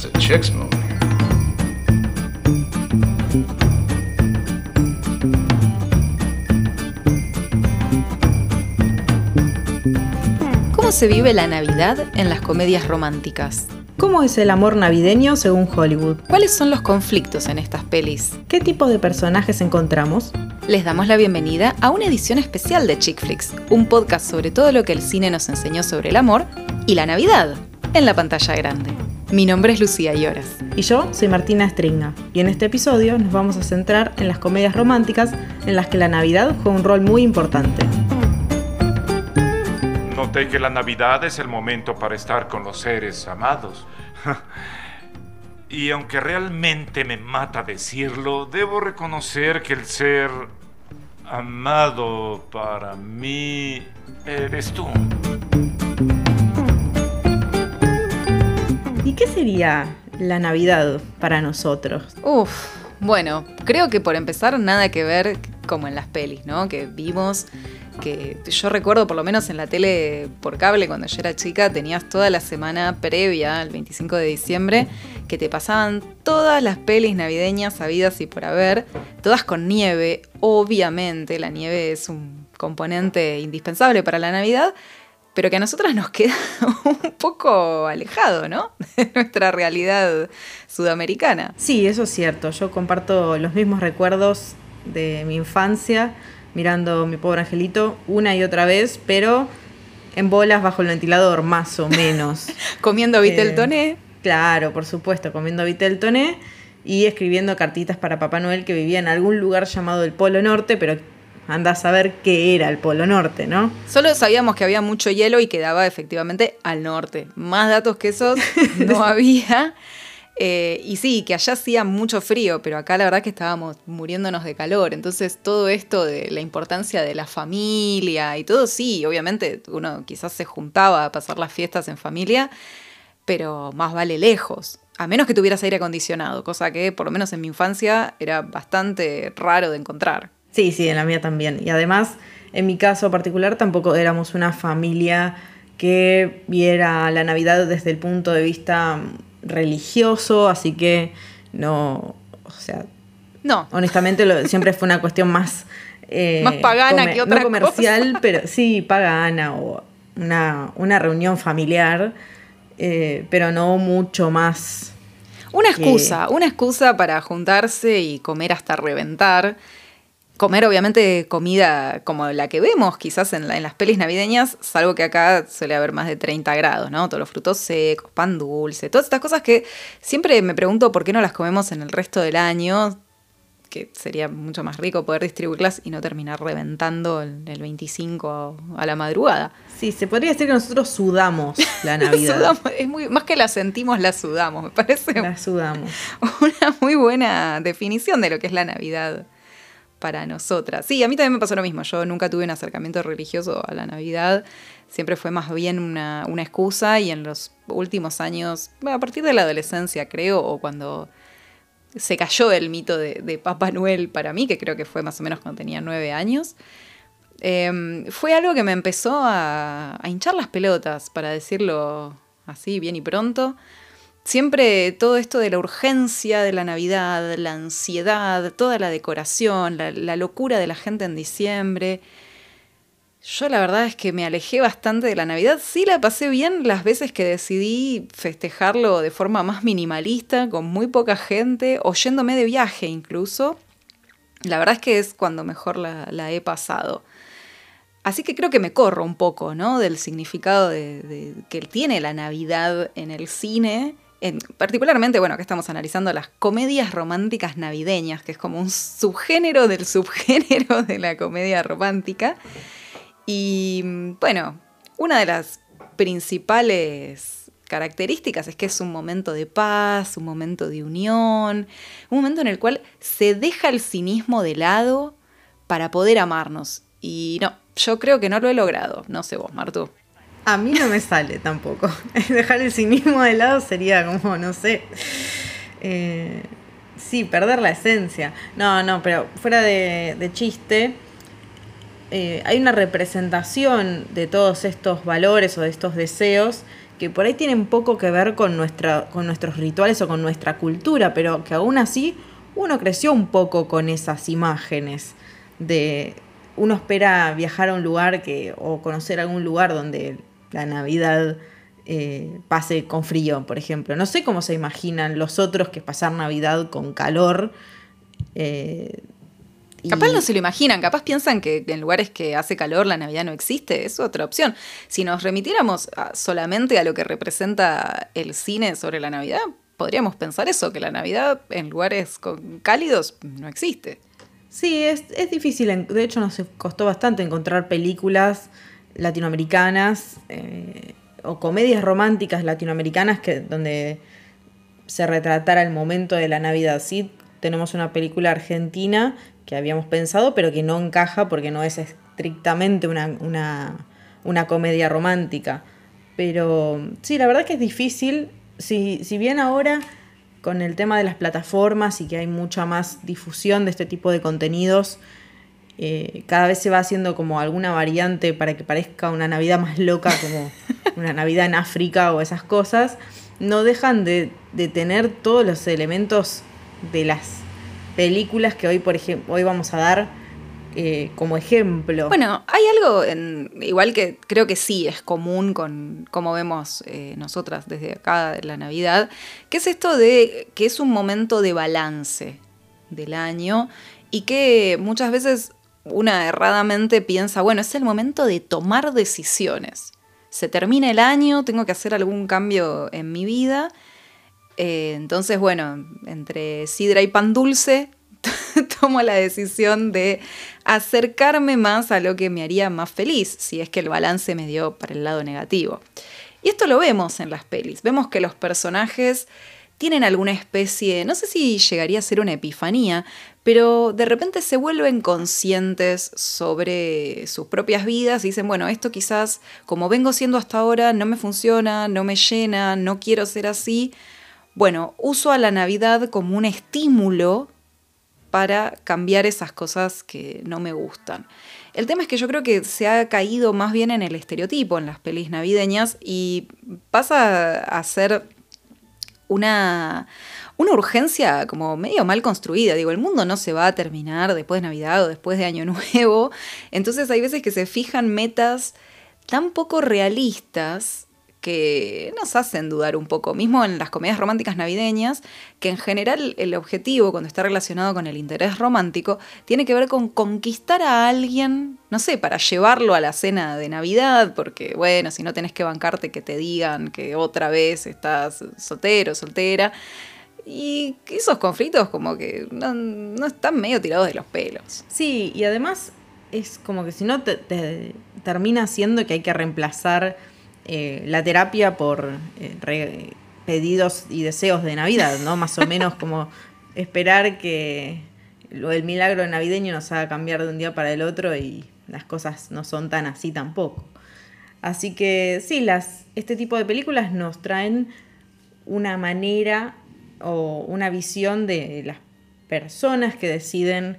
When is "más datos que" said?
117.34-118.08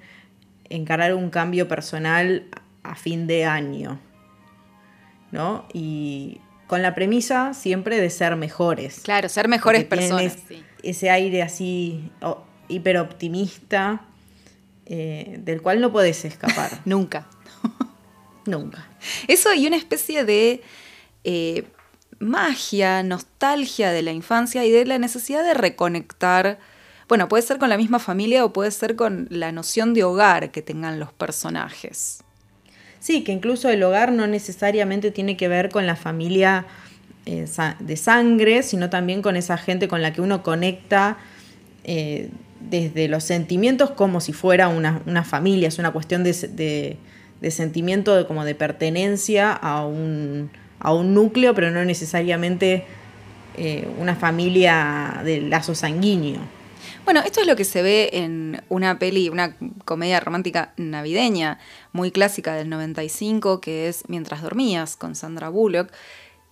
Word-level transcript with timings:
encarar 0.70 1.14
un 1.14 1.30
cambio 1.30 1.68
personal 1.68 2.46
a 2.84 2.96
fin 2.96 3.28
de 3.28 3.46
año. 3.46 4.00
¿no? 5.32 5.66
Y 5.74 6.40
con 6.68 6.82
la 6.82 6.94
premisa 6.94 7.54
siempre 7.54 8.00
de 8.00 8.10
ser 8.10 8.36
mejores. 8.36 9.02
Claro, 9.04 9.30
ser 9.30 9.48
mejores 9.48 9.86
personas. 9.86 10.38
Ese 10.84 11.10
aire 11.10 11.42
así 11.42 12.12
hiperoptimista 12.68 14.02
eh, 14.86 15.38
del 15.40 15.62
cual 15.62 15.82
no 15.82 15.92
puedes 15.92 16.26
escapar. 16.26 16.82
Nunca. 16.86 17.28
Nunca. 18.46 18.88
Eso 19.28 19.54
y 19.54 19.68
una 19.68 19.78
especie 19.78 20.26
de 20.26 20.62
eh, 21.24 21.66
magia, 22.22 23.04
nostalgia 23.04 23.92
de 23.92 24.02
la 24.02 24.12
infancia 24.12 24.64
y 24.64 24.72
de 24.72 24.86
la 24.86 25.00
necesidad 25.00 25.44
de 25.44 25.54
reconectar. 25.54 26.60
Bueno, 27.10 27.28
puede 27.28 27.44
ser 27.44 27.58
con 27.58 27.70
la 27.70 27.78
misma 27.78 28.00
familia 28.00 28.46
o 28.46 28.54
puede 28.54 28.72
ser 28.72 28.96
con 28.96 29.28
la 29.30 29.52
noción 29.52 29.94
de 29.94 30.04
hogar 30.04 30.52
que 30.52 30.62
tengan 30.62 31.00
los 31.00 31.12
personajes. 31.12 32.24
Sí, 33.00 33.24
que 33.24 33.32
incluso 33.32 33.70
el 33.70 33.82
hogar 33.84 34.12
no 34.12 34.28
necesariamente 34.28 35.12
tiene 35.12 35.36
que 35.36 35.48
ver 35.48 35.70
con 35.70 35.88
la 35.88 35.96
familia 35.96 36.66
eh, 37.26 37.48
de 37.80 37.98
sangre, 37.98 38.64
sino 38.64 38.90
también 38.90 39.22
con 39.22 39.36
esa 39.36 39.58
gente 39.58 39.88
con 39.88 40.02
la 40.02 40.14
que 40.14 40.22
uno 40.22 40.44
conecta 40.44 41.18
eh, 41.84 42.30
desde 42.60 43.08
los 43.08 43.24
sentimientos 43.24 43.90
como 43.92 44.22
si 44.22 44.34
fuera 44.34 44.68
una, 44.68 45.24
familia, 45.24 45.68
es 45.68 45.80
una 45.80 45.92
cuestión 45.92 46.24
de, 46.24 46.98
sentimiento 47.50 48.16
de, 48.16 48.28
como 48.28 48.46
de 48.46 48.54
pertenencia 48.54 49.52
a 49.52 49.86
un, 49.86 50.52
núcleo, 51.14 51.54
pero 51.54 51.72
no 51.72 51.84
necesariamente 51.86 52.86
eh, 53.56 53.88
una 53.98 54.16
familia 54.16 55.22
de 55.24 55.42
lazo 55.42 55.76
sanguíneo. 55.76 56.40
Bueno, 57.04 57.22
esto 57.26 57.42
es 57.42 57.48
lo 57.48 57.56
que 57.56 57.66
se 57.66 57.82
ve 57.82 58.10
en 58.14 58.62
una 58.70 59.00
peli, 59.00 59.30
una 59.30 59.58
comedia 59.86 60.20
romántica 60.20 60.74
navideña 60.78 61.60
muy 61.94 62.12
clásica 62.12 62.54
del 62.54 62.70
95, 62.70 63.60
que 63.60 63.88
es 63.88 64.04
Mientras 64.08 64.42
dormías, 64.42 64.96
con 64.96 65.16
Sandra 65.16 65.50
Bullock, 65.50 65.92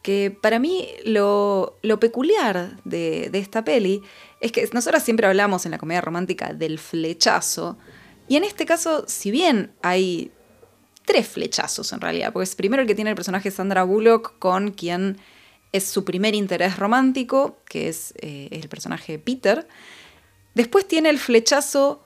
que 0.01 0.36
para 0.41 0.59
mí 0.59 0.88
lo, 1.05 1.77
peculiar 2.00 2.81
de, 2.83 3.29
esta 3.33 3.63
peli 3.63 4.01
es 4.41 4.51
que 4.51 4.67
nosotros 4.74 5.03
siempre 5.03 5.27
hablamos 5.27 5.65
en 5.65 5.71
la 5.71 5.77
comedia 5.77 6.01
romántica 6.01 6.53
del 6.53 6.79
flechazo, 6.79 7.77
y 8.27 8.36
en 8.36 8.43
este 8.43 8.65
caso, 8.65 9.05
si 9.07 9.31
bien 9.31 9.71
hay 9.81 10.31
tres 11.09 11.27
flechazos 11.27 11.91
en 11.91 12.01
realidad, 12.01 12.31
porque 12.31 12.43
es 12.43 12.53
primero 12.53 12.83
el 12.83 12.87
que 12.87 12.93
tiene 12.93 13.09
el 13.09 13.15
personaje 13.15 13.49
Sandra 13.49 13.81
Bullock 13.81 14.37
con 14.37 14.69
quien 14.69 15.17
es 15.71 15.85
su 15.85 16.05
primer 16.05 16.35
interés 16.35 16.77
romántico, 16.77 17.57
que 17.65 17.89
es 17.89 18.13
eh, 18.21 18.47
el 18.51 18.69
personaje 18.69 19.17
Peter. 19.17 19.67
Después 20.53 20.87
tiene 20.87 21.09
el 21.09 21.17
flechazo 21.17 22.03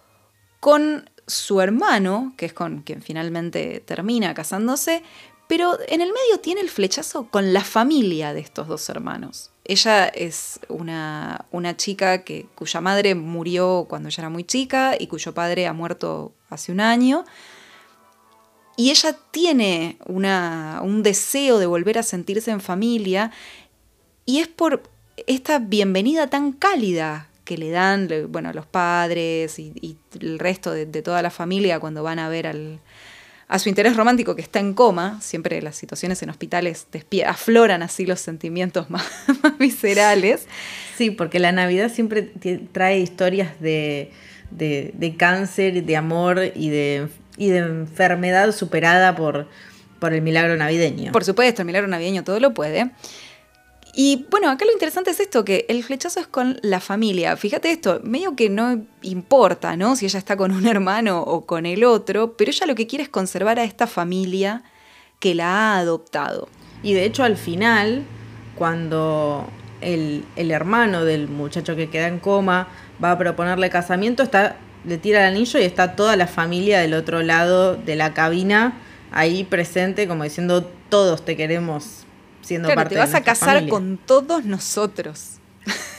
con 0.62 1.10
su 1.28 1.60
hermano, 1.60 2.34
que 2.38 2.46
es 2.46 2.54
con 2.54 2.84
quien 2.84 3.02
finalmente 3.02 3.84
termina 3.86 4.34
casándose, 4.34 5.04
pero 5.50 5.78
en 5.90 6.00
el 6.00 6.08
medio 6.08 6.40
tiene 6.42 6.62
el 6.62 6.70
flechazo 6.70 7.28
con 7.30 7.52
la 7.52 7.66
familia 7.66 8.34
de 8.34 8.40
estos 8.40 8.70
dos 8.70 8.88
hermanos. 8.88 9.52
Ella 9.66 10.08
es 10.08 10.62
una, 10.70 11.46
una 11.52 11.76
chica 11.76 12.24
que, 12.24 12.46
cuya 12.56 12.80
madre 12.80 13.16
murió 13.16 13.86
cuando 13.90 14.08
ella 14.08 14.22
era 14.22 14.30
muy 14.30 14.46
chica 14.46 14.96
y 14.98 15.08
cuyo 15.08 15.34
padre 15.34 15.68
ha 15.68 15.74
muerto 15.74 16.32
hace 16.50 16.72
un 16.72 16.80
año. 16.80 17.26
Y 18.76 18.90
ella 18.90 19.16
tiene 19.32 19.98
un 20.06 21.04
deseo 21.04 21.60
de 21.60 21.66
volver 21.66 22.00
a 22.00 22.04
sentirse 22.04 22.52
en 22.52 22.60
familia 22.60 23.32
y 24.26 24.40
es 24.40 24.48
por 24.48 24.84
esta 25.28 25.60
bienvenida 25.60 26.28
tan 26.28 26.54
cálida 26.54 27.28
que 27.46 27.58
le 27.58 27.70
dan 27.70 28.10
bueno, 28.30 28.54
los 28.54 28.66
padres 28.66 29.60
y, 29.60 29.98
el 30.20 30.40
resto 30.40 30.72
de, 30.72 30.86
toda 30.86 31.22
la 31.22 31.30
familia 31.30 31.80
cuando 31.80 32.02
van 32.02 32.20
a 32.20 32.30
ver 32.30 32.48
al, 32.48 32.80
a 33.48 33.60
su 33.60 33.70
interés 33.70 33.96
romántico 33.96 34.36
que 34.36 34.42
está 34.42 34.60
en 34.60 34.74
coma. 34.74 35.20
Siempre 35.22 35.62
las 35.62 35.76
situaciones 35.76 36.24
en 36.24 36.30
hospitales 36.30 36.88
afloran 37.28 37.84
así 37.84 38.06
los 38.06 38.22
sentimientos 38.22 38.90
más, 38.90 39.06
viscerales. 39.60 40.48
Sí, 40.98 41.12
porque 41.12 41.40
la 41.40 41.52
Navidad 41.52 41.92
siempre 41.92 42.24
trae 42.72 43.00
historias 43.00 43.60
de, 43.60 44.12
de, 44.50 44.92
de 44.96 45.16
cáncer, 45.16 45.84
de 45.84 45.96
amor 45.98 46.40
y 46.56 46.70
de 46.70 47.10
y 47.38 47.50
de 47.50 47.60
enfermedad 47.60 48.52
superada 48.52 49.16
por, 49.16 49.48
por 50.00 50.14
el 50.14 50.22
milagro 50.22 50.56
navideño. 50.56 51.12
Por 51.12 51.24
supuesto, 51.24 51.62
el 51.62 51.66
milagro 51.66 51.88
navideño 51.88 52.24
todo 52.24 52.40
lo 52.40 52.54
puede. 52.54 52.92
Y 53.96 54.26
bueno, 54.32 54.50
acá 54.50 54.66
lo 54.66 54.72
interesante 54.72 55.12
es 55.12 55.20
esto, 55.20 55.46
que 55.46 55.68
el 55.70 55.84
flechazo 55.84 56.20
es 56.20 56.26
con 56.26 56.58
la 56.64 56.80
familia. 56.80 57.38
Fíjate 57.38 57.72
esto, 57.72 58.02
medio 58.04 58.36
que 58.36 58.50
no 58.50 58.82
importa, 59.04 59.78
¿no? 59.78 59.96
Si 59.96 60.06
ella 60.06 60.18
está 60.18 60.36
con 60.36 60.52
un 60.52 60.66
hermano 60.66 61.22
o 61.22 61.46
con 61.46 61.68
el 61.68 61.84
otro, 61.84 62.36
pero 62.36 62.50
ella 62.50 62.66
lo 62.66 62.74
que 62.74 62.88
quiere 62.88 63.04
es 63.04 63.10
conservar 63.10 63.60
a 63.60 63.64
esta 63.64 63.86
familia 63.86 64.64
que 65.20 65.36
la 65.36 65.76
ha 65.76 65.78
adoptado. 65.78 66.50
Y 66.82 66.94
de 66.94 67.06
hecho 67.06 67.24
al 67.24 67.38
final, 67.38 68.04
cuando 68.56 69.48
el, 69.80 70.26
el 70.36 70.50
hermano 70.50 71.06
del 71.06 71.28
muchacho 71.28 71.76
que 71.76 71.92
queda 71.92 72.08
en 72.08 72.20
coma 72.20 72.70
va 73.02 73.12
a 73.12 73.18
proponerle 73.20 73.70
casamiento, 73.70 74.24
está 74.24 74.58
le 74.86 74.98
tira 74.98 75.28
el 75.28 75.36
anillo 75.36 75.60
y 75.60 75.64
está 75.64 75.96
toda 75.96 76.16
la 76.16 76.28
familia 76.28 76.80
del 76.80 76.94
otro 76.94 77.22
lado 77.24 77.76
de 77.76 77.96
la 77.96 78.14
cabina 78.14 78.74
ahí 79.12 79.44
presente, 79.44 80.08
como 80.08 80.24
diciendo, 80.24 80.70
todos 80.90 81.24
te 81.24 81.38
queremos 81.38 82.04
siendo 82.42 82.68
claro, 82.68 82.82
parte 82.82 82.96
te 82.96 83.00
vas 83.00 83.14
a 83.14 83.22
casar 83.22 83.68
con 83.70 83.98
todos 83.98 84.44
nosotros. 84.44 85.38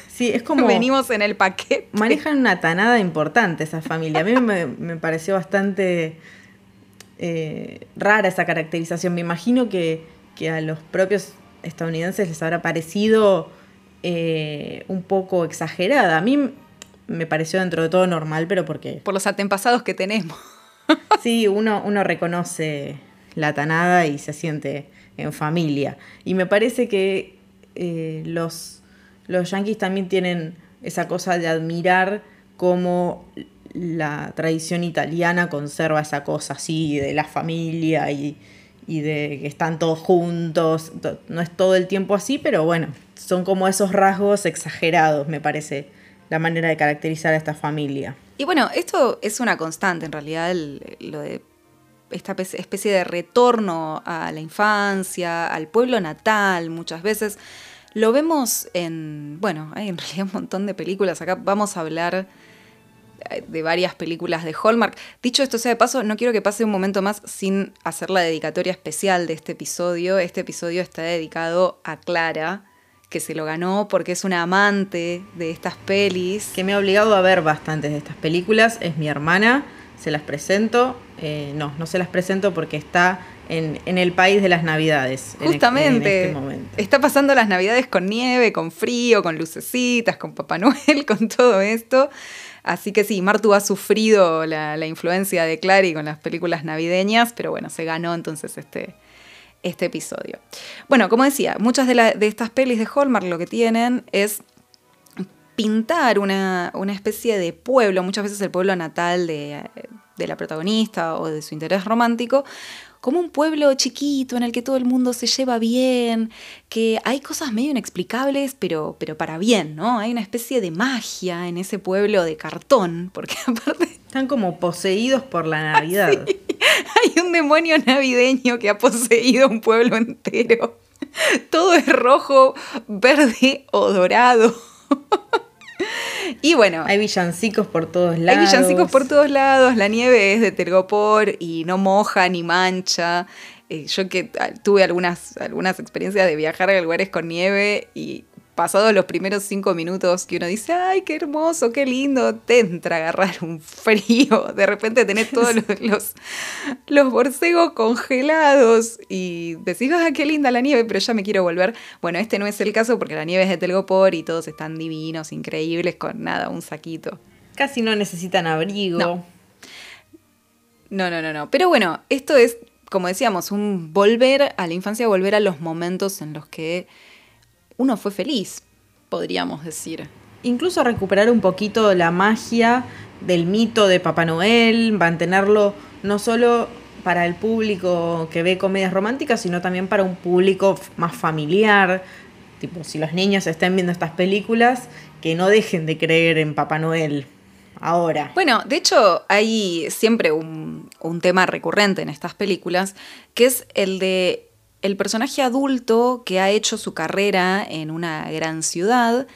Sí, 0.09 0.31
es 0.31 0.43
como... 0.45 0.67
Venimos 0.67 1.11
en 1.11 1.23
el 1.23 1.37
paquete. 1.37 1.89
Manejan 1.93 2.39
una 2.39 2.61
tanada 2.61 2.99
importante 2.99 3.65
esa 3.65 3.81
familia. 3.81 4.21
A 4.21 4.25
mí 4.25 4.35
me, 4.41 4.97
pareció 4.97 5.35
bastante 5.35 6.19
eh, 7.19 7.87
rara 7.97 8.29
esa 8.29 8.45
caracterización. 8.45 9.15
Me 9.15 9.21
imagino 9.21 9.69
que, 9.69 10.05
a 10.51 10.61
los 10.61 10.81
propios 10.81 11.33
estadounidenses 11.63 12.29
les 12.29 12.43
habrá 12.43 12.61
parecido 12.61 13.49
eh, 14.03 14.85
un 14.89 15.03
poco 15.03 15.45
exagerada. 15.45 16.19
A 16.19 16.21
mí 16.21 16.51
me 17.07 17.27
pareció 17.27 17.61
dentro 17.61 17.83
de 17.83 17.89
todo 17.89 18.07
normal, 18.07 18.47
pero 18.47 18.65
porque... 18.65 19.01
Por 19.05 19.15
los 19.15 19.27
antepasados 19.27 19.83
que 19.83 19.95
tenemos. 19.95 20.39
sí, 21.23 21.49
uno, 21.49 21.83
uno 21.85 22.05
reconoce 22.05 22.97
la 23.35 23.53
tanada 23.53 24.07
y 24.07 24.19
se 24.19 24.33
siente 24.33 24.89
en 25.17 25.33
familia. 25.33 25.99
Y 26.25 26.35
me 26.35 26.47
parece 26.47 26.89
que 26.89 27.39
eh, 27.75 28.23
los, 28.27 28.83
los 29.27 29.51
yanquis 29.51 29.79
también 29.79 30.09
tienen 30.09 30.57
esa 30.83 31.09
cosa 31.09 31.39
de 31.39 31.49
admirar 31.49 32.23
cómo 32.57 33.25
la 33.73 34.33
tradición 34.37 34.85
italiana 34.85 35.49
conserva 35.49 36.01
esa 36.01 36.23
cosa 36.23 36.55
así 36.55 36.99
de 36.99 37.13
la 37.13 37.25
familia 37.25 38.11
y, 38.13 38.37
y 38.87 39.01
de 39.01 39.39
que 39.41 39.47
están 39.47 39.79
todos 39.79 39.99
juntos. 39.99 40.93
No 41.29 41.41
es 41.41 41.51
todo 41.51 41.75
el 41.75 41.89
tiempo 41.89 42.15
así, 42.15 42.39
pero 42.39 42.65
bueno, 42.65 42.89
son 43.15 43.45
como 43.45 43.67
esos 43.67 43.93
rasgos 43.93 44.47
exagerados, 44.47 45.29
me 45.29 45.41
parece 45.41 45.89
la 46.31 46.39
manera 46.39 46.69
de 46.69 46.77
caracterizar 46.77 47.35
a 47.35 47.37
esta 47.37 47.55
familia. 47.55 48.17
Y 48.39 48.45
bueno, 48.45 48.69
esto 48.75 49.19
es 49.23 49.41
una 49.41 49.57
constante 49.57 50.07
en 50.07 50.13
realidad, 50.13 50.55
lo 51.01 51.21
de 51.21 51.43
esta 52.11 52.35
especie 52.39 52.93
de 52.93 53.05
retorno 53.05 54.03
a 54.05 54.31
la 54.33 54.41
infancia, 54.41 55.47
al 55.47 55.69
pueblo 55.69 56.01
natal 56.01 56.71
muchas 56.71 57.03
veces. 57.03 57.39
Lo 57.93 58.13
vemos 58.13 58.69
en, 58.75 59.39
bueno, 59.41 59.73
hay 59.75 59.89
en 59.89 59.99
realidad 59.99 60.27
un 60.27 60.33
montón 60.33 60.67
de 60.67 60.75
películas. 60.75 61.23
Acá 61.23 61.37
vamos 61.37 61.77
a 61.77 61.81
hablar 61.81 62.27
eh, 63.31 63.45
de 63.47 63.63
varias 63.63 63.95
películas 63.95 64.45
de 64.45 64.55
Hallmark. 64.55 64.97
Dicho 65.23 65.43
esto 65.43 65.59
sea 65.59 65.71
de 65.71 65.77
paso, 65.77 66.03
no 66.03 66.17
quiero 66.17 66.33
que 66.33 66.43
pase 66.43 66.65
un 66.65 66.71
momento 66.71 67.03
más 67.03 67.23
sin 67.25 67.73
hacer 67.85 68.11
la 68.11 68.21
dedicatoria 68.21 68.73
especial 68.73 69.27
de 69.27 69.35
este 69.35 69.53
episodio. 69.53 70.19
Este 70.19 70.41
episodio 70.41 70.83
está 70.83 71.03
dedicado 71.03 71.81
a 71.85 72.01
Clara, 72.01 72.65
que 73.15 73.21
se 73.21 73.37
lo 73.37 73.45
ganó 73.45 73.87
porque 73.89 74.11
es 74.11 74.25
una 74.25 74.43
amante 74.43 75.23
de 75.37 75.53
estas 75.53 75.77
pelis. 75.77 76.51
Que 76.53 76.65
me 76.65 76.73
ha 76.73 76.79
obligado 76.81 77.15
a 77.15 77.21
ver 77.21 77.43
bastantes 77.43 77.93
de 77.93 77.99
estas 77.99 78.17
películas. 78.17 78.79
Es 78.81 78.97
mi 78.97 79.07
hermana, 79.07 79.65
se 79.97 80.11
las 80.11 80.21
presento. 80.21 80.99
Eh, 81.23 81.53
no, 81.55 81.73
no 81.79 81.87
se 81.87 81.97
las 81.99 82.09
presento 82.09 82.53
porque 82.53 82.77
está 82.77 83.21
en, 83.49 83.79
el 83.87 84.11
país 84.11 84.43
de 84.43 84.49
las 84.49 84.65
navidades. 84.65 85.37
Justamente. 85.39 86.31
Este 86.33 86.83
está 86.83 87.01
pasando 87.01 87.37
las 87.37 87.47
navidades 87.47 87.87
con 87.87 88.07
nieve, 88.07 88.53
con 88.53 88.73
frío, 88.73 89.23
con 89.23 89.39
lucecitas, 89.39 90.17
con 90.17 90.35
Papá 90.35 90.59
Noel, 90.59 91.07
con 91.07 91.29
todo 91.29 91.61
esto. 91.61 92.11
Así 92.65 92.91
que 92.91 93.05
sí, 93.05 93.23
Martu 93.23 93.55
ha 93.55 93.61
sufrido 93.61 94.45
la, 94.45 94.77
la 94.77 94.87
influencia 94.87 95.45
de 95.45 95.61
Clary 95.61 95.95
con 95.95 96.07
las 96.07 96.19
películas 96.19 96.65
navideñas, 96.65 97.33
pero 97.33 97.53
bueno, 97.53 97.71
se 97.71 97.85
ganó 97.85 98.13
entonces 98.13 98.59
este, 98.59 98.97
este 99.65 99.87
episodio. 99.87 100.39
Bueno, 100.89 101.09
como 101.09 101.25
decía, 101.25 101.57
muchas 101.59 101.89
de, 101.89 102.15
estas 102.21 102.51
pelis 102.51 102.79
de 102.79 102.87
Hallmark 102.87 103.27
lo 103.27 103.39
que 103.39 103.47
tienen 103.47 104.05
es 104.13 104.43
pintar 105.57 106.19
una, 106.19 106.73
especie 106.89 107.39
de 107.39 107.53
pueblo, 107.53 108.03
muchas 108.03 108.25
veces 108.25 108.41
el 108.41 108.51
pueblo 108.51 108.77
natal 108.77 109.27
de, 109.27 109.69
de, 110.17 110.27
la 110.27 110.37
protagonista 110.37 111.17
o 111.17 111.29
de 111.29 111.43
su 111.43 111.55
interés 111.55 111.85
romántico, 111.85 112.45
como 113.05 113.21
un 113.21 113.29
pueblo 113.29 113.75
chiquito 113.75 114.39
en 114.39 114.45
el 114.45 114.51
que 114.51 114.63
todo 114.63 114.79
el 114.79 114.87
mundo 114.87 115.13
se 115.13 115.27
lleva 115.27 115.59
bien, 115.59 116.31
que 116.71 116.99
hay 117.05 117.21
cosas 117.21 117.53
medio 117.53 117.71
inexplicables, 117.71 118.57
pero, 118.59 118.97
pero 118.99 119.19
para 119.19 119.37
bien, 119.37 119.77
¿no? 119.77 119.99
Hay 119.99 120.11
una 120.11 120.23
especie 120.23 120.63
de 120.63 120.71
magia 120.71 121.47
en 121.47 121.59
ese 121.59 121.79
pueblo 121.79 122.25
de 122.25 122.39
cartón, 122.39 123.11
porque 123.13 123.35
aparte... 123.47 124.01
Están 124.07 124.27
como 124.27 124.59
poseídos 124.59 125.23
por 125.23 125.47
la 125.47 125.73
Navidad. 125.73 126.13
Hay 126.25 127.23
un 127.23 127.33
demonio 127.33 127.77
navideño 127.77 128.59
que 128.59 128.71
ha 128.71 128.79
poseído 128.79 129.49
un 129.49 129.61
pueblo 129.61 129.97
entero. 129.97 130.79
Todo 131.51 131.75
es 131.75 131.87
rojo, 131.87 132.55
verde 132.89 133.67
o 133.71 133.93
dorado. 133.93 134.55
Y 136.43 136.55
bueno. 136.55 136.85
Hay 136.87 136.99
villancicos 136.99 137.67
por 137.67 137.91
todos 137.91 138.19
lados. 138.19 138.39
Hay 138.39 138.47
villancicos 138.47 138.91
por 138.91 139.07
todos 139.07 139.31
lados. 139.31 139.77
La 139.77 139.89
nieve 139.89 140.35
es 140.35 140.41
de 140.41 140.53
Tergopor 140.53 141.37
y 141.39 141.65
no 141.65 141.79
moja 141.79 142.29
ni 142.29 142.43
mancha. 142.43 143.27
Eh, 143.69 143.87
yo 143.87 144.09
que 144.09 144.31
ah, 144.39 144.51
tuve 144.63 144.85
algunas, 144.85 145.37
algunas 145.39 145.81
experiencias 145.81 146.27
de 146.27 146.37
viajar 146.37 146.71
a 146.71 146.81
lugares 146.81 147.09
con 147.09 147.29
nieve 147.29 147.89
y 147.95 148.25
pasados 148.55 148.93
los 148.93 149.05
primeros 149.07 149.43
cinco 149.43 149.75
minutos 149.75 150.27
que 150.27 150.37
uno 150.37 150.47
dice, 150.47 150.73
ay, 150.73 151.03
qué 151.03 151.17
hermoso, 151.17 151.73
qué 151.73 151.87
lindo, 151.87 152.35
te 152.37 152.61
entra 152.61 152.97
a 152.97 152.99
agarrar 153.01 153.37
un 153.43 153.61
frío. 153.61 154.53
De 154.57 154.67
repente 154.67 155.05
tenés 155.05 155.31
todos 155.31 155.55
los, 155.81 156.15
los, 156.87 157.13
borcegos 157.13 157.73
congelados 157.73 158.99
y 159.09 159.57
decís, 159.65 159.91
ah, 159.93 160.11
qué 160.15 160.27
linda 160.27 160.51
la 160.51 160.61
nieve, 160.61 160.85
pero 160.85 161.01
ya 161.01 161.15
me 161.15 161.23
quiero 161.23 161.43
volver. 161.43 161.75
Bueno, 162.01 162.19
este 162.19 162.39
no 162.39 162.47
es 162.47 162.61
el 162.61 162.73
caso 162.73 162.99
porque 162.99 163.15
la 163.15 163.25
nieve 163.25 163.45
es 163.45 163.49
de 163.49 163.57
Telgopor 163.57 164.15
y 164.15 164.23
todos 164.23 164.47
están 164.49 164.79
divinos, 164.79 165.33
increíbles, 165.33 165.97
con 165.97 166.23
nada, 166.23 166.49
un 166.49 166.63
saquito. 166.63 167.19
Casi 167.57 167.83
no 167.83 167.95
necesitan 167.97 168.47
abrigo. 168.47 168.99
No. 168.99 169.25
No, 170.91 171.11
no, 171.11 171.23
no, 171.23 171.33
no. 171.33 171.51
Pero 171.51 171.69
bueno, 171.69 172.01
esto 172.09 172.37
es, 172.37 172.59
como 172.89 173.09
decíamos, 173.09 173.51
un 173.51 173.93
volver 173.93 174.55
a 174.57 174.67
la 174.67 174.75
infancia, 174.75 175.09
volver 175.09 175.35
a 175.35 175.41
los 175.41 175.61
momentos 175.61 176.23
en 176.23 176.33
los 176.33 176.47
que 176.47 176.87
uno 177.77 177.97
fue 177.97 178.11
feliz, 178.11 178.63
podríamos 179.09 179.65
decir. 179.65 180.09
Incluso 180.43 180.85
recuperar 180.85 181.31
un 181.31 181.41
poquito 181.41 181.95
la 181.95 182.11
magia 182.11 182.85
del 183.21 183.47
mito 183.47 183.89
de 183.89 184.01
Papá 184.01 184.25
Noel, 184.25 184.93
mantenerlo 184.93 185.75
no 186.03 186.19
solo 186.19 186.69
para 187.03 187.27
el 187.27 187.35
público 187.35 188.29
que 188.31 188.43
ve 188.43 188.59
comedias 188.59 188.93
románticas, 188.93 189.41
sino 189.41 189.61
también 189.61 189.89
para 189.89 190.03
un 190.03 190.17
público 190.17 190.79
más 190.97 191.15
familiar. 191.15 192.03
Tipo, 192.61 192.85
si 192.85 192.99
los 192.99 193.13
niños 193.13 193.47
estén 193.47 193.75
viendo 193.75 193.93
estas 193.93 194.13
películas, 194.13 194.89
que 195.21 195.35
no 195.35 195.49
dejen 195.49 195.87
de 195.87 195.99
creer 195.99 196.39
en 196.39 196.55
Papá 196.55 196.79
Noel 196.79 197.27
ahora. 197.81 198.31
Bueno, 198.35 198.63
de 198.67 198.77
hecho 198.77 199.25
hay 199.29 199.87
siempre 199.91 200.33
un, 200.33 200.91
un 201.01 201.21
tema 201.21 201.47
recurrente 201.47 202.03
en 202.03 202.09
estas 202.09 202.35
películas, 202.35 202.95
que 203.35 203.47
es 203.47 203.67
el 203.75 203.99
de 203.99 204.49
el 204.85 204.99
personaje 204.99 205.41
adulto 205.41 206.25
que 206.27 206.41
ha 206.41 206.51
hecho 206.51 206.77
su 206.77 206.93
carrera 206.93 207.67
en 207.67 207.91
una 207.91 208.31
gran 208.31 208.63
ciudad 208.63 209.27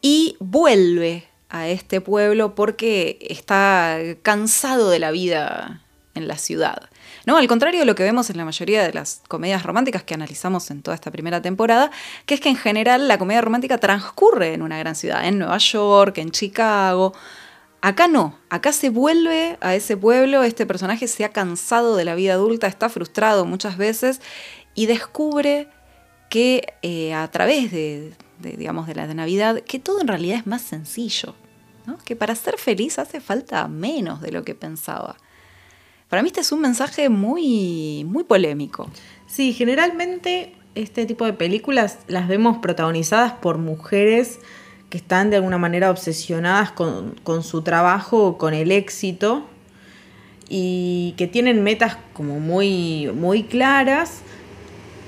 y 0.00 0.34
vuelve 0.40 1.28
a 1.50 1.68
este 1.68 2.00
pueblo 2.00 2.54
porque 2.54 3.18
está 3.20 3.98
cansado 4.22 4.88
de 4.88 4.98
la 4.98 5.10
vida 5.10 5.82
en 6.14 6.26
la 6.26 6.38
ciudad. 6.38 6.88
¿No? 7.26 7.36
Al 7.36 7.46
contrario 7.48 7.80
de 7.80 7.86
lo 7.86 7.94
que 7.94 8.02
vemos 8.02 8.30
en 8.30 8.38
la 8.38 8.46
mayoría 8.46 8.82
de 8.82 8.94
las 8.94 9.20
comedias 9.28 9.62
románticas 9.62 10.04
que 10.04 10.14
analizamos 10.14 10.70
en 10.70 10.80
toda 10.80 10.94
esta 10.94 11.10
primera 11.10 11.42
temporada, 11.42 11.90
que 12.24 12.32
es 12.32 12.40
que 12.40 12.48
en 12.48 12.56
general 12.56 13.06
la 13.06 13.18
comedia 13.18 13.42
romántica 13.42 13.76
transcurre 13.76 14.54
en 14.54 14.62
una 14.62 14.78
gran 14.78 14.94
ciudad, 14.94 15.26
en 15.26 15.38
Nueva 15.38 15.58
York, 15.58 16.16
en 16.16 16.30
Chicago. 16.30 17.12
Acá 17.82 18.08
no, 18.08 18.38
acá 18.48 18.72
se 18.72 18.88
vuelve 18.88 19.58
a 19.60 19.74
ese 19.74 19.98
pueblo, 19.98 20.44
este 20.44 20.64
personaje 20.64 21.08
se 21.08 21.26
ha 21.26 21.28
cansado 21.28 21.94
de 21.94 22.06
la 22.06 22.14
vida 22.14 22.32
adulta, 22.32 22.68
está 22.68 22.88
frustrado 22.88 23.44
muchas 23.44 23.76
veces 23.76 24.22
y 24.74 24.86
descubre 24.86 25.68
que 26.28 26.74
eh, 26.82 27.14
a 27.14 27.30
través 27.30 27.70
de, 27.70 28.12
digamos, 28.40 28.86
de 28.86 28.94
la 28.94 29.06
de 29.06 29.14
Navidad, 29.14 29.60
que 29.60 29.78
todo 29.78 30.00
en 30.00 30.08
realidad 30.08 30.38
es 30.38 30.46
más 30.46 30.62
sencillo, 30.62 31.34
que 32.04 32.16
para 32.16 32.34
ser 32.34 32.58
feliz 32.58 32.98
hace 32.98 33.20
falta 33.20 33.68
menos 33.68 34.20
de 34.20 34.32
lo 34.32 34.42
que 34.42 34.54
pensaba. 34.54 35.16
Para 36.08 36.22
mí 36.22 36.28
este 36.28 36.40
es 36.40 36.52
un 36.52 36.60
mensaje 36.60 37.08
muy, 37.08 38.04
muy 38.04 38.24
polémico. 38.24 38.90
Sí, 39.26 39.52
generalmente 39.52 40.54
este 40.74 41.06
tipo 41.06 41.24
de 41.24 41.32
películas 41.32 41.98
las 42.08 42.26
vemos 42.26 42.58
protagonizadas 42.58 43.32
por 43.32 43.58
mujeres 43.58 44.40
que 44.90 44.98
están 44.98 45.30
de 45.30 45.36
alguna 45.36 45.58
manera 45.58 45.90
obsesionadas 45.90 46.72
con, 46.72 47.14
con 47.22 47.42
su 47.42 47.62
trabajo, 47.62 48.38
con 48.38 48.54
el 48.54 48.70
éxito 48.72 49.46
y 50.48 51.14
que 51.16 51.26
tienen 51.26 51.62
metas 51.62 51.96
como 52.12 52.38
muy, 52.38 53.10
muy 53.14 53.44
claras 53.44 54.22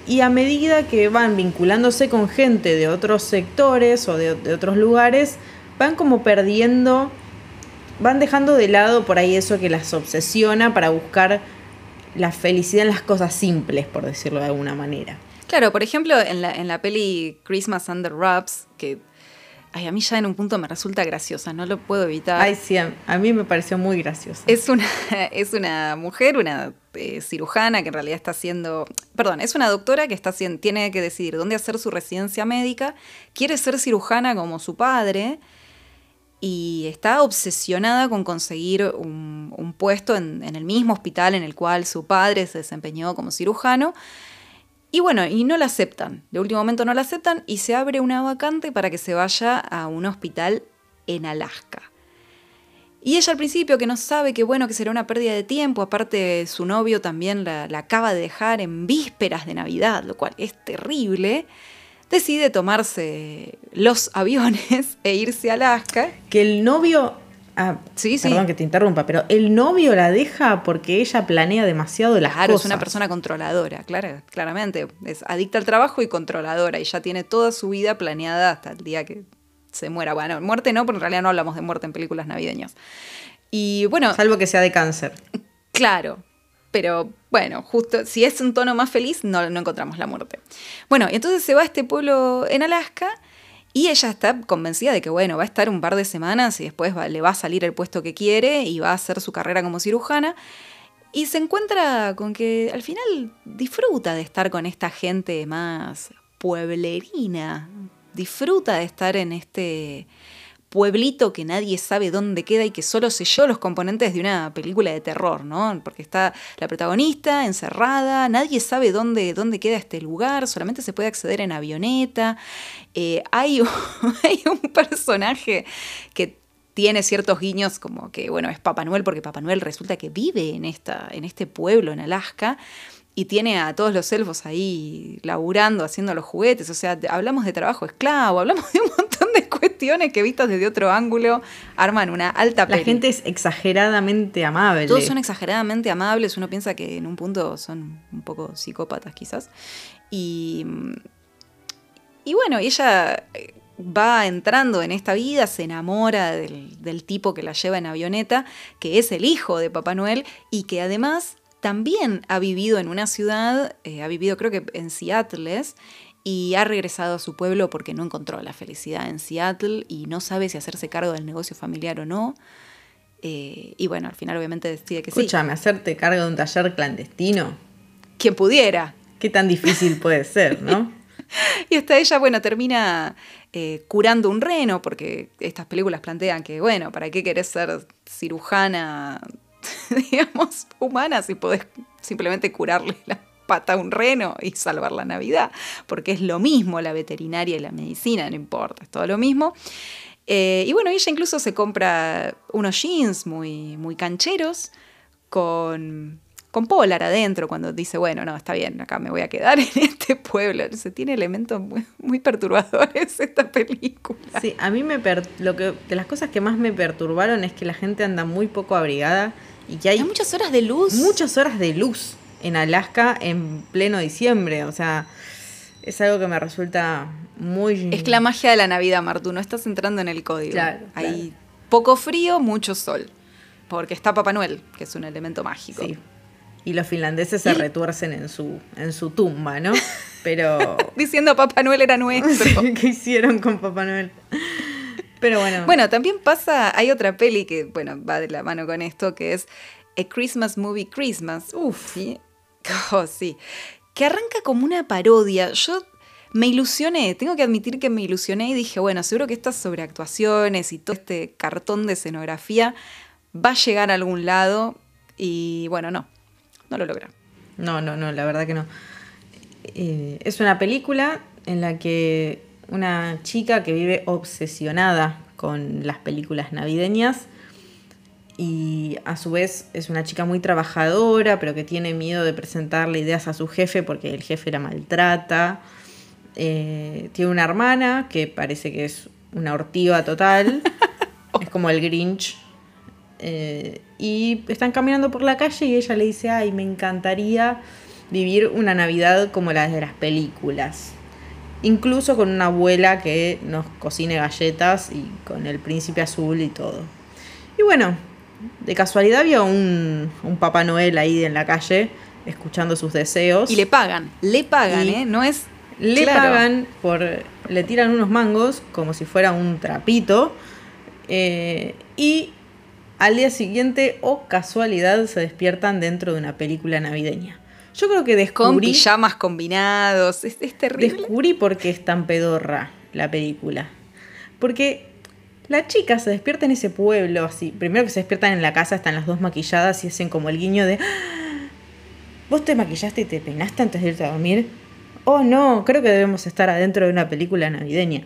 y 0.07 0.21
a 0.21 0.29
medida 0.29 0.85
que 0.85 1.09
van 1.09 1.37
vinculándose 1.37 2.09
con 2.09 2.29
gente 2.29 2.75
de 2.77 2.89
otros 2.89 3.23
sectores 3.23 4.09
o 4.09 4.17
de, 4.17 4.35
de 4.35 4.55
otros 4.55 4.77
lugares, 4.77 5.37
van 5.79 5.95
como 5.97 6.23
perdiendo 6.23 7.11
van 7.99 8.19
dejando 8.19 8.55
de 8.55 8.69
lado 8.69 9.05
por 9.05 9.19
ahí 9.19 9.37
eso 9.37 9.59
que 9.59 9.71
las 9.71 9.95
obsesiona 9.95 10.75
para 10.75 10.91
buscar 10.91 11.41
la 12.15 12.33
felicidad 12.33 12.87
en 12.87 12.93
las 12.93 13.03
cosas 13.03 13.35
simples, 13.35 13.87
por 13.87 14.05
decirlo 14.05 14.41
de 14.41 14.47
alguna 14.47 14.75
manera. 14.75 15.19
Claro, 15.47 15.71
por 15.71 15.83
ejemplo, 15.83 16.19
en 16.21 16.43
la, 16.43 16.53
en 16.53 16.69
la 16.69 16.83
peli 16.83 17.39
Christmas 17.45 17.89
Under 17.89 18.13
Wraps, 18.13 18.67
que 18.77 18.99
a 19.73 19.93
mí 19.93 20.01
ya 20.01 20.19
en 20.19 20.27
un 20.27 20.35
punto 20.35 20.59
me 20.59 20.67
resulta 20.67 21.05
graciosa, 21.05 21.53
no 21.53 21.67
lo 21.67 21.79
puedo 21.79 22.05
evitar. 22.05 22.41
Ay, 22.41 22.55
sí, 22.55 22.77
a, 22.79 23.19
mí 23.19 23.33
me 23.33 23.45
pareció 23.45 23.77
muy 23.79 24.03
graciosa. 24.03 24.43
Es 24.47 24.69
una, 24.69 24.87
es 25.33 25.53
una 25.53 25.97
mujer, 25.97 26.37
una 26.37 26.73
eh, 26.97 27.21
cirujana 27.21 27.83
que 27.83 27.89
en 27.89 27.95
realidad 27.95 28.17
está 28.17 28.33
haciendo, 28.33 28.87
perdón, 29.15 29.41
es 29.41 29.55
una 29.55 29.69
doctora 29.69 30.09
que 30.09 30.15
está 30.15 30.33
tiene 30.33 30.91
que 30.91 31.01
decidir 31.01 31.37
dónde 31.37 31.55
hacer 31.55 31.79
su 31.79 31.91
residencia 31.91 32.45
médica, 32.45 32.95
quiere 33.33 33.57
ser 33.57 33.79
cirujana 33.79 34.35
como 34.35 34.59
su 34.59 34.77
padre, 34.77 35.39
y 36.41 36.87
está 36.89 37.23
obsesionada 37.23 38.09
con 38.09 38.25
conseguir 38.25 38.93
un, 38.95 39.75
puesto 39.77 40.17
en, 40.17 40.43
el 40.43 40.65
mismo 40.65 40.93
hospital 40.93 41.35
en 41.35 41.43
el 41.43 41.55
cual 41.55 41.87
su 41.87 42.07
padre 42.07 42.47
se 42.47 42.59
desempeñó 42.59 43.15
como 43.15 43.31
cirujano. 43.31 43.95
Y 44.93 45.01
bueno, 45.01 45.27
y 45.27 45.45
no 45.45 45.57
la 45.57 45.67
aceptan. 45.67 46.25
De 46.31 46.41
último 46.41 46.61
momento 46.61 46.85
no 46.85 46.95
la 46.95 47.01
aceptan 47.01 47.43
y 47.47 47.59
se 47.59 47.75
abre 47.75 48.01
una 48.01 48.23
vacante 48.23 48.71
para 48.71 48.91
que 48.91 48.99
se 48.99 49.15
vaya 49.15 49.59
a 49.59 49.89
un 49.89 50.07
hospital 50.07 50.63
en 51.07 51.27
Alaska. 51.27 51.83
Y 53.03 53.17
ella 53.17 53.33
al 53.33 53.37
principio, 53.37 53.79
que 53.79 53.87
no 53.87 53.97
sabe 53.97 54.35
que 54.35 54.43
bueno, 54.43 54.67
que 54.67 54.75
será 54.75 54.91
una 54.91 55.07
pérdida 55.07 55.33
de 55.33 55.45
tiempo, 55.45 55.83
aparte 55.83 56.47
su 56.47 56.67
novio 56.67 57.01
también 57.01 57.45
la, 57.45 57.69
la 57.69 57.79
acaba 57.79 58.15
de 58.15 58.21
dejar 58.21 58.61
en 58.61 58.87
vísperas 58.87 59.47
de 59.47 59.55
Navidad, 59.55 60.03
lo 60.05 60.17
cual 60.17 60.35
es 60.39 60.53
terrible 60.65 61.47
decide 62.11 62.51
tomarse 62.51 63.59
los 63.73 64.11
aviones 64.15 64.99
e 65.05 65.15
irse 65.15 65.51
a 65.51 65.55
Alaska. 65.55 66.11
Que 66.31 66.43
el 66.43 66.65
novio 66.65 67.15
Ah, 67.59 67.79
sí, 67.95 68.19
sí. 68.19 68.29
Perdón 68.29 68.47
que 68.47 68.53
te 68.53 68.63
interrumpa, 68.63 69.07
pero 69.07 69.25
el 69.31 69.55
novio 69.55 69.95
la 69.95 70.11
deja 70.11 70.63
porque 70.63 71.01
ella 71.01 71.27
planea 71.27 71.65
demasiado 71.65 72.21
las 72.21 72.35
claro, 72.35 72.53
cosas. 72.53 72.67
es 72.67 72.71
una 72.71 72.79
persona 72.79 73.09
controladora, 73.09 73.83
claro, 73.85 74.21
claramente. 74.31 74.89
Es 75.07 75.25
adicta 75.27 75.57
al 75.57 75.65
trabajo 75.65 76.03
y 76.03 76.09
controladora. 76.09 76.79
Y 76.79 76.85
ya 76.85 77.01
tiene 77.01 77.25
toda 77.25 77.53
su 77.53 77.71
vida 77.71 77.97
planeada 77.97 78.51
hasta 78.51 78.73
el 78.73 78.79
día 78.85 79.05
que 79.07 79.23
se 79.77 79.91
muera. 79.91 80.15
Bueno, 80.15 80.41
muerte 80.41 80.73
no, 80.73 80.85
porque 80.87 80.97
en 80.97 81.01
realidad 81.03 81.23
no 81.23 81.29
hablamos 81.29 81.55
de 81.55 81.61
muerte 81.61 81.87
en 81.87 81.93
películas 81.93 82.27
navideñas. 82.27 82.75
Y 83.51 83.87
bueno. 83.87 84.15
Salvo 84.15 84.39
que 84.39 84.47
sea 84.47 84.61
de 84.61 84.73
cáncer. 84.73 85.13
Claro, 85.73 86.19
pero 86.71 87.11
bueno, 87.31 87.63
justo 87.63 88.05
si 88.07 88.25
es 88.25 88.41
un 88.41 88.55
tono 88.55 88.75
más 88.75 88.91
feliz, 88.91 89.25
no, 89.25 89.49
no 89.51 89.61
encontramos 89.61 89.99
la 89.99 90.07
muerte. 90.07 90.41
Bueno, 90.89 91.07
entonces 91.11 91.43
se 91.43 91.55
va 91.55 91.63
a 91.63 91.65
este 91.65 91.85
pueblo 91.85 92.47
en 92.49 92.63
Alaska 92.63 93.09
y 93.73 93.89
ella 93.89 94.09
está 94.09 94.41
convencida 94.41 94.93
de 94.93 95.03
que, 95.03 95.11
bueno, 95.11 95.37
va 95.37 95.43
a 95.43 95.47
estar 95.47 95.69
un 95.69 95.83
par 95.83 95.97
de 95.97 96.07
semanas 96.07 96.61
y 96.61 96.65
después 96.65 96.95
le 97.11 97.21
va 97.21 97.29
a 97.29 97.35
salir 97.35 97.63
el 97.63 97.75
puesto 97.75 98.03
que 98.03 98.15
quiere 98.15 98.63
y 98.63 98.81
va 98.81 98.93
a 98.93 98.95
hacer 98.95 99.21
su 99.21 99.33
carrera 99.33 99.63
como 99.63 99.81
cirujana. 99.81 100.35
Y 101.13 101.27
se 101.27 101.39
encuentra 101.39 102.15
con 102.17 102.33
que 102.33 102.71
al 102.73 102.83
final 102.83 103.33
disfruta 103.45 104.15
de 104.15 104.23
estar 104.23 104.51
con 104.51 104.65
esta 104.65 104.89
gente 104.89 105.45
más 105.45 106.11
pueblerina, 106.39 107.69
disfruta 108.17 108.79
de 108.79 108.85
estar 108.85 109.17
en 109.17 109.33
este 109.33 110.09
pueblito 110.69 111.33
que 111.33 111.45
nadie 111.45 111.79
sabe 111.79 112.11
dónde 112.11 112.45
queda 112.45 112.65
y 112.65 112.71
que 112.71 112.83
solo 112.83 113.11
selló 113.11 113.47
los 113.47 113.59
componentes 113.59 114.13
de 114.13 114.21
una 114.21 114.53
película 114.53 114.91
de 114.91 115.01
terror, 115.01 115.45
¿no? 115.45 115.81
Porque 115.85 116.03
está 116.03 116.35
la 116.59 116.69
protagonista 116.69 117.47
encerrada, 117.47 118.29
nadie 118.29 118.61
sabe 118.61 118.93
dónde, 118.93 119.33
dónde 119.33 119.61
queda 119.61 119.77
este 119.77 120.01
lugar, 120.01 120.49
solamente 120.49 120.83
se 120.83 120.93
puede 120.93 121.09
acceder 121.09 121.41
en 121.41 121.53
avioneta. 121.53 122.37
Eh, 122.95 123.23
hay, 123.31 123.61
un, 123.61 123.69
hay 124.23 124.43
un 124.51 124.59
personaje 124.59 125.65
que 126.13 126.39
tiene 126.75 127.03
ciertos 127.03 127.41
guiños 127.41 127.79
como 127.79 128.13
que, 128.13 128.29
bueno, 128.29 128.51
es 128.51 128.59
Papá 128.59 128.85
Noel, 128.85 129.03
porque 129.03 129.23
Papá 129.23 129.41
Noel 129.41 129.63
resulta 129.63 129.97
que 129.97 130.11
vive 130.11 130.51
en, 130.51 130.67
esta, 130.67 131.09
en 131.11 131.25
este 131.25 131.47
pueblo, 131.47 131.93
en 131.93 132.01
Alaska, 132.01 132.59
y 133.19 133.25
tiene 133.25 133.59
a 133.59 133.75
todos 133.75 133.95
los 133.95 134.13
elfos 134.13 134.45
ahí 134.45 135.19
laburando, 135.23 135.85
haciendo 135.85 136.15
los 136.15 136.23
juguetes. 136.23 136.69
O 136.69 136.75
sea, 136.75 136.99
hablamos 137.09 137.47
de 137.47 137.55
trabajo 137.55 137.87
esclavo, 137.87 138.41
hablamos 138.41 138.71
de 138.73 138.81
un 138.81 138.91
montón 138.91 139.29
de 139.35 139.49
cuestiones 139.49 140.13
que 140.13 140.23
vistas 140.23 140.51
desde 140.51 140.67
otro 140.67 140.93
ángulo 140.93 141.41
arman 141.77 142.11
una 142.11 142.29
alta 142.29 142.67
La 142.69 142.77
gente 142.77 143.09
es 143.09 143.23
exageradamente 143.25 144.45
amable. 144.45 144.87
Todos 144.87 145.07
son 145.07 145.17
exageradamente 145.17 145.91
amables. 145.91 146.37
Uno 146.37 146.51
piensa 146.51 146.75
que 146.75 146.99
en 146.99 147.07
un 147.07 147.17
punto 147.17 147.57
son 147.57 148.03
un 148.13 148.21
poco 148.21 148.55
psicópatas, 148.55 149.15
quizás. 149.15 149.51
Y. 150.11 150.67
Y 152.23 152.35
bueno, 152.35 152.59
ella 152.59 153.29
eh, 153.35 153.55
va 153.81 154.27
entrando 154.27 154.83
en 154.83 154.91
esta 154.91 155.15
vida, 155.15 155.47
se 155.47 155.63
enamora 155.63 156.33
del, 156.33 156.83
del, 156.83 157.05
tipo 157.05 157.35
que 157.35 157.45
la 157.45 157.53
lleva 157.53 157.79
en 157.79 157.87
avioneta, 157.87 158.47
que 158.81 158.99
es 158.99 159.13
el 159.13 159.25
hijo 159.25 159.59
de 159.59 159.71
Papá 159.71 159.95
Noel 159.95 160.27
y 160.51 160.65
que 160.65 160.83
además 160.83 161.37
también 161.67 162.23
ha 162.29 162.39
vivido 162.39 162.79
en 162.79 162.87
una 162.87 163.09
ciudad, 163.09 163.75
eh, 163.83 164.01
ha 164.01 164.07
vivido 164.07 164.37
creo 164.37 164.53
que 164.53 164.67
en 164.73 164.89
Seattle, 164.89 165.65
y 166.23 166.55
ha 166.55 166.63
regresado 166.63 167.17
a 167.17 167.19
su 167.19 167.35
pueblo 167.35 167.71
porque 167.71 167.93
no 167.93 168.05
encontró 168.05 168.41
la 168.41 168.53
felicidad 168.53 169.09
en 169.09 169.19
Seattle 169.19 169.85
y 169.89 170.07
no 170.07 170.21
sabe 170.21 170.49
si 170.49 170.57
hacerse 170.57 170.89
cargo 170.89 171.11
del 171.11 171.27
negocio 171.27 171.57
familiar 171.57 171.99
o 171.99 172.07
no. 172.07 172.37
Eh, 173.21 173.75
y 173.77 173.89
bueno, 173.89 174.07
al 174.07 174.15
final 174.15 174.37
obviamente 174.37 174.69
decide 174.69 175.03
que 175.03 175.11
sí. 175.11 175.19
Escúchame, 175.19 175.53
hacerte 175.53 175.97
cargo 175.97 176.23
de 176.23 176.29
un 176.29 176.37
taller 176.37 176.73
clandestino. 176.77 177.57
Quien 178.17 178.37
pudiera. 178.37 178.95
Qué 179.19 179.29
tan 179.29 179.49
difícil 179.49 179.99
puede 179.99 180.23
ser, 180.23 180.63
¿no? 180.63 180.93
y 181.69 181.75
hasta 181.75 181.99
ella, 181.99 182.21
bueno, 182.21 182.41
termina 182.41 183.17
eh, 183.53 183.85
curando 183.89 184.31
un 184.31 184.41
reno, 184.41 184.83
porque 184.83 185.31
estas 185.41 185.67
películas 185.67 186.01
plantean 186.01 186.45
que, 186.45 186.61
bueno, 186.61 186.93
¿para 186.93 187.11
qué 187.11 187.25
querés 187.25 187.49
ser 187.49 187.89
cirujana 188.09 189.21
digamos, 190.11 190.67
humanas 190.79 191.31
y 191.31 191.35
podés 191.35 191.67
simplemente 192.01 192.53
curarle 192.53 192.97
la 193.07 193.21
pata 193.47 193.75
a 193.75 193.77
un 193.77 193.91
reno 193.91 194.37
y 194.41 194.53
salvar 194.53 194.93
la 194.93 195.05
Navidad, 195.05 195.51
porque 195.87 196.13
es 196.13 196.21
lo 196.21 196.39
mismo 196.39 196.81
la 196.81 196.93
veterinaria 196.93 197.57
y 197.57 197.61
la 197.61 197.71
medicina, 197.71 198.29
no 198.29 198.37
importa, 198.37 198.83
es 198.83 198.91
todo 198.91 199.07
lo 199.07 199.19
mismo. 199.19 199.55
Eh, 200.27 200.65
y 200.67 200.73
bueno, 200.73 200.91
ella 200.91 201.11
incluso 201.11 201.39
se 201.39 201.55
compra 201.55 202.35
unos 202.53 202.83
jeans 202.83 203.27
muy, 203.27 203.77
muy 203.77 203.95
cancheros 203.95 204.73
con, 205.29 206.21
con 206.51 206.67
Polar 206.67 207.03
adentro 207.03 207.47
cuando 207.47 207.73
dice, 207.73 207.97
bueno, 207.97 208.25
no, 208.25 208.35
está 208.35 208.53
bien, 208.55 208.81
acá 208.81 208.99
me 208.99 209.11
voy 209.11 209.21
a 209.21 209.29
quedar 209.29 209.59
en 209.61 209.69
este 209.77 210.17
pueblo. 210.17 210.65
Se 210.73 210.91
tiene 210.91 211.15
elementos 211.15 211.61
muy, 211.99 212.19
perturbadores 212.19 213.21
esta 213.21 213.53
película. 213.53 214.41
Sí, 214.41 214.57
a 214.59 214.71
mí 214.71 214.83
me 214.83 215.01
lo 215.39 215.55
que 215.55 215.75
de 215.89 215.95
las 215.95 216.07
cosas 216.07 216.31
que 216.31 216.41
más 216.41 216.57
me 216.57 216.73
perturbaron 216.73 217.45
es 217.45 217.53
que 217.53 217.65
la 217.65 217.75
gente 217.75 218.03
anda 218.03 218.25
muy 218.25 218.49
poco 218.49 218.75
abrigada 218.75 219.33
y 219.69 219.77
que 219.77 219.89
hay, 219.89 220.03
muchas 220.05 220.33
horas 220.35 220.53
de 220.53 220.63
luz. 220.63 220.95
Muchas 220.95 221.37
horas 221.37 221.59
de 221.59 221.75
luz 221.75 222.15
en 222.43 222.57
Alaska 222.57 223.17
en 223.21 223.63
pleno 223.73 223.99
diciembre. 223.99 224.65
O 224.65 224.73
sea, 224.73 225.07
es 225.83 226.01
algo 226.01 226.19
que 226.19 226.27
me 226.27 226.39
resulta 226.39 227.09
muy... 227.39 227.91
Es 227.93 228.07
la 228.09 228.21
magia 228.21 228.51
de 228.51 228.57
la 228.57 228.67
Navidad, 228.69 229.03
Martu, 229.03 229.33
no 229.33 229.41
estás 229.41 229.67
entrando 229.67 230.01
en 230.01 230.09
el 230.09 230.23
código. 230.23 230.53
Claro, 230.53 230.81
Hay 230.95 231.33
poco 231.69 231.97
frío, 231.97 232.41
mucho 232.41 232.75
sol. 232.75 233.11
Porque 233.69 233.95
está 233.95 234.15
Papá 234.15 234.33
Noel, 234.33 234.63
que 234.79 234.85
es 234.85 234.95
un 234.95 235.05
elemento 235.05 235.43
mágico. 235.43 235.83
Sí. 235.85 235.99
y 236.65 236.73
los 236.73 236.87
finlandeses 236.87 237.43
se 237.43 237.55
retuercen 237.55 238.13
en 238.13 238.29
su, 238.29 238.61
en 238.77 238.93
su 238.93 239.11
tumba, 239.11 239.59
¿no? 239.61 239.73
Pero... 240.23 240.77
Diciendo 240.97 241.35
Papá 241.35 241.63
Noel 241.63 241.83
era 241.83 241.97
nuestro. 241.99 242.63
¿Qué 242.75 242.89
hicieron 242.89 243.41
con 243.41 243.59
Papá 243.59 243.85
Noel? 243.85 244.13
Pero 245.21 245.41
bueno. 245.41 245.67
Bueno, 245.67 245.89
también 245.89 246.17
pasa, 246.23 246.77
hay 246.77 246.91
otra 246.91 247.17
peli 247.17 247.45
que, 247.45 247.65
bueno, 247.65 248.03
va 248.03 248.21
de 248.21 248.29
la 248.29 248.43
mano 248.43 248.67
con 248.67 248.83
esto, 248.83 249.15
que 249.15 249.33
es 249.33 249.49
A 249.99 250.05
Christmas 250.05 250.59
Movie 250.59 250.89
Christmas. 250.89 251.53
Uf. 251.55 251.95
¿sí? 251.95 252.21
Oh, 252.91 253.07
sí. 253.07 253.37
Que 253.95 254.07
arranca 254.07 254.41
como 254.43 254.65
una 254.65 254.89
parodia. 254.89 255.53
Yo 255.53 255.83
me 256.33 256.49
ilusioné, 256.49 257.15
tengo 257.15 257.37
que 257.37 257.45
admitir 257.45 257.79
que 257.79 257.91
me 257.91 258.03
ilusioné 258.03 258.49
y 258.51 258.55
dije, 258.55 258.81
bueno, 258.81 259.03
seguro 259.03 259.27
que 259.27 259.35
estas 259.35 259.57
sobreactuaciones 259.57 260.73
y 260.73 260.79
todo 260.79 260.95
este 260.95 261.35
cartón 261.37 261.87
de 261.87 261.93
escenografía 261.93 262.75
va 263.35 263.51
a 263.51 263.55
llegar 263.55 263.91
a 263.91 263.95
algún 263.95 264.27
lado. 264.27 264.75
Y 265.17 265.69
bueno, 265.69 265.91
no, 265.91 266.07
no 266.71 266.79
lo 266.79 266.87
logra. 266.87 267.09
No, 267.57 267.81
no, 267.81 267.97
no, 267.97 268.13
la 268.13 268.25
verdad 268.25 268.47
que 268.47 268.55
no. 268.55 268.67
Eh, 269.75 270.19
es 270.25 270.41
una 270.41 270.59
película 270.59 271.21
en 271.47 271.61
la 271.61 271.79
que 271.79 272.43
una 272.69 273.19
chica 273.23 273.63
que 273.63 273.73
vive 273.73 274.03
obsesionada 274.07 275.21
con 275.37 275.87
las 275.87 275.99
películas 275.99 276.53
navideñas 276.53 277.27
y 278.39 278.99
a 279.05 279.17
su 279.17 279.31
vez 279.31 279.69
es 279.73 279.89
una 279.89 280.05
chica 280.05 280.25
muy 280.25 280.41
trabajadora, 280.41 281.41
pero 281.41 281.55
que 281.55 281.65
tiene 281.65 281.95
miedo 281.95 282.25
de 282.25 282.35
presentarle 282.35 282.99
ideas 282.99 283.29
a 283.29 283.33
su 283.33 283.49
jefe 283.49 283.83
porque 283.83 284.13
el 284.13 284.23
jefe 284.23 284.51
la 284.51 284.59
maltrata. 284.59 285.61
Eh, 286.35 287.09
tiene 287.13 287.31
una 287.31 287.45
hermana 287.45 288.09
que 288.11 288.27
parece 288.27 288.73
que 288.73 288.85
es 288.85 289.09
una 289.33 289.55
ortiva 289.55 290.05
total, 290.05 290.63
es 291.41 291.49
como 291.49 291.71
el 291.71 291.81
Grinch. 291.81 292.37
Eh, 293.19 293.81
y 293.99 294.45
están 294.49 294.73
caminando 294.73 295.11
por 295.11 295.23
la 295.23 295.39
calle 295.39 295.65
y 295.65 295.77
ella 295.77 295.97
le 295.97 296.05
dice, 296.05 296.29
ay, 296.29 296.53
me 296.53 296.63
encantaría 296.63 297.63
vivir 298.11 298.49
una 298.49 298.75
Navidad 298.75 299.31
como 299.31 299.55
la 299.55 299.67
de 299.67 299.81
las 299.81 299.95
películas. 299.95 300.93
Incluso 301.67 302.17
con 302.17 302.31
una 302.31 302.47
abuela 302.47 303.01
que 303.01 303.41
nos 303.43 303.67
cocine 303.81 304.15
galletas 304.15 304.91
y 304.93 305.05
con 305.25 305.47
el 305.49 305.59
príncipe 305.59 306.01
azul 306.01 306.41
y 306.41 306.47
todo. 306.47 306.83
Y 307.59 307.63
bueno, 307.63 307.97
de 308.61 308.75
casualidad 308.77 309.23
había 309.23 309.43
un, 309.43 310.09
un 310.23 310.37
Papá 310.37 310.63
Noel 310.63 310.97
ahí 310.97 311.25
en 311.25 311.35
la 311.35 311.45
calle 311.45 311.91
escuchando 312.25 312.77
sus 312.77 312.93
deseos. 312.93 313.51
Y 313.51 313.57
le 313.57 313.67
pagan, 313.67 314.11
le 314.21 314.45
pagan, 314.45 314.87
¿eh? 314.89 315.05
No 315.07 315.25
es. 315.25 315.47
Le 315.81 316.07
pagan 316.07 316.69
por. 316.83 317.05
Le 317.49 317.65
tiran 317.65 317.91
unos 317.91 318.09
mangos 318.09 318.63
como 318.71 318.95
si 318.95 319.05
fuera 319.05 319.33
un 319.33 319.59
trapito. 319.59 320.33
Eh, 321.09 321.75
y 321.97 322.31
al 323.01 323.17
día 323.17 323.31
siguiente, 323.31 323.99
o 324.03 324.29
casualidad, 324.29 325.07
se 325.07 325.19
despiertan 325.19 325.81
dentro 325.81 326.13
de 326.13 326.21
una 326.21 326.37
película 326.37 326.79
navideña. 326.79 327.41
Yo 327.77 327.89
creo 327.89 328.05
que 328.05 328.17
descubrí. 328.17 328.51
Con 328.53 328.61
pijamas 328.61 329.15
combinados. 329.17 330.25
Es, 330.25 330.39
es 330.41 330.57
terrible. 330.57 330.97
Descubrí 330.97 331.35
por 331.35 331.57
qué 331.57 331.71
es 331.71 331.85
tan 331.85 332.07
pedorra 332.07 332.71
la 332.93 333.11
película. 333.11 333.69
Porque 334.39 334.87
la 335.49 335.67
chica 335.67 335.99
se 335.99 336.11
despierta 336.11 336.47
en 336.47 336.53
ese 336.53 336.71
pueblo, 336.71 337.25
así. 337.25 337.53
Primero 337.59 337.85
que 337.85 337.91
se 337.91 338.01
despiertan 338.01 338.33
en 338.33 338.43
la 338.43 338.53
casa, 338.53 338.77
están 338.77 338.95
las 338.95 339.07
dos 339.07 339.21
maquilladas 339.21 339.85
y 339.85 339.89
hacen 339.89 340.09
como 340.09 340.29
el 340.29 340.39
guiño 340.39 340.65
de. 340.67 340.79
"Ah, 340.81 341.49
¿Vos 342.31 342.45
te 342.45 342.55
maquillaste 342.55 343.03
y 343.03 343.05
te 343.05 343.21
peinaste 343.21 343.63
antes 343.63 343.83
de 343.83 343.89
irte 343.91 344.05
a 344.05 344.11
dormir? 344.13 344.49
Oh, 345.05 345.23
no, 345.23 345.65
creo 345.65 345.83
que 345.83 345.89
debemos 345.91 346.27
estar 346.27 346.51
adentro 346.51 346.87
de 346.87 346.93
una 346.93 347.09
película 347.09 347.49
navideña. 347.51 348.03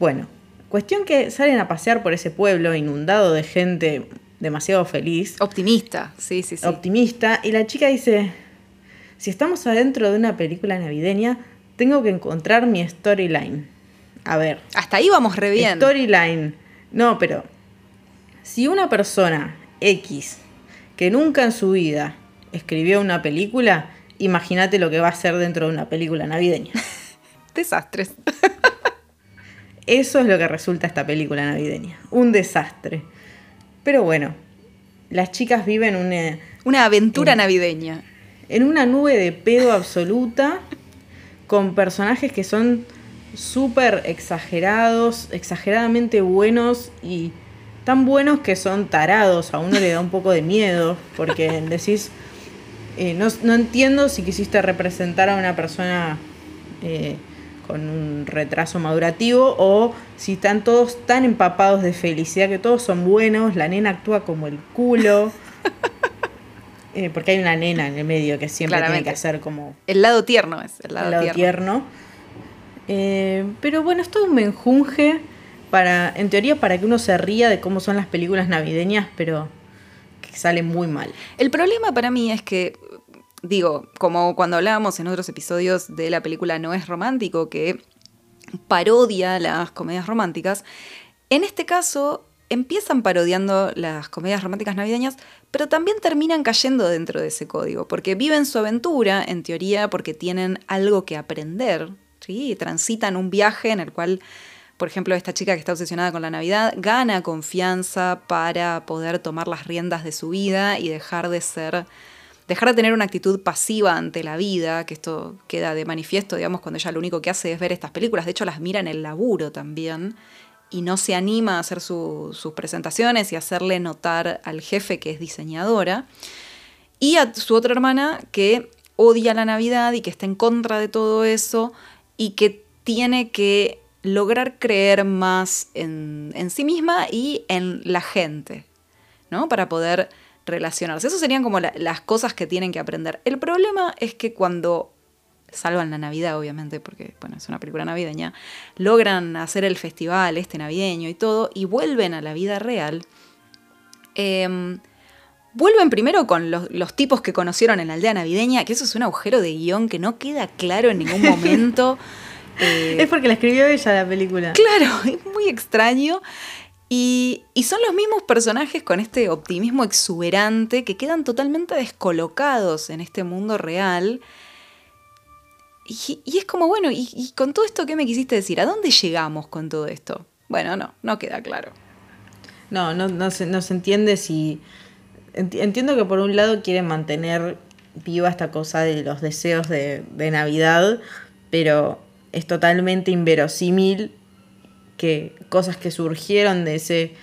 Bueno, 0.00 0.26
cuestión 0.68 1.04
que 1.04 1.30
salen 1.30 1.60
a 1.60 1.68
pasear 1.68 2.02
por 2.02 2.12
ese 2.12 2.30
pueblo 2.32 2.74
inundado 2.74 3.32
de 3.32 3.44
gente 3.44 4.08
demasiado 4.40 4.84
feliz, 4.84 5.36
Optimista, 5.40 6.12
sí, 6.18 6.42
sí, 6.42 6.56
sí. 6.56 6.66
optimista, 6.66 7.40
y 7.44 7.52
la 7.52 7.66
chica 7.66 7.86
dice: 7.86 8.32
Si 9.18 9.30
estamos 9.30 9.66
adentro 9.66 10.10
de 10.10 10.16
una 10.16 10.36
película 10.36 10.78
navideña, 10.78 11.38
tengo 11.76 12.02
que 12.04 12.08
encontrar 12.08 12.66
mi 12.66 12.88
storyline. 12.88 13.68
A 14.24 14.36
ver, 14.36 14.60
Hasta 14.74 14.98
ahí 14.98 15.08
vamos 15.08 15.36
re 15.36 15.50
bien. 15.50 15.76
Storyline. 15.76 16.54
No, 16.92 17.18
pero 17.18 17.44
si 18.44 18.68
una 18.68 18.88
persona 18.88 19.56
X 19.80 20.38
que 20.96 21.10
nunca 21.10 21.42
en 21.44 21.52
su 21.52 21.72
vida 21.72 22.14
escribió 22.52 23.00
una 23.00 23.20
película, 23.20 23.90
imagínate 24.18 24.78
lo 24.78 24.88
que 24.88 25.00
va 25.00 25.08
a 25.08 25.14
ser 25.14 25.36
dentro 25.36 25.66
de 25.66 25.72
una 25.72 25.88
película 25.88 26.26
navideña. 26.26 26.72
Desastres. 27.54 28.12
Eso 29.86 30.20
es 30.20 30.26
lo 30.26 30.38
que 30.38 30.46
resulta 30.46 30.86
esta 30.86 31.06
película 31.06 31.44
navideña. 31.44 31.98
Un 32.10 32.30
desastre. 32.30 33.02
Pero 33.82 34.04
bueno, 34.04 34.34
las 35.10 35.32
chicas 35.32 35.66
viven 35.66 35.96
una, 35.96 36.38
Una 36.64 36.84
aventura 36.84 37.34
navideña. 37.34 38.04
En 38.48 38.62
una 38.62 38.86
nube 38.86 39.16
de 39.16 39.32
pedo 39.32 39.72
absoluta 39.72 40.60
con 41.46 41.74
personajes 41.74 42.32
que 42.32 42.44
son 42.44 42.84
súper 43.34 44.02
exagerados, 44.06 45.28
exageradamente 45.32 46.20
buenos 46.20 46.90
y 47.02 47.32
tan 47.84 48.04
buenos 48.04 48.40
que 48.40 48.56
son 48.56 48.86
tarados. 48.88 49.54
A 49.54 49.58
uno 49.58 49.78
le 49.78 49.90
da 49.90 50.00
un 50.00 50.10
poco 50.10 50.30
de 50.30 50.42
miedo 50.42 50.96
porque 51.16 51.60
decís, 51.62 52.10
eh, 52.96 53.14
no, 53.14 53.28
no 53.42 53.54
entiendo 53.54 54.08
si 54.08 54.22
quisiste 54.22 54.60
representar 54.60 55.28
a 55.28 55.36
una 55.36 55.56
persona 55.56 56.18
eh, 56.82 57.16
con 57.66 57.88
un 57.88 58.24
retraso 58.26 58.78
madurativo 58.78 59.54
o 59.58 59.94
si 60.16 60.32
están 60.32 60.64
todos 60.64 61.06
tan 61.06 61.24
empapados 61.24 61.82
de 61.82 61.92
felicidad 61.92 62.48
que 62.48 62.58
todos 62.58 62.82
son 62.82 63.04
buenos, 63.04 63.56
la 63.56 63.68
nena 63.68 63.90
actúa 63.90 64.24
como 64.24 64.46
el 64.46 64.58
culo. 64.72 65.30
Eh, 66.98 67.10
porque 67.10 67.30
hay 67.30 67.38
una 67.38 67.54
nena 67.54 67.86
en 67.86 67.96
el 67.96 68.04
medio 68.04 68.40
que 68.40 68.48
siempre 68.48 68.82
tiene 68.82 69.04
que 69.04 69.10
hacer 69.10 69.38
como 69.38 69.76
El 69.86 70.02
lado 70.02 70.24
tierno 70.24 70.60
es 70.60 70.80
el 70.80 70.94
lado, 70.94 71.06
el 71.06 71.10
lado 71.12 71.22
tierno. 71.22 71.34
tierno. 71.36 71.84
Eh, 72.88 73.46
pero 73.60 73.84
bueno, 73.84 74.02
es 74.02 74.10
todo 74.10 74.24
un 74.24 74.34
menjunje 74.34 75.20
para, 75.70 76.12
en 76.16 76.28
teoría, 76.28 76.56
para 76.56 76.76
que 76.76 76.86
uno 76.86 76.98
se 76.98 77.16
ría 77.16 77.48
de 77.48 77.60
cómo 77.60 77.78
son 77.78 77.94
las 77.94 78.06
películas 78.06 78.48
navideñas, 78.48 79.06
pero 79.16 79.48
que 80.20 80.36
sale 80.36 80.64
muy 80.64 80.88
mal. 80.88 81.12
El 81.36 81.52
problema 81.52 81.92
para 81.92 82.10
mí 82.10 82.32
es 82.32 82.42
que, 82.42 82.76
digo, 83.42 83.86
como 84.00 84.34
cuando 84.34 84.56
hablábamos 84.56 84.98
en 84.98 85.06
otros 85.06 85.28
episodios 85.28 85.94
de 85.94 86.10
la 86.10 86.20
película 86.20 86.58
No 86.58 86.74
es 86.74 86.88
romántico, 86.88 87.48
que 87.48 87.80
parodia 88.66 89.38
las 89.38 89.70
comedias 89.70 90.08
románticas, 90.08 90.64
en 91.30 91.44
este 91.44 91.64
caso 91.64 92.27
empiezan 92.50 93.02
parodiando 93.02 93.72
las 93.74 94.08
comedias 94.08 94.42
románticas 94.42 94.76
navideñas, 94.76 95.16
pero 95.50 95.68
también 95.68 95.98
terminan 96.00 96.42
cayendo 96.42 96.88
dentro 96.88 97.20
de 97.20 97.28
ese 97.28 97.46
código, 97.46 97.88
porque 97.88 98.14
viven 98.14 98.46
su 98.46 98.58
aventura, 98.58 99.22
en 99.26 99.42
teoría, 99.42 99.90
porque 99.90 100.14
tienen 100.14 100.60
algo 100.66 101.04
que 101.04 101.16
aprender, 101.16 101.90
¿sí? 102.20 102.56
transitan 102.58 103.16
un 103.16 103.30
viaje 103.30 103.70
en 103.70 103.80
el 103.80 103.92
cual 103.92 104.20
por 104.78 104.86
ejemplo, 104.86 105.16
esta 105.16 105.34
chica 105.34 105.54
que 105.54 105.58
está 105.58 105.72
obsesionada 105.72 106.12
con 106.12 106.22
la 106.22 106.30
Navidad 106.30 106.72
gana 106.76 107.20
confianza 107.22 108.22
para 108.28 108.86
poder 108.86 109.18
tomar 109.18 109.48
las 109.48 109.66
riendas 109.66 110.04
de 110.04 110.12
su 110.12 110.28
vida 110.28 110.78
y 110.78 110.88
dejar 110.88 111.30
de 111.30 111.40
ser, 111.40 111.84
dejar 112.46 112.68
de 112.68 112.74
tener 112.76 112.92
una 112.92 113.04
actitud 113.04 113.42
pasiva 113.42 113.96
ante 113.96 114.22
la 114.22 114.36
vida, 114.36 114.86
que 114.86 114.94
esto 114.94 115.36
queda 115.48 115.74
de 115.74 115.84
manifiesto, 115.84 116.36
digamos, 116.36 116.60
cuando 116.60 116.76
ella 116.76 116.92
lo 116.92 117.00
único 117.00 117.20
que 117.20 117.28
hace 117.28 117.50
es 117.50 117.58
ver 117.58 117.72
estas 117.72 117.90
películas. 117.90 118.24
De 118.24 118.30
hecho, 118.30 118.44
las 118.44 118.60
mira 118.60 118.78
en 118.78 118.86
el 118.86 119.02
laburo 119.02 119.50
también 119.50 120.14
y 120.70 120.82
no 120.82 120.96
se 120.96 121.14
anima 121.14 121.56
a 121.56 121.60
hacer 121.60 121.80
su- 121.80 122.30
sus 122.32 122.52
presentaciones 122.52 123.32
y 123.32 123.36
hacerle 123.36 123.80
notar 123.80 124.40
al 124.44 124.60
jefe 124.60 124.98
que 124.98 125.10
es 125.10 125.20
diseñadora. 125.20 126.06
Y 127.00 127.16
a 127.16 127.32
su 127.34 127.54
otra 127.54 127.72
hermana 127.72 128.20
que 128.32 128.70
odia 128.96 129.32
la 129.34 129.44
Navidad 129.44 129.92
y 129.92 130.00
que 130.00 130.10
está 130.10 130.26
en 130.26 130.34
contra 130.34 130.78
de 130.80 130.88
todo 130.88 131.24
eso 131.24 131.72
y 132.16 132.30
que 132.30 132.64
tiene 132.84 133.30
que 133.30 133.80
lograr 134.02 134.58
creer 134.58 135.04
más 135.04 135.68
en, 135.74 136.32
sí 136.50 136.64
misma 136.64 137.06
y 137.10 137.44
en 137.48 137.80
la 137.84 138.00
gente, 138.00 138.64
¿no? 139.30 139.48
Para 139.48 139.68
poder 139.68 140.08
relacionarse. 140.46 141.06
Esas 141.06 141.20
serían 141.20 141.42
como 141.42 141.60
la- 141.60 141.72
las 141.76 142.00
cosas 142.00 142.32
que 142.34 142.46
tienen 142.46 142.72
que 142.72 142.78
aprender. 142.78 143.20
El 143.24 143.38
problema 143.38 143.94
es 143.98 144.14
que 144.14 144.32
cuando 144.34 144.92
salvan 145.52 145.90
la 145.90 145.98
Navidad, 145.98 146.38
obviamente, 146.38 146.80
porque 146.80 147.14
bueno, 147.20 147.36
es 147.36 147.48
una 147.48 147.58
película 147.60 147.84
navideña, 147.84 148.32
logran 148.76 149.36
hacer 149.36 149.64
el 149.64 149.76
festival 149.76 150.36
este 150.36 150.58
navideño 150.58 151.08
y 151.08 151.14
todo, 151.14 151.50
y 151.54 151.64
vuelven 151.64 152.14
a 152.14 152.20
la 152.20 152.34
vida 152.34 152.58
real, 152.58 153.04
em, 154.14 154.80
vuelven 155.54 155.90
primero 155.90 156.26
con 156.26 156.50
los, 156.50 156.70
los 156.70 156.94
tipos 156.94 157.20
que 157.20 157.32
conocieron 157.32 157.80
en 157.80 157.88
la 157.88 157.94
aldea 157.94 158.14
navideña, 158.14 158.64
que 158.64 158.72
eso 158.72 158.84
es 158.84 158.94
un 158.94 159.02
agujero 159.02 159.40
de 159.40 159.52
guion 159.54 159.88
que 159.88 159.98
no 159.98 160.18
queda 160.18 160.46
claro 160.46 160.90
en 160.90 160.98
ningún 160.98 161.22
momento. 161.22 161.98
Eh, 162.60 162.96
Es 163.00 163.08
porque 163.08 163.28
la 163.28 163.34
escribió 163.34 163.66
ella 163.66 163.92
la 163.92 164.08
película. 164.08 164.52
Claro, 164.52 164.92
es 165.04 165.24
muy 165.26 165.48
extraño. 165.48 166.22
Y, 166.90 167.44
y 167.52 167.64
son 167.64 167.80
los 167.86 167.94
mismos 167.94 168.22
personajes 168.22 168.82
con 168.82 168.98
este 168.98 169.28
optimismo 169.28 169.84
exuberante 169.84 170.84
que 170.84 170.96
quedan 170.96 171.22
totalmente 171.22 171.74
descolocados 171.74 172.88
en 172.88 173.02
este 173.02 173.24
mundo 173.24 173.58
real. 173.58 174.22
Y, 175.88 176.20
es 176.38 176.44
como, 176.44 176.68
bueno, 176.68 176.90
y, 176.92 177.32
con 177.34 177.54
todo 177.54 177.64
esto, 177.64 177.86
¿qué 177.86 177.96
me 177.96 178.04
quisiste 178.04 178.34
decir? 178.34 178.60
¿A 178.60 178.66
dónde 178.66 178.90
llegamos 178.90 179.46
con 179.46 179.70
todo 179.70 179.86
esto? 179.86 180.26
Bueno, 180.48 180.76
no, 180.76 180.92
no 181.02 181.18
queda 181.18 181.42
claro. 181.42 181.72
No, 182.70 182.92
no, 182.94 183.08
no, 183.08 183.30
se, 183.30 183.46
no 183.46 183.62
se 183.62 183.72
entiende 183.72 184.18
si... 184.18 184.60
enti- 185.34 185.60
Entiendo 185.60 185.96
que 185.96 186.04
por 186.04 186.18
un 186.18 186.36
lado 186.36 186.62
quieren 186.62 186.86
mantener 186.86 187.56
viva 188.04 188.28
esta 188.28 188.50
cosa 188.50 188.80
de 188.82 189.02
los 189.02 189.22
deseos 189.22 189.68
de, 189.68 190.04
de 190.10 190.30
Navidad, 190.30 191.00
pero 191.50 191.98
es 192.32 192.46
totalmente 192.46 193.10
inverosímil 193.10 194.12
que 194.98 195.34
cosas 195.48 195.78
que 195.78 195.90
surgieron 195.90 196.66
de 196.66 196.74
ese, 196.74 197.14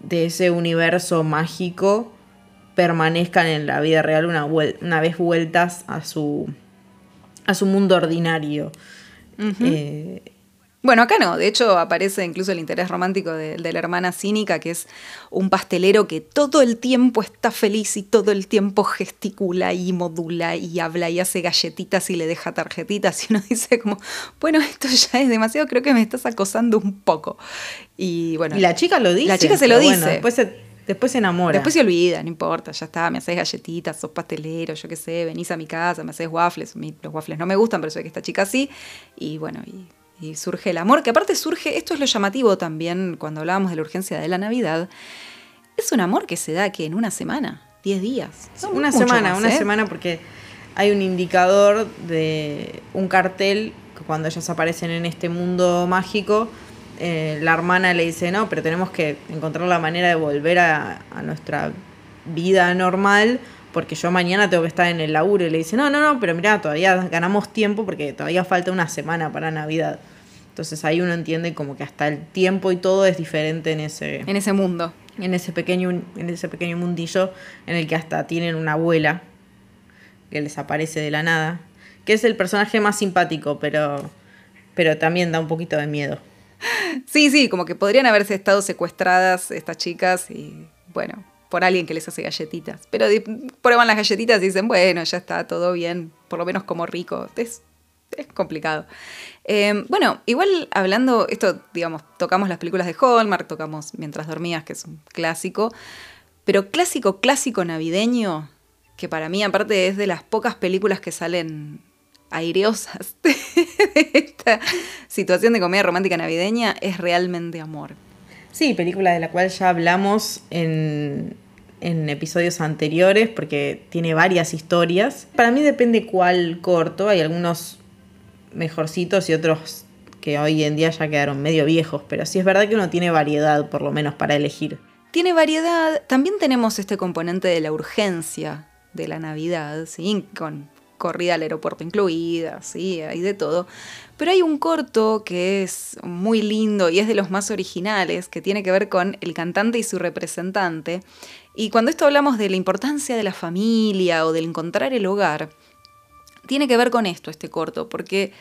de 0.00 0.26
ese 0.26 0.52
universo 0.52 1.24
mágico 1.24 2.12
permanezcan 2.76 3.46
en 3.48 3.66
la 3.66 3.80
vida 3.80 4.02
real 4.02 4.26
una, 4.26 4.44
una 4.44 5.00
vez 5.00 5.18
vueltas 5.18 5.84
a 5.88 6.04
su, 6.04 6.46
a 7.46 7.54
su 7.54 7.66
mundo 7.66 7.96
ordinario. 7.96 8.72
Eh, 9.38 10.22
Bueno, 10.82 11.02
acá 11.02 11.16
no, 11.18 11.36
de 11.36 11.48
hecho 11.48 11.78
aparece 11.78 12.24
incluso 12.24 12.52
el 12.52 12.60
interés 12.60 12.88
romántico 12.88 13.32
de, 13.32 13.56
de 13.56 13.72
la 13.72 13.80
hermana 13.80 14.12
cínica, 14.12 14.60
que 14.60 14.70
es 14.70 14.86
un 15.30 15.50
pastelero 15.50 16.06
que 16.06 16.20
todo 16.20 16.62
el 16.62 16.76
tiempo 16.76 17.22
está 17.22 17.50
feliz 17.50 17.96
y 17.96 18.04
todo 18.04 18.30
el 18.30 18.46
tiempo 18.46 18.84
gesticula 18.84 19.72
y 19.72 19.92
modula 19.92 20.54
y 20.54 20.78
habla 20.78 21.10
y 21.10 21.18
hace 21.18 21.40
galletitas 21.40 22.08
y 22.10 22.14
le 22.14 22.28
deja 22.28 22.54
tarjetitas 22.54 23.24
y 23.28 23.34
uno 23.34 23.42
dice 23.48 23.80
como, 23.80 23.98
bueno, 24.40 24.60
esto 24.60 24.86
ya 24.86 25.20
es 25.20 25.28
demasiado, 25.28 25.66
creo 25.66 25.82
que 25.82 25.92
me 25.92 26.02
estás 26.02 26.24
acosando 26.24 26.78
un 26.78 27.00
poco. 27.00 27.36
Y 27.96 28.36
bueno, 28.36 28.56
y 28.56 28.60
la 28.60 28.76
chica 28.76 29.00
lo 29.00 29.12
dice. 29.12 29.28
La 29.28 29.38
chica 29.38 29.56
se 29.56 29.66
lo 29.66 29.80
dice. 29.80 29.96
bueno, 29.96 30.06
después, 30.06 30.34
se, 30.34 30.65
después 30.86 31.12
se 31.12 31.18
enamora. 31.18 31.54
Después 31.54 31.74
se 31.74 31.80
olvida, 31.80 32.22
no 32.22 32.28
importa, 32.28 32.72
ya 32.72 32.86
está, 32.86 33.10
me 33.10 33.18
haces 33.18 33.36
galletitas, 33.36 33.98
sos 33.98 34.10
pastelero, 34.10 34.74
yo 34.74 34.88
qué 34.88 34.96
sé, 34.96 35.24
venís 35.24 35.50
a 35.50 35.56
mi 35.56 35.66
casa, 35.66 36.04
me 36.04 36.10
haces 36.10 36.28
waffles, 36.28 36.74
los 36.76 37.14
waffles 37.14 37.38
no 37.38 37.46
me 37.46 37.56
gustan, 37.56 37.80
pero 37.80 37.90
sé 37.90 38.02
que 38.02 38.08
esta 38.08 38.22
chica 38.22 38.46
sí, 38.46 38.70
y 39.16 39.38
bueno, 39.38 39.62
y, 39.66 39.86
y 40.26 40.34
surge 40.36 40.70
el 40.70 40.78
amor, 40.78 41.02
que 41.02 41.10
aparte 41.10 41.34
surge, 41.34 41.76
esto 41.76 41.94
es 41.94 42.00
lo 42.00 42.06
llamativo 42.06 42.56
también 42.56 43.16
cuando 43.18 43.40
hablábamos 43.40 43.70
de 43.70 43.76
la 43.76 43.82
urgencia 43.82 44.20
de 44.20 44.28
la 44.28 44.38
Navidad, 44.38 44.88
es 45.76 45.92
un 45.92 46.00
amor 46.00 46.26
que 46.26 46.36
se 46.36 46.52
da 46.52 46.70
que 46.70 46.86
en 46.86 46.94
una 46.94 47.10
semana, 47.10 47.62
10 47.82 48.00
días. 48.00 48.50
no 48.62 48.70
una 48.70 48.92
semana, 48.92 49.30
más, 49.30 49.38
una 49.38 49.54
¿eh? 49.54 49.58
semana 49.58 49.86
porque 49.86 50.20
hay 50.74 50.90
un 50.90 51.02
indicador 51.02 51.86
de 52.08 52.82
un 52.94 53.08
cartel 53.08 53.72
que 53.96 54.04
cuando 54.04 54.28
ellos 54.28 54.48
aparecen 54.50 54.90
en 54.90 55.06
este 55.06 55.28
mundo 55.28 55.86
mágico, 55.86 56.48
eh, 56.98 57.38
la 57.42 57.54
hermana 57.54 57.94
le 57.94 58.04
dice, 58.04 58.30
no, 58.30 58.48
pero 58.48 58.62
tenemos 58.62 58.90
que 58.90 59.16
encontrar 59.28 59.68
la 59.68 59.78
manera 59.78 60.08
de 60.08 60.14
volver 60.14 60.58
a, 60.58 61.02
a 61.14 61.22
nuestra 61.22 61.72
vida 62.24 62.74
normal 62.74 63.40
porque 63.72 63.94
yo 63.94 64.10
mañana 64.10 64.48
tengo 64.48 64.62
que 64.62 64.68
estar 64.68 64.86
en 64.86 65.00
el 65.02 65.12
laburo 65.12 65.44
y 65.44 65.50
le 65.50 65.58
dice, 65.58 65.76
no, 65.76 65.90
no, 65.90 66.00
no, 66.00 66.18
pero 66.18 66.34
mira, 66.34 66.62
todavía 66.62 66.96
ganamos 67.10 67.52
tiempo 67.52 67.84
porque 67.84 68.14
todavía 68.14 68.42
falta 68.42 68.72
una 68.72 68.88
semana 68.88 69.30
para 69.32 69.50
Navidad. 69.50 69.98
Entonces 70.48 70.82
ahí 70.86 71.02
uno 71.02 71.12
entiende 71.12 71.52
como 71.52 71.76
que 71.76 71.82
hasta 71.82 72.08
el 72.08 72.24
tiempo 72.24 72.72
y 72.72 72.76
todo 72.76 73.04
es 73.04 73.18
diferente 73.18 73.72
en 73.72 73.80
ese, 73.80 74.22
En 74.22 74.34
ese 74.34 74.54
mundo. 74.54 74.94
en 75.18 75.34
ese 75.34 75.52
pequeño 75.52 75.90
en 75.90 76.30
ese 76.30 76.48
pequeño 76.48 76.78
mundillo 76.78 77.34
en 77.66 77.76
el 77.76 77.86
que 77.86 77.94
hasta 77.94 78.26
tienen 78.26 78.54
una 78.54 78.72
abuela 78.72 79.20
que 80.30 80.40
les 80.40 80.56
aparece 80.56 81.00
de 81.00 81.10
la 81.10 81.22
nada 81.22 81.60
que 82.06 82.14
es 82.14 82.24
el 82.24 82.36
personaje 82.36 82.80
más 82.80 82.98
simpático 82.98 83.58
pero 83.58 84.10
pero 84.74 84.96
también 84.96 85.32
da 85.32 85.40
un 85.40 85.48
poquito 85.48 85.76
de 85.76 85.86
miedo 85.86 86.18
Sí, 87.06 87.30
sí, 87.30 87.48
como 87.48 87.64
que 87.64 87.74
podrían 87.74 88.06
haberse 88.06 88.34
estado 88.34 88.62
secuestradas 88.62 89.50
estas 89.50 89.76
chicas 89.76 90.30
y, 90.30 90.66
bueno, 90.92 91.24
por 91.48 91.64
alguien 91.64 91.86
que 91.86 91.94
les 91.94 92.06
hace 92.08 92.22
galletitas. 92.22 92.86
Pero 92.90 93.06
prueban 93.62 93.86
las 93.86 93.96
galletitas 93.96 94.42
y 94.42 94.46
dicen, 94.46 94.68
bueno, 94.68 95.02
ya 95.02 95.18
está 95.18 95.46
todo 95.46 95.72
bien, 95.72 96.12
por 96.28 96.38
lo 96.38 96.44
menos 96.44 96.64
como 96.64 96.86
rico. 96.86 97.28
Es, 97.36 97.62
es 98.16 98.26
complicado. 98.26 98.86
Eh, 99.44 99.84
bueno, 99.88 100.20
igual 100.26 100.68
hablando, 100.72 101.26
esto, 101.28 101.60
digamos, 101.72 102.02
tocamos 102.18 102.48
las 102.48 102.58
películas 102.58 102.86
de 102.86 102.96
Hallmark, 103.00 103.46
tocamos 103.46 103.92
Mientras 103.96 104.26
dormías, 104.26 104.64
que 104.64 104.72
es 104.72 104.84
un 104.84 105.00
clásico, 105.12 105.72
pero 106.44 106.70
clásico, 106.70 107.20
clásico 107.20 107.64
navideño, 107.64 108.48
que 108.96 109.08
para 109.08 109.28
mí 109.28 109.42
aparte 109.42 109.88
es 109.88 109.96
de 109.96 110.06
las 110.06 110.22
pocas 110.22 110.54
películas 110.54 111.00
que 111.00 111.12
salen 111.12 111.80
aireosas 112.30 113.16
de 113.22 113.36
esta 114.14 114.60
situación 115.08 115.52
de 115.52 115.60
comedia 115.60 115.82
romántica 115.82 116.16
navideña, 116.16 116.74
es 116.80 116.98
realmente 116.98 117.60
amor. 117.60 117.94
sí 118.52 118.74
película 118.74 119.12
de 119.12 119.20
la 119.20 119.30
cual 119.30 119.48
ya 119.48 119.68
hablamos 119.68 120.42
en 120.50 121.36
en 121.80 122.08
episodios 122.08 122.60
anteriores 122.60 123.28
porque 123.28 123.84
tiene 123.90 124.14
varias 124.14 124.54
historias 124.54 125.28
para 125.36 125.50
mí 125.50 125.62
depende 125.62 126.06
cuál 126.06 126.60
corto 126.60 127.08
hay 127.08 127.20
algunos 127.20 127.78
mejorcitos 128.54 129.28
y 129.28 129.34
otros 129.34 129.84
que 130.20 130.38
hoy 130.38 130.64
en 130.64 130.76
día 130.76 130.90
ya 130.90 131.08
quedaron 131.08 131.42
medio 131.42 131.64
viejos 131.64 132.02
pero 132.08 132.24
sí 132.24 132.38
es 132.38 132.44
verdad 132.44 132.68
que 132.68 132.74
uno 132.74 132.88
tiene 132.88 133.10
variedad 133.10 133.68
por 133.68 133.82
lo 133.82 133.92
menos 133.92 134.14
para 134.14 134.36
elegir 134.36 134.78
Tiene 135.10 135.32
variedad, 135.32 136.02
también 136.06 136.36
tenemos 136.40 136.78
este 136.78 136.96
componente 136.96 137.48
de 137.48 137.60
la 137.60 137.72
urgencia 137.72 138.68
de 138.92 139.08
la 139.08 139.18
Navidad, 139.18 139.86
¿sí? 139.86 140.26
Con 140.36 140.68
corrida 140.96 141.34
al 141.34 141.42
aeropuerto 141.42 141.84
incluida, 141.84 142.62
sí, 142.62 143.00
hay 143.02 143.20
de 143.20 143.34
todo. 143.34 143.66
Pero 144.16 144.30
hay 144.30 144.42
un 144.42 144.58
corto 144.58 145.22
que 145.24 145.62
es 145.62 145.96
muy 146.02 146.42
lindo 146.42 146.88
y 146.90 146.98
es 146.98 147.08
de 147.08 147.14
los 147.14 147.30
más 147.30 147.50
originales, 147.50 148.28
que 148.28 148.40
tiene 148.42 148.62
que 148.62 148.70
ver 148.72 148.88
con 148.88 149.16
el 149.20 149.34
cantante 149.34 149.78
y 149.78 149.82
su 149.82 149.98
representante. 149.98 151.02
Y 151.54 151.70
cuando 151.70 151.90
esto 151.90 152.04
hablamos 152.04 152.38
de 152.38 152.48
la 152.50 152.56
importancia 152.56 153.16
de 153.16 153.22
la 153.22 153.32
familia 153.32 154.26
o 154.26 154.32
del 154.32 154.44
encontrar 154.46 154.92
el 154.92 155.06
hogar, 155.06 155.50
tiene 156.46 156.68
que 156.68 156.76
ver 156.76 156.90
con 156.90 157.06
esto, 157.06 157.30
este 157.30 157.48
corto, 157.50 157.88
porque 157.88 158.32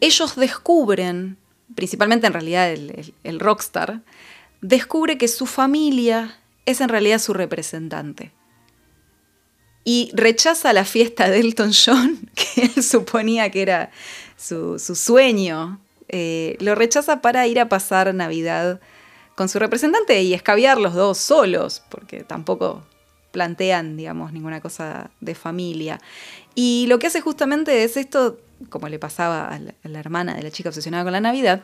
ellos 0.00 0.36
descubren, 0.36 1.36
principalmente 1.74 2.26
en 2.26 2.32
realidad 2.32 2.70
el, 2.70 2.90
el- 2.90 3.14
el 3.24 3.40
rockstar, 3.40 4.02
descubre 4.60 5.18
que 5.18 5.28
su 5.28 5.46
familia 5.46 6.38
es 6.66 6.80
en 6.80 6.88
realidad 6.88 7.18
su 7.18 7.32
representante. 7.32 8.30
Y 9.88 10.10
rechaza 10.12 10.74
la 10.74 10.84
fiesta 10.84 11.30
de 11.30 11.40
Elton 11.40 11.72
John, 11.72 12.18
que 12.34 12.64
él 12.64 12.82
suponía 12.82 13.50
que 13.50 13.62
era 13.62 13.90
su, 14.36 14.78
su 14.78 14.94
sueño. 14.94 15.80
Eh, 16.10 16.58
lo 16.60 16.74
rechaza 16.74 17.22
para 17.22 17.46
ir 17.46 17.58
a 17.58 17.70
pasar 17.70 18.14
Navidad 18.14 18.82
con 19.34 19.48
su 19.48 19.58
representante 19.58 20.20
y 20.20 20.34
escabiar 20.34 20.76
los 20.76 20.92
dos 20.92 21.16
solos, 21.16 21.82
porque 21.88 22.22
tampoco 22.22 22.82
plantean, 23.30 23.96
digamos, 23.96 24.34
ninguna 24.34 24.60
cosa 24.60 25.10
de 25.22 25.34
familia. 25.34 26.02
Y 26.54 26.84
lo 26.90 26.98
que 26.98 27.06
hace 27.06 27.22
justamente 27.22 27.82
es 27.82 27.96
esto, 27.96 28.38
como 28.68 28.90
le 28.90 28.98
pasaba 28.98 29.48
a 29.48 29.88
la 29.88 29.98
hermana 29.98 30.34
de 30.34 30.42
la 30.42 30.50
chica 30.50 30.68
obsesionada 30.68 31.04
con 31.04 31.14
la 31.14 31.22
Navidad, 31.22 31.62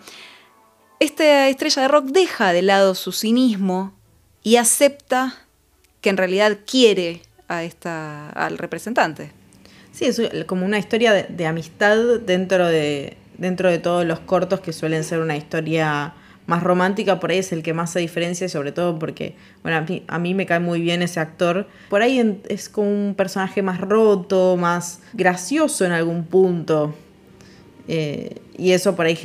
esta 0.98 1.50
estrella 1.50 1.82
de 1.82 1.88
rock 1.88 2.06
deja 2.06 2.54
de 2.54 2.62
lado 2.62 2.94
su 2.94 3.12
cinismo 3.12 3.92
y 4.42 4.56
acepta 4.56 5.44
que 6.00 6.08
en 6.08 6.16
realidad 6.16 6.60
quiere 6.64 7.20
a 7.48 7.62
esta, 7.62 8.30
al 8.30 8.59
representante. 8.59 9.30
Sí, 9.92 10.07
es 10.07 10.20
como 10.46 10.64
una 10.66 10.78
historia 10.78 11.12
de, 11.12 11.46
amistad 11.46 11.96
dentro 12.26 12.66
de, 12.66 13.16
dentro 13.38 13.70
de 13.70 13.78
todos 13.78 14.04
los 14.04 14.18
cortos 14.20 14.61
que 14.61 14.72
suelen 14.72 15.04
ser 15.04 15.20
una 15.20 15.37
historia 15.37 16.14
más 16.46 16.62
romántica. 16.62 17.20
Por 17.20 17.30
ahí 17.30 17.38
es 17.38 17.52
el 17.52 17.62
que 17.62 17.74
más 17.74 17.92
se 17.92 18.00
diferencia, 18.00 18.48
sobre 18.48 18.72
todo 18.72 18.98
porque, 18.98 19.37
bueno, 19.62 19.78
a 19.78 19.80
mí, 19.83 20.02
a 20.09 20.18
mí 20.18 20.35
me 20.35 20.46
cae 20.46 20.59
muy 20.59 20.80
bien 20.80 21.00
ese 21.02 21.20
actor. 21.20 21.68
Por 21.90 22.02
ahí 22.02 22.40
es 22.48 22.68
como 22.68 22.90
un 22.90 23.14
personaje 23.14 23.62
más 23.62 23.80
roto, 23.80 24.57
más 24.57 25.00
gracioso 25.12 25.85
en 25.85 25.92
algún 25.92 26.24
punto. 26.24 26.94
Eh, 27.87 28.37
y 28.59 28.72
eso 28.72 28.96
por 28.96 29.07
ahí 29.07 29.18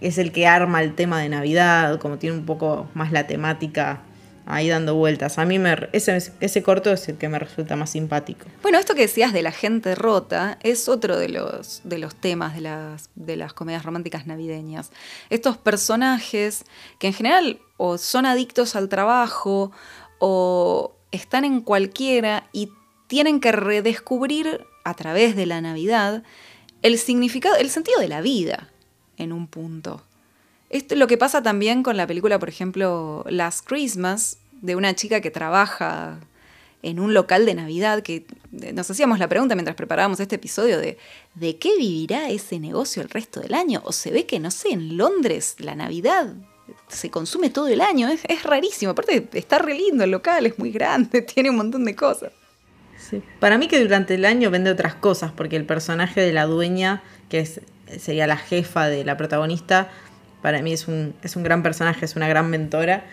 es 0.00 0.18
el 0.18 0.30
que 0.30 0.46
arma 0.46 0.82
el 0.82 0.94
tema 0.94 1.20
de 1.20 1.28
Navidad, 1.28 1.98
como 1.98 2.18
tiene 2.18 2.36
un 2.36 2.46
poco 2.46 2.88
más 2.94 3.10
la 3.10 3.26
temática 3.26 4.02
ahí 4.46 4.68
dando 4.68 4.94
vueltas. 4.94 5.38
A 5.38 5.44
mí 5.44 5.58
me, 5.58 5.76
ese, 5.92 6.32
ese 6.40 6.62
corto 6.62 6.92
es 6.92 7.08
el 7.08 7.18
que 7.18 7.28
me 7.28 7.38
resulta 7.38 7.76
más 7.76 7.90
simpático. 7.90 8.46
Bueno, 8.62 8.78
esto 8.78 8.94
que 8.94 9.02
decías 9.02 9.32
de 9.32 9.42
la 9.42 9.52
gente 9.52 9.94
rota 9.94 10.58
es 10.62 10.88
otro 10.88 11.18
de 11.18 11.28
los, 11.28 11.80
de 11.84 11.98
los 11.98 12.14
temas 12.14 12.54
de 12.54 12.62
las, 12.62 13.10
de 13.16 13.36
las 13.36 13.52
comedias 13.52 13.84
románticas 13.84 14.26
navideñas. 14.26 14.92
Estos 15.28 15.58
personajes 15.58 16.64
que 16.98 17.08
en 17.08 17.12
general 17.12 17.58
o 17.76 17.98
son 17.98 18.24
adictos 18.24 18.76
al 18.76 18.88
trabajo 18.88 19.72
o 20.18 20.96
están 21.10 21.44
en 21.44 21.60
cualquiera 21.60 22.48
y 22.52 22.70
tienen 23.08 23.40
que 23.40 23.52
redescubrir 23.52 24.64
a 24.84 24.94
través 24.94 25.36
de 25.36 25.46
la 25.46 25.60
Navidad 25.60 26.22
el 26.82 26.98
significado, 26.98 27.56
el 27.56 27.70
sentido 27.70 28.00
de 28.00 28.08
la 28.08 28.20
vida 28.20 28.70
en 29.16 29.32
un 29.32 29.48
punto. 29.48 30.02
Esto 30.70 30.94
es 30.94 30.98
lo 30.98 31.06
que 31.06 31.16
pasa 31.16 31.42
también 31.42 31.82
con 31.82 31.96
la 31.96 32.06
película, 32.06 32.38
por 32.38 32.48
ejemplo, 32.48 33.24
Last 33.28 33.66
Christmas, 33.66 34.38
de 34.62 34.76
una 34.76 34.94
chica 34.94 35.20
que 35.20 35.30
trabaja 35.30 36.18
en 36.82 37.00
un 37.00 37.14
local 37.14 37.46
de 37.46 37.54
Navidad, 37.54 38.02
que 38.02 38.26
eh, 38.62 38.72
nos 38.72 38.90
hacíamos 38.90 39.18
la 39.18 39.28
pregunta 39.28 39.54
mientras 39.54 39.76
preparábamos 39.76 40.20
este 40.20 40.36
episodio 40.36 40.78
de 40.78 40.98
¿de 41.34 41.56
qué 41.56 41.76
vivirá 41.76 42.28
ese 42.30 42.58
negocio 42.60 43.02
el 43.02 43.08
resto 43.08 43.40
del 43.40 43.54
año? 43.54 43.80
O 43.84 43.92
se 43.92 44.10
ve 44.10 44.26
que, 44.26 44.38
no 44.38 44.50
sé, 44.50 44.70
en 44.70 44.96
Londres 44.96 45.56
la 45.58 45.74
Navidad 45.74 46.34
se 46.88 47.10
consume 47.10 47.50
todo 47.50 47.68
el 47.68 47.80
año, 47.80 48.08
es, 48.08 48.20
es 48.28 48.42
rarísimo, 48.42 48.92
aparte 48.92 49.28
está 49.32 49.58
re 49.58 49.74
lindo 49.74 50.04
el 50.04 50.10
local, 50.10 50.46
es 50.46 50.58
muy 50.58 50.70
grande, 50.70 51.22
tiene 51.34 51.50
un 51.50 51.56
montón 51.56 51.84
de 51.84 51.94
cosas. 51.94 52.32
Para 53.40 53.58
mí 53.58 53.68
que 53.68 53.80
durante 53.80 54.14
el 54.14 54.24
año 54.24 54.50
vende 54.50 54.70
otras 54.70 54.94
cosas, 54.94 55.30
porque 55.30 55.56
el 55.56 55.64
personaje 55.64 56.20
de 56.20 56.32
la 56.32 56.46
dueña, 56.46 57.02
que 57.28 57.40
es, 57.40 57.60
sería 57.98 58.26
la 58.26 58.36
jefa 58.36 58.88
de 58.88 59.04
la 59.04 59.16
protagonista, 59.16 59.90
para 60.46 60.62
mí 60.62 60.72
es 60.72 60.86
un, 60.86 61.12
es 61.24 61.34
un 61.34 61.42
gran 61.42 61.64
personaje, 61.64 62.04
es 62.04 62.14
una 62.14 62.28
gran 62.28 62.48
mentora. 62.48 63.04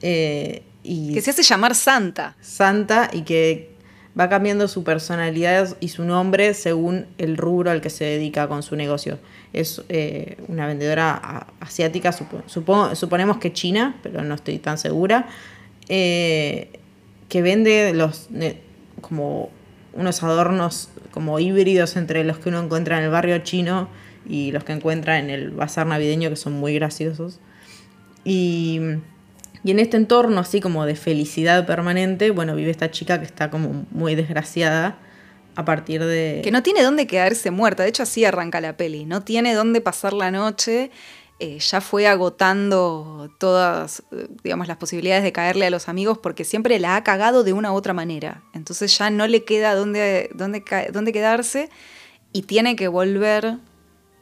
eh, 0.00 0.62
y 0.84 1.12
Que 1.12 1.20
se 1.20 1.30
hace 1.30 1.42
llamar 1.42 1.74
Santa. 1.74 2.36
Santa 2.40 3.10
y 3.12 3.22
que 3.22 3.72
va 4.16 4.28
cambiando 4.28 4.68
su 4.68 4.84
personalidad 4.84 5.76
y 5.80 5.88
su 5.88 6.04
nombre 6.04 6.54
según 6.54 7.06
el 7.18 7.36
rubro 7.36 7.72
al 7.72 7.80
que 7.80 7.90
se 7.90 8.04
dedica 8.04 8.46
con 8.46 8.62
su 8.62 8.76
negocio. 8.76 9.18
Es 9.52 9.82
eh, 9.88 10.36
una 10.46 10.68
vendedora 10.68 11.48
asiática, 11.58 12.12
suponemos 12.46 13.38
que 13.38 13.52
china, 13.52 13.96
pero 14.04 14.22
no 14.22 14.36
estoy 14.36 14.60
tan 14.60 14.78
segura, 14.78 15.26
eh, 15.88 16.78
que 17.28 17.42
vende 17.42 17.92
los 17.92 18.28
como 19.00 19.50
unos 19.94 20.22
adornos 20.22 20.90
como 21.10 21.40
híbridos 21.40 21.96
entre 21.96 22.22
los 22.22 22.38
que 22.38 22.50
uno 22.50 22.62
encuentra 22.62 22.98
en 22.98 23.04
el 23.06 23.10
barrio 23.10 23.38
chino 23.38 23.88
y 24.28 24.52
los 24.52 24.64
que 24.64 24.72
encuentra 24.72 25.18
en 25.18 25.30
el 25.30 25.50
bazar 25.50 25.86
navideño, 25.86 26.30
que 26.30 26.36
son 26.36 26.52
muy 26.54 26.74
graciosos. 26.74 27.40
Y 28.24 28.80
y 29.64 29.70
en 29.70 29.78
este 29.78 29.96
entorno 29.96 30.40
así 30.40 30.60
como 30.60 30.86
de 30.86 30.94
felicidad 30.94 31.66
permanente, 31.66 32.30
bueno, 32.30 32.54
vive 32.54 32.70
esta 32.70 32.90
chica 32.90 33.18
que 33.18 33.26
está 33.26 33.50
como 33.50 33.86
muy 33.90 34.14
desgraciada 34.14 34.98
a 35.56 35.64
partir 35.64 36.04
de... 36.04 36.40
Que 36.44 36.50
no 36.50 36.62
tiene 36.62 36.82
dónde 36.82 37.06
quedarse 37.06 37.50
muerta, 37.50 37.82
de 37.82 37.88
hecho 37.88 38.04
así 38.04 38.24
arranca 38.24 38.60
la 38.60 38.76
peli, 38.76 39.04
no 39.04 39.22
tiene 39.22 39.54
dónde 39.54 39.80
pasar 39.80 40.12
la 40.12 40.30
noche, 40.30 40.90
eh, 41.40 41.58
ya 41.58 41.80
fue 41.80 42.06
agotando 42.06 43.30
todas, 43.38 44.04
digamos, 44.44 44.68
las 44.68 44.76
posibilidades 44.76 45.24
de 45.24 45.32
caerle 45.32 45.66
a 45.66 45.70
los 45.70 45.88
amigos 45.88 46.18
porque 46.18 46.44
siempre 46.44 46.78
la 46.78 46.96
ha 46.96 47.02
cagado 47.02 47.42
de 47.42 47.52
una 47.52 47.72
u 47.72 47.74
otra 47.74 47.92
manera, 47.92 48.42
entonces 48.54 48.96
ya 48.96 49.10
no 49.10 49.26
le 49.26 49.44
queda 49.44 49.74
dónde, 49.74 50.30
dónde, 50.34 50.62
dónde 50.92 51.12
quedarse 51.12 51.70
y 52.32 52.42
tiene 52.42 52.76
que 52.76 52.86
volver 52.86 53.58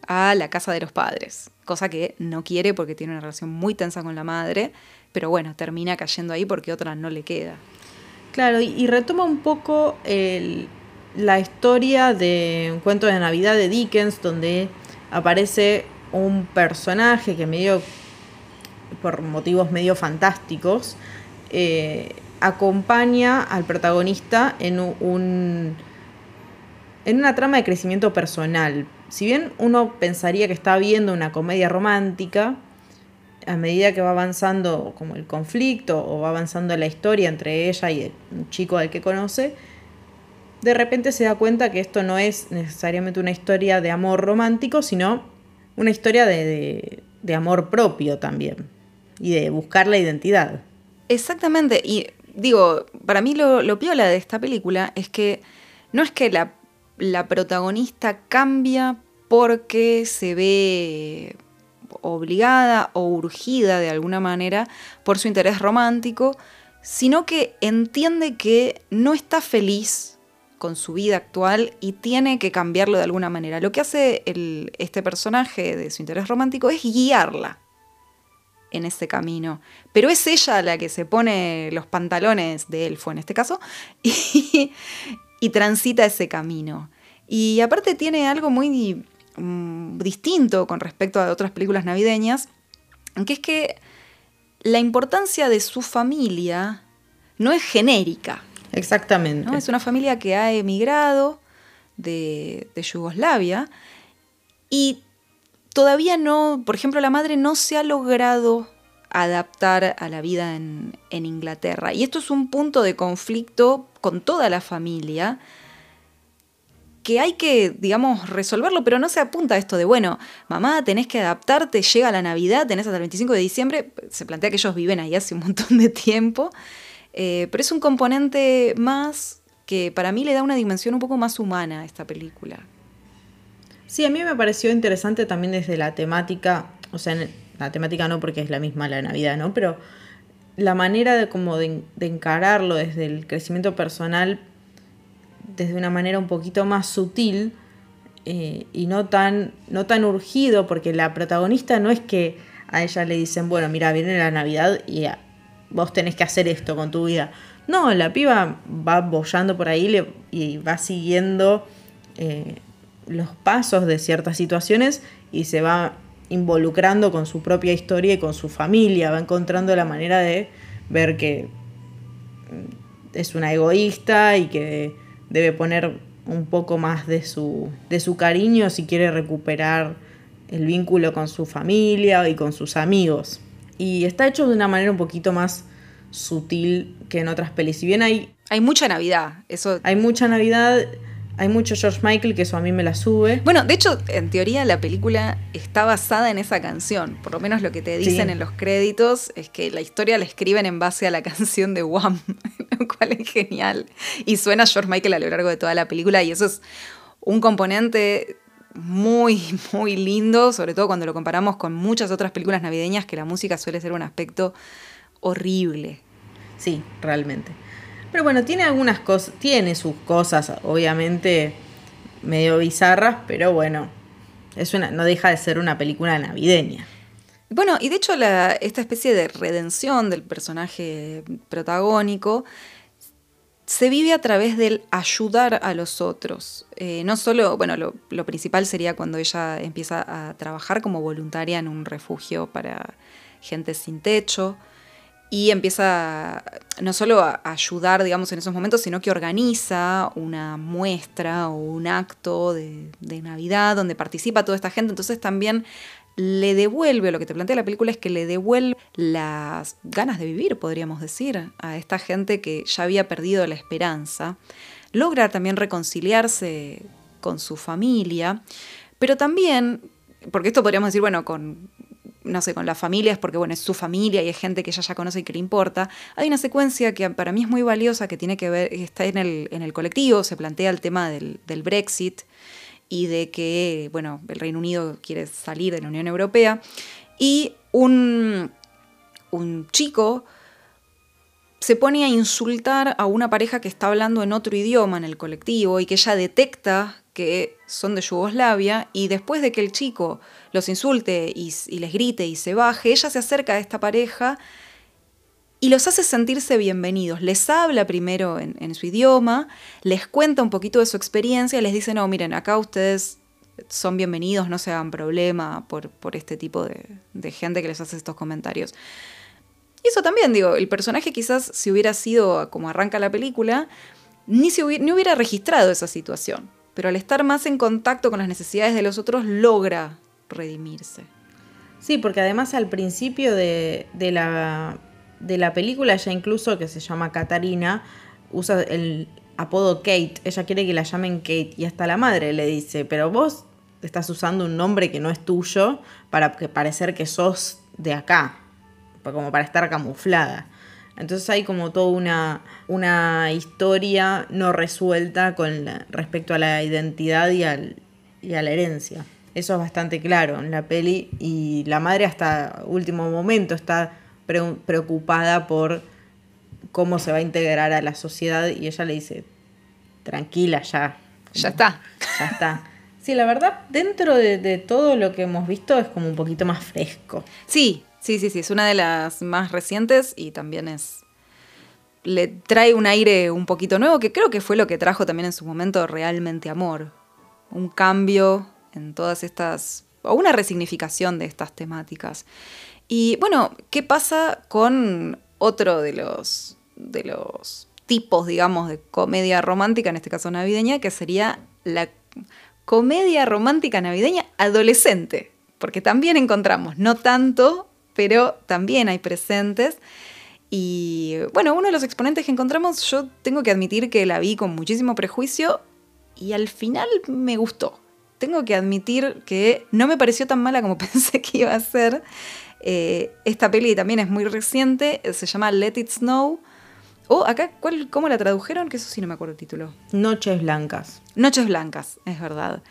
a 0.07 0.35
la 0.35 0.51
casa 0.51 0.73
de 0.73 0.81
los 0.81 0.93
padres, 0.93 1.51
cosa 1.65 1.89
que 1.89 2.15
no 2.19 2.45
quiere 2.45 2.75
porque 2.75 2.95
tiene 2.95 3.13
una 3.13 3.21
relación 3.21 3.51
muy 3.51 3.75
tensa 3.75 4.03
con 4.03 4.15
la 4.15 4.25
madre 4.25 4.73
pero 5.17 5.31
bueno, 5.31 5.55
termina 5.57 5.97
cayendo 5.97 6.35
ahí 6.35 6.45
porque 6.45 6.75
otra 6.75 6.95
no 6.95 7.09
le 7.09 7.23
queda. 7.23 7.55
Claro, 8.33 8.61
y, 8.61 8.87
retoma 8.87 9.25
un 9.25 9.39
poco 9.39 9.97
la 11.17 11.41
historia 11.41 12.13
de 12.13 12.69
un 12.75 12.81
cuento 12.81 13.07
de 13.07 13.19
Navidad 13.19 13.55
de 13.55 13.71
Dickens, 13.71 14.21
donde 14.21 14.69
aparece 15.11 15.87
un 16.13 16.45
personaje 16.45 17.35
que 17.35 17.47
medio, 17.47 17.81
por 19.01 19.23
motivos 19.23 19.73
medio 19.73 19.95
fantásticos, 19.97 20.99
eh, 21.49 22.15
acompaña 22.41 23.43
al 23.43 23.65
protagonista 23.65 24.55
en 24.59 24.81
un 24.81 25.77
en 27.07 27.17
una 27.17 27.35
trama 27.35 27.57
de 27.57 27.65
crecimiento 27.65 28.13
personal. 28.13 28.87
Si 29.17 29.25
bien 29.25 29.55
uno 29.57 29.95
pensaría 29.99 30.47
que 30.47 30.53
está 30.53 30.77
viendo 30.77 31.15
una 31.15 31.33
comedia 31.33 31.71
romántica, 31.71 32.57
a 33.47 33.57
medida 33.57 33.93
que 33.95 34.03
va 34.03 34.11
avanzando 34.11 34.93
como 34.99 35.17
el 35.17 35.27
conflicto 35.27 36.07
o 36.07 36.21
va 36.21 36.29
avanzando 36.29 36.77
la 36.77 36.85
historia 36.85 37.31
entre 37.31 37.71
ella 37.71 37.91
y 37.91 38.03
el 38.03 38.13
chico 38.51 38.77
al 38.77 38.91
que 38.91 39.01
conoce, 39.01 39.55
de 40.61 40.75
repente 40.75 41.13
se 41.13 41.25
da 41.25 41.35
cuenta 41.35 41.73
que 41.73 41.81
esto 41.81 42.03
no 42.03 42.19
es 42.19 42.51
necesariamente 42.51 43.19
una 43.19 43.31
historia 43.31 43.81
de 43.81 43.91
amor 43.91 44.21
romántico, 44.21 44.83
sino 44.83 45.23
una 45.77 45.89
historia 45.89 46.27
de, 46.27 47.03
amor 47.35 47.71
propio 47.71 48.19
también 48.19 48.69
y 49.19 49.33
de 49.33 49.49
buscar 49.49 49.87
la 49.87 49.97
identidad. 49.97 50.61
Exactamente, 51.09 51.81
y 51.83 52.09
digo, 52.35 52.85
para 53.07 53.23
mí 53.23 53.35
lo, 53.35 53.63
lo 53.63 53.79
piola 53.79 54.09
de 54.09 54.17
esta 54.17 54.39
película 54.39 54.93
es 54.95 55.09
que 55.09 55.41
no 55.93 56.03
es 56.03 56.11
que 56.11 56.31
la, 56.31 56.53
la 56.99 57.29
protagonista 57.29 58.19
cambia 58.29 58.99
porque 59.29 60.07
se 60.07 60.35
ve 60.35 61.37
obligada 62.01 62.91
o 62.93 63.09
urgida 63.09 63.81
de 63.81 63.91
alguna 63.91 64.21
manera 64.21 64.69
por 65.05 65.19
su 65.19 65.29
interés 65.29 65.59
romántico, 65.59 66.37
sino 66.83 67.27
que 67.27 67.57
entiende 67.61 68.37
que 68.37 68.83
no 68.91 69.15
está 69.15 69.41
feliz 69.41 70.19
con 70.59 70.77
su 70.77 70.95
vida 70.95 71.17
actual 71.17 71.75
y 71.81 71.93
tiene 71.93 72.39
que 72.39 72.53
cambiarlo 72.53 72.97
de 72.97 73.05
alguna 73.05 73.29
manera. 73.29 73.61
Lo 73.61 73.73
que 73.73 73.81
hace 73.81 74.23
este 74.79 75.03
personaje 75.03 75.77
de 75.77 75.91
su 75.91 76.03
interés 76.03 76.29
romántico 76.29 76.71
es 76.71 76.83
guiarla 76.83 77.59
en 78.71 78.85
ese 78.85 79.09
camino. 79.09 79.61
Pero 79.93 80.09
es 80.09 80.27
ella 80.27 80.63
la 80.63 80.79
que 80.79 80.89
se 80.89 81.05
pone 81.05 81.71
los 81.73 81.87
pantalones 81.87 82.69
de 82.69 82.87
elfo 82.87 83.11
en 83.11 83.19
este 83.19 83.35
caso 83.35 83.61
y, 84.03 84.73
y 85.41 85.51
transita 85.51 86.05
ese 86.05 86.29
camino. 86.29 86.91
Y 87.29 87.61
aparte 87.61 87.95
tiene 87.95 88.29
algo 88.29 88.51
muy 88.51 88.69
Mm, 89.37 89.99
distinto 89.99 90.67
con 90.67 90.81
respecto 90.81 91.21
a 91.21 91.31
otras 91.31 91.51
películas 91.51 91.85
navideñas, 91.85 92.49
que 93.27 93.35
es 93.35 93.39
que 93.39 93.77
la 94.63 94.79
importancia 94.79 95.49
de 95.49 95.61
su 95.61 95.83
familia 95.83 96.83
no 97.37 97.53
es 97.53 97.63
genérica. 97.63 98.43
Exactamente. 98.73 99.55
Es 99.57 99.69
una 99.69 99.79
familia 99.79 100.19
que 100.19 100.37
ha 100.37 100.53
emigrado 100.53 101.39
de, 101.99 102.69
Yugoslavia 102.77 103.69
y 104.71 105.03
todavía 105.75 106.17
no, 106.17 106.63
por 106.65 106.75
ejemplo, 106.75 107.01
la 107.01 107.11
madre 107.11 107.37
no 107.37 107.57
se 107.57 107.77
ha 107.77 107.83
logrado 107.83 108.69
adaptar 109.11 109.97
a 109.99 110.09
la 110.09 110.23
vida 110.23 110.57
en, 110.57 110.99
en 111.11 111.27
Inglaterra. 111.27 111.93
Y 111.93 112.03
esto 112.03 112.19
es 112.19 112.31
un 112.31 112.51
punto 112.51 112.83
de 112.83 112.97
conflicto 112.97 113.87
con 114.01 114.23
toda 114.23 114.49
la 114.49 114.61
familia, 114.61 115.39
que 117.07 117.21
hay 117.21 117.35
que, 117.35 117.71
digamos, 117.71 118.29
resolverlo, 118.29 118.83
pero 118.83 118.99
no 118.99 119.09
se 119.09 119.21
apunta 119.21 119.55
a 119.55 119.59
esto 119.59 119.77
de, 119.77 119.85
bueno, 119.85 120.19
mamá, 120.49 120.83
tenés 120.83 121.07
que 121.07 121.21
adaptarte, 121.21 121.81
llega 121.81 122.11
la 122.11 122.21
Navidad, 122.21 122.67
tenés 122.67 122.85
hasta 122.85 122.97
el 122.97 123.03
25 123.03 123.33
de 123.33 123.39
diciembre, 123.39 123.93
se 124.11 124.27
plantea 124.27 124.51
que 124.51 124.57
ellos 124.57 124.75
viven 124.75 124.99
ahí 124.99 125.15
hace 125.15 125.33
un 125.33 125.39
montón 125.47 125.79
de 125.79 125.89
tiempo, 125.89 126.51
eh, 127.13 127.47
pero 127.53 127.61
es 127.61 127.71
un 127.71 127.79
componente 127.79 128.75
más 128.77 129.41
que 129.67 129.93
para 129.95 130.11
mí 130.11 130.25
le 130.25 130.35
da 130.35 130.43
una 130.43 130.57
dimensión 130.57 130.95
un 130.95 131.01
poco 131.01 131.17
más 131.17 131.39
humana 131.39 131.83
a 131.83 131.85
esta 131.85 132.09
película. 132.09 132.59
Sí, 133.87 134.05
a 134.05 134.11
mí 134.11 134.25
me 134.25 134.35
pareció 134.35 134.73
interesante 134.73 135.27
también 135.27 135.53
desde 135.53 135.77
la 135.77 135.95
temática, 135.95 136.73
o 136.91 136.99
sea, 136.99 137.17
la 137.61 137.71
temática 137.71 138.09
no 138.09 138.19
porque 138.19 138.41
es 138.41 138.51
la 138.51 138.59
misma 138.59 138.89
la 138.89 139.01
Navidad, 139.01 139.37
¿no? 139.37 139.55
Pero 139.55 139.77
la 140.57 140.75
manera 140.75 141.15
de 141.15 141.29
como 141.29 141.57
de 141.57 141.85
encararlo 142.01 142.75
desde 142.75 143.07
el 143.07 143.29
crecimiento 143.29 143.77
personal 143.77 144.41
desde 145.57 145.75
una 145.75 145.91
manera 145.91 146.19
un 146.19 146.27
poquito 146.27 146.65
más 146.65 146.87
sutil 146.87 147.53
eh, 148.25 148.67
y 148.73 148.87
no 148.87 149.07
tan, 149.07 149.53
no 149.69 149.87
tan 149.87 150.05
urgido, 150.05 150.67
porque 150.67 150.93
la 150.93 151.15
protagonista 151.15 151.79
no 151.79 151.91
es 151.91 152.01
que 152.01 152.39
a 152.69 152.83
ella 152.83 153.05
le 153.05 153.17
dicen, 153.17 153.49
bueno, 153.49 153.69
mira, 153.69 153.93
viene 153.93 154.19
la 154.19 154.31
Navidad 154.31 154.81
y 154.87 155.07
vos 155.71 155.93
tenés 155.93 156.17
que 156.17 156.25
hacer 156.25 156.49
esto 156.49 156.75
con 156.75 156.91
tu 156.91 157.05
vida. 157.07 157.31
No, 157.69 157.93
la 157.95 158.13
piba 158.13 158.57
va 158.67 159.01
bollando 159.01 159.57
por 159.57 159.69
ahí 159.69 160.05
y 160.31 160.59
va 160.59 160.79
siguiendo 160.79 161.67
eh, 162.17 162.57
los 163.07 163.29
pasos 163.29 163.87
de 163.87 163.99
ciertas 163.99 164.37
situaciones 164.37 165.03
y 165.33 165.45
se 165.45 165.61
va 165.61 165.93
involucrando 166.29 167.13
con 167.13 167.27
su 167.27 167.43
propia 167.43 167.73
historia 167.73 168.15
y 168.15 168.19
con 168.19 168.35
su 168.35 168.49
familia, 168.49 169.11
va 169.11 169.19
encontrando 169.21 169.75
la 169.77 169.85
manera 169.85 170.19
de 170.19 170.49
ver 170.89 171.17
que 171.17 171.49
es 173.15 173.35
una 173.35 173.53
egoísta 173.53 174.37
y 174.37 174.47
que 174.47 175.06
debe 175.31 175.53
poner 175.53 175.99
un 176.27 176.47
poco 176.47 176.79
más 176.79 177.07
de 177.07 177.23
su, 177.23 177.69
de 177.89 178.01
su 178.01 178.17
cariño 178.17 178.71
si 178.71 178.87
quiere 178.87 179.11
recuperar 179.11 179.97
el 180.49 180.67
vínculo 180.67 181.13
con 181.13 181.29
su 181.29 181.47
familia 181.47 182.29
y 182.29 182.35
con 182.35 182.53
sus 182.53 182.77
amigos. 182.77 183.41
Y 183.79 184.05
está 184.05 184.27
hecho 184.27 184.47
de 184.49 184.55
una 184.55 184.69
manera 184.69 184.91
un 184.91 184.97
poquito 184.97 185.33
más 185.33 185.65
sutil 186.11 186.97
que 187.09 187.21
en 187.21 187.29
otras 187.29 187.51
pelis. 187.51 187.79
Si 187.79 187.87
bien 187.87 188.03
hay... 188.03 188.33
Hay 188.49 188.61
mucha 188.61 188.89
Navidad, 188.89 189.45
eso... 189.49 189.81
Hay 189.83 189.97
mucha 189.97 190.29
Navidad 190.29 190.87
hay 191.39 191.49
mucho 191.49 191.75
George 191.77 192.01
Michael 192.03 192.35
que 192.35 192.43
eso 192.43 192.57
a 192.57 192.61
mí 192.61 192.73
me 192.73 192.83
la 192.83 192.95
sube. 192.95 193.43
Bueno, 193.45 193.65
de 193.65 193.75
hecho, 193.75 193.99
en 194.09 194.31
teoría 194.31 194.65
la 194.65 194.81
película 194.81 195.39
está 195.53 195.85
basada 195.85 196.31
en 196.31 196.39
esa 196.39 196.63
canción. 196.63 197.19
Por 197.23 197.33
lo 197.33 197.41
menos 197.41 197.63
lo 197.63 197.73
que 197.73 197.83
te 197.83 197.99
dicen 197.99 198.31
en 198.31 198.39
los 198.39 198.53
créditos 198.53 199.33
es 199.37 199.51
que 199.51 199.71
la 199.71 199.81
historia 199.81 200.17
la 200.19 200.25
escriben 200.25 200.65
en 200.67 200.79
base 200.79 201.07
a 201.07 201.11
la 201.11 201.23
canción 201.25 201.75
de 201.75 201.83
Wham, 201.83 202.21
lo 202.79 202.89
cual 202.89 203.13
es 203.13 203.29
genial. 203.29 203.87
Y 204.25 204.39
suena 204.39 204.67
George 204.67 204.91
Michael 204.91 205.15
a 205.15 205.19
lo 205.19 205.29
largo 205.29 205.49
de 205.49 205.57
toda 205.57 205.75
la 205.75 205.89
película 205.89 206.23
y 206.23 206.31
eso 206.31 206.47
es 206.47 206.63
un 207.21 207.41
componente 207.41 208.37
muy, 208.75 209.43
muy 209.73 209.97
lindo, 209.97 210.53
sobre 210.53 210.75
todo 210.75 210.87
cuando 210.87 211.05
lo 211.05 211.13
comparamos 211.13 211.57
con 211.57 211.75
muchas 211.75 212.11
otras 212.11 212.31
películas 212.33 212.63
navideñas 212.63 213.05
que 213.05 213.17
la 213.17 213.25
música 213.25 213.59
suele 213.59 213.81
ser 213.81 213.93
un 213.93 214.03
aspecto 214.03 214.55
horrible. 215.21 216.01
Sí, 216.57 216.83
realmente. 217.03 217.53
Pero 218.13 218.25
bueno, 218.25 218.45
tiene 218.45 218.63
algunas 218.63 219.01
cosas, 219.01 219.35
tiene 219.39 219.75
sus 219.75 219.95
cosas, 220.07 220.53
obviamente, 220.63 221.55
medio 222.23 222.59
bizarras, 222.59 223.19
pero 223.27 223.53
bueno, 223.53 223.89
es 224.57 224.75
una, 224.75 224.91
no 224.91 225.05
deja 225.05 225.31
de 225.31 225.37
ser 225.37 225.59
una 225.59 225.79
película 225.79 226.19
navideña. 226.19 226.87
Bueno, 227.49 227.79
y 227.81 227.89
de 227.89 227.97
hecho 227.97 228.13
esta 228.15 228.81
especie 228.81 229.15
de 229.15 229.29
redención 229.29 230.11
del 230.11 230.23
personaje 230.23 231.23
protagónico 231.49 232.45
se 233.67 233.89
vive 233.89 234.13
a 234.13 234.21
través 234.21 234.57
del 234.57 234.83
ayudar 234.91 235.61
a 235.63 235.75
los 235.75 236.01
otros. 236.01 236.67
Eh, 236.77 237.03
no 237.05 237.17
solo, 237.17 237.57
bueno, 237.57 237.77
lo, 237.77 237.95
lo, 238.11 238.25
principal 238.25 238.65
sería 238.67 238.95
cuando 238.95 239.19
ella 239.19 239.61
empieza 239.61 240.05
a 240.29 240.35
trabajar 240.35 240.83
como 240.83 241.01
voluntaria 241.01 241.59
en 241.59 241.69
un 241.69 241.85
refugio 241.85 242.47
para 242.47 242.95
gente 243.41 243.75
sin 243.75 244.01
techo, 244.01 244.57
y 245.31 245.51
empieza 245.51 246.45
no 246.81 246.93
solo 246.93 247.21
a 247.21 247.41
ayudar, 247.45 248.05
digamos, 248.05 248.31
en 248.33 248.39
esos 248.39 248.55
momentos, 248.55 248.83
sino 248.83 249.01
que 249.01 249.11
organiza 249.11 250.13
una 250.15 250.57
muestra 250.57 251.49
o 251.49 251.57
un 251.57 251.87
acto 251.87 252.55
de, 252.55 252.91
de, 253.01 253.23
Navidad 253.23 253.77
donde 253.77 253.95
participa 253.95 254.45
toda 254.45 254.57
esta 254.57 254.71
gente. 254.71 254.93
Entonces 254.93 255.21
también 255.21 255.65
le 256.17 256.55
devuelve, 256.55 257.11
lo 257.11 257.19
que 257.19 257.27
te 257.27 257.35
plantea 257.35 257.57
la 257.57 257.65
película 257.65 257.91
es 257.91 257.99
que 257.99 258.09
le 258.09 258.25
devuelve 258.27 258.77
las 258.95 259.77
ganas 259.85 260.19
de 260.19 260.25
vivir, 260.25 260.59
podríamos 260.59 261.01
decir, 261.01 261.51
a 261.59 261.77
esta 261.77 261.99
gente 261.99 262.41
que 262.41 262.65
ya 262.67 262.85
había 262.85 263.07
perdido 263.07 263.47
la 263.47 263.55
esperanza. 263.55 264.37
Logra 264.93 265.29
también 265.29 265.57
reconciliarse 265.57 266.83
con 267.21 267.39
su 267.39 267.57
familia, 267.57 268.43
pero 268.99 269.17
también, 269.19 269.83
porque 270.31 270.49
esto 270.49 270.63
podríamos 270.63 270.89
decir, 270.89 271.03
bueno, 271.03 271.25
con 271.25 271.69
no 272.27 272.43
sé, 272.43 272.55
con 272.55 272.67
las 272.67 272.77
familias, 272.77 273.19
porque 273.19 273.39
bueno, 273.39 273.55
es 273.55 273.61
su 273.61 273.75
familia 273.75 274.23
y 274.23 274.29
es 274.29 274.37
gente 274.37 274.63
que 274.63 274.71
ella 274.71 274.83
ya 274.83 274.95
conoce 274.95 275.21
y 275.21 275.23
que 275.23 275.33
le 275.33 275.39
importa. 275.39 275.89
Hay 276.17 276.29
una 276.29 276.39
secuencia 276.39 276.95
que 276.95 277.09
para 277.11 277.33
mí 277.33 277.43
es 277.43 277.49
muy 277.49 277.63
valiosa, 277.63 278.09
que 278.09 278.17
tiene 278.17 278.37
que 278.37 278.51
ver, 278.51 278.73
está 278.75 279.05
en 279.05 279.19
el, 279.19 279.49
en 279.51 279.63
el 279.63 279.73
colectivo, 279.73 280.25
se 280.25 280.37
plantea 280.37 280.71
el 280.71 280.81
tema 280.81 281.09
del, 281.09 281.41
del 281.47 281.63
Brexit 281.63 282.23
y 282.89 283.07
de 283.07 283.31
que, 283.31 283.89
bueno, 283.93 284.21
el 284.29 284.39
Reino 284.39 284.59
Unido 284.59 284.99
quiere 285.03 285.27
salir 285.27 285.73
de 285.73 285.81
la 285.81 285.89
Unión 285.89 286.07
Europea. 286.07 286.61
Y 287.19 287.55
un, 287.73 288.53
un 289.31 289.69
chico 289.71 290.25
se 291.61 291.77
pone 291.77 292.05
a 292.05 292.09
insultar 292.09 292.95
a 292.99 293.07
una 293.07 293.31
pareja 293.31 293.61
que 293.61 293.69
está 293.69 293.89
hablando 293.89 294.23
en 294.23 294.33
otro 294.33 294.57
idioma 294.57 294.99
en 294.99 295.05
el 295.05 295.17
colectivo 295.17 295.81
y 295.81 295.87
que 295.87 295.95
ella 295.95 296.15
detecta 296.15 297.03
que 297.17 297.57
son 297.65 297.95
de 297.95 298.03
Yugoslavia 298.03 298.91
y 298.93 299.09
después 299.09 299.41
de 299.41 299.51
que 299.51 299.63
el 299.63 299.73
chico 299.73 300.21
los 300.53 300.69
insulte 300.69 301.33
y, 301.35 301.51
les 301.79 301.91
grite 301.91 302.27
y 302.27 302.37
se 302.37 302.53
baje, 302.53 302.91
ella 302.91 303.09
se 303.09 303.19
acerca 303.19 303.55
a 303.55 303.59
esta 303.59 303.81
pareja 303.81 304.39
y 305.59 305.71
los 305.71 305.87
hace 305.87 306.03
sentirse 306.03 306.59
bienvenidos. 306.59 307.23
Les 307.23 307.49
habla 307.49 307.87
primero 307.87 308.39
en, 308.39 308.75
su 308.75 308.85
idioma, 308.85 309.49
les 309.81 310.07
cuenta 310.07 310.43
un 310.43 310.51
poquito 310.51 310.79
de 310.79 310.85
su 310.85 310.99
experiencia, 310.99 311.63
les 311.63 311.73
dice, 311.73 311.95
no, 311.95 312.07
miren, 312.07 312.35
acá 312.35 312.59
ustedes 312.59 313.17
son 313.71 313.97
bienvenidos, 313.97 314.51
no 314.51 314.59
se 314.59 314.73
hagan 314.73 314.91
problema 314.91 315.67
por, 315.69 315.89
por 315.89 316.17
este 316.17 316.37
tipo 316.37 316.67
de, 316.67 317.31
gente 317.31 317.63
que 317.63 317.69
les 317.69 317.81
hace 317.81 317.97
estos 317.97 318.15
comentarios. 318.15 318.75
Y 319.83 319.89
eso 319.89 320.03
también, 320.03 320.35
digo, 320.35 320.57
el 320.57 320.69
personaje 320.69 321.15
quizás 321.15 321.51
si 321.55 321.71
hubiera 321.71 321.95
sido 321.95 322.51
como 322.51 322.69
arranca 322.69 322.99
la 322.99 323.11
película, 323.11 323.69
ni, 324.27 324.51
se 324.51 324.63
ni 324.81 324.93
hubiera 324.93 325.15
registrado 325.15 325.71
esa 325.71 325.87
situación 325.87 326.51
pero 326.77 326.91
al 326.91 326.97
estar 326.97 327.25
más 327.25 327.47
en 327.47 327.57
contacto 327.57 328.11
con 328.11 328.19
las 328.19 328.29
necesidades 328.29 328.75
de 328.75 328.83
los 328.83 328.99
otros 328.99 329.25
logra 329.25 329.99
redimirse. 330.29 331.05
Sí, 331.81 331.97
porque 331.97 332.21
además 332.21 332.53
al 332.53 332.69
principio 332.69 333.35
de, 333.35 333.87
la, 333.99 334.77
de 335.19 335.39
la 335.39 335.55
película, 335.55 335.97
ya 335.97 336.13
incluso 336.13 336.59
que 336.59 336.69
se 336.69 336.81
llama 336.81 337.13
Katarina, 337.13 337.83
usa 338.31 338.61
el 338.63 339.09
apodo 339.39 339.79
Kate, 339.79 340.17
ella 340.25 340.45
quiere 340.45 340.67
que 340.67 340.75
la 340.75 340.83
llamen 340.83 341.21
Kate 341.21 341.55
y 341.57 341.65
hasta 341.65 341.87
la 341.87 341.97
madre 341.97 342.35
le 342.35 342.45
dice, 342.45 342.85
pero 342.85 343.11
vos 343.11 343.47
estás 343.81 344.11
usando 344.11 344.45
un 344.45 344.59
nombre 344.59 344.91
que 344.91 345.01
no 345.01 345.09
es 345.09 345.25
tuyo 345.25 345.81
para 346.11 346.37
parecer 346.37 346.93
que 346.93 347.07
sos 347.07 347.61
de 347.79 347.95
acá, 347.95 348.37
como 349.03 349.33
para 349.33 349.45
estar 349.45 349.71
camuflada. 349.71 350.47
Entonces 350.97 351.29
hay 351.29 351.45
como 351.45 351.73
toda 351.73 351.89
una, 351.89 352.41
una 352.69 353.31
historia 353.33 354.27
no 354.31 354.53
resuelta 354.53 355.35
con 355.35 355.67
respecto 355.91 356.35
a 356.35 356.39
la 356.39 356.63
identidad 356.63 357.31
y, 357.31 357.45
al, 357.45 357.77
y 358.23 358.35
a 358.35 358.43
la 358.43 358.51
herencia. 358.51 359.05
Eso 359.35 359.53
es 359.53 359.59
bastante 359.59 360.01
claro 360.01 360.39
en 360.39 360.51
la 360.51 360.63
peli 360.63 361.11
y 361.19 361.65
la 361.67 361.79
madre 361.81 362.07
hasta 362.07 362.63
último 362.65 363.11
momento 363.11 363.55
está 363.55 363.93
preocupada 364.27 365.47
por 365.47 365.83
cómo 366.73 366.99
se 366.99 367.13
va 367.13 367.19
a 367.19 367.21
integrar 367.21 367.73
a 367.73 367.83
la 367.83 367.95
sociedad 367.95 368.49
y 368.49 368.67
ella 368.67 368.85
le 368.87 368.95
dice, 368.95 369.25
tranquila 370.03 370.63
ya. 370.63 370.97
Ya 371.35 371.51
está. 371.51 371.81
Ya 372.19 372.27
está. 372.27 372.63
Sí, 373.03 373.15
la 373.15 373.27
verdad, 373.27 373.61
dentro 373.69 374.17
de, 374.17 374.39
de, 374.39 374.59
todo 374.59 374.97
lo 374.97 375.13
que 375.13 375.23
hemos 375.23 375.47
visto 375.47 375.79
es 375.79 375.87
como 375.89 376.09
un 376.09 376.17
poquito 376.17 376.45
más 376.45 376.65
fresco. 376.65 377.23
Sí, 377.47 377.85
Sí, 378.07 378.21
sí, 378.21 378.31
sí, 378.31 378.39
es 378.39 378.51
una 378.51 378.69
de 378.69 378.75
las 378.75 379.21
más 379.21 379.51
recientes 379.51 380.15
y 380.17 380.31
también 380.31 380.69
es... 380.69 381.01
Le 382.05 382.29
trae 382.29 382.73
un 382.73 382.87
aire 382.87 383.33
un 383.33 383.47
poquito 383.47 383.81
nuevo, 383.81 383.99
que 383.99 384.13
creo 384.13 384.31
que 384.31 384.41
fue 384.41 384.55
lo 384.55 384.69
que 384.69 384.79
trajo 384.79 385.05
también 385.05 385.27
en 385.27 385.33
su 385.33 385.45
momento 385.45 385.89
realmente 385.89 386.49
amor. 386.49 386.93
Un 387.51 387.69
cambio 387.69 388.47
en 388.75 388.95
todas 388.95 389.25
estas... 389.25 389.87
o 390.03 390.15
una 390.15 390.31
resignificación 390.31 391.19
de 391.19 391.25
estas 391.25 391.53
temáticas. 391.53 392.27
Y 392.87 393.17
bueno, 393.17 393.57
¿qué 393.71 393.83
pasa 393.83 394.45
con 394.47 395.19
otro 395.39 395.81
de 395.83 395.95
los, 395.95 396.59
de 396.77 397.03
los 397.03 397.67
tipos, 397.87 398.29
digamos, 398.29 398.69
de 398.69 398.79
comedia 398.79 399.43
romántica, 399.43 399.91
en 399.91 399.97
este 399.97 400.11
caso 400.11 400.31
navideña, 400.31 400.79
que 400.79 400.93
sería 400.93 401.41
la 401.65 401.89
comedia 402.67 403.25
romántica 403.25 403.81
navideña 403.81 404.27
adolescente? 404.39 405.33
Porque 405.59 405.81
también 405.81 406.17
encontramos, 406.17 406.79
no 406.79 406.95
tanto 406.95 407.66
pero 407.97 408.35
también 408.47 408.89
hay 408.89 408.99
presentes. 408.99 409.79
Y 410.51 411.17
bueno, 411.33 411.55
uno 411.55 411.67
de 411.67 411.73
los 411.73 411.83
exponentes 411.83 412.25
que 412.25 412.33
encontramos, 412.33 412.83
yo 412.89 413.09
tengo 413.23 413.43
que 413.43 413.51
admitir 413.51 413.91
que 413.91 414.07
la 414.07 414.21
vi 414.21 414.37
con 414.37 414.55
muchísimo 414.55 414.95
prejuicio 414.95 415.61
y 416.15 416.33
al 416.33 416.49
final 416.49 416.89
me 417.09 417.37
gustó. 417.37 417.81
Tengo 418.19 418.45
que 418.45 418.55
admitir 418.55 419.23
que 419.27 419.67
no 419.73 419.87
me 419.87 419.99
pareció 419.99 420.27
tan 420.27 420.43
mala 420.43 420.63
como 420.63 420.79
pensé 420.79 421.21
que 421.21 421.39
iba 421.39 421.55
a 421.55 421.61
ser. 421.61 422.03
Eh, 422.61 423.13
esta 423.25 423.51
peli 423.51 423.75
también 423.75 423.99
es 423.99 424.09
muy 424.09 424.25
reciente, 424.25 425.01
se 425.13 425.27
llama 425.27 425.51
Let 425.51 425.75
It 425.77 425.89
Snow. 425.89 426.41
O 427.09 427.25
acá, 427.25 427.53
¿cuál, 427.61 427.89
¿cómo 427.89 428.09
la 428.09 428.19
tradujeron? 428.19 428.69
Que 428.69 428.79
eso 428.79 428.89
sí 428.89 429.01
no 429.01 429.07
me 429.07 429.15
acuerdo 429.15 429.33
el 429.33 429.39
título. 429.39 429.73
Noches 429.93 430.43
Blancas. 430.43 431.03
Noches 431.15 431.47
Blancas, 431.47 432.01
es 432.05 432.21
verdad. 432.21 432.63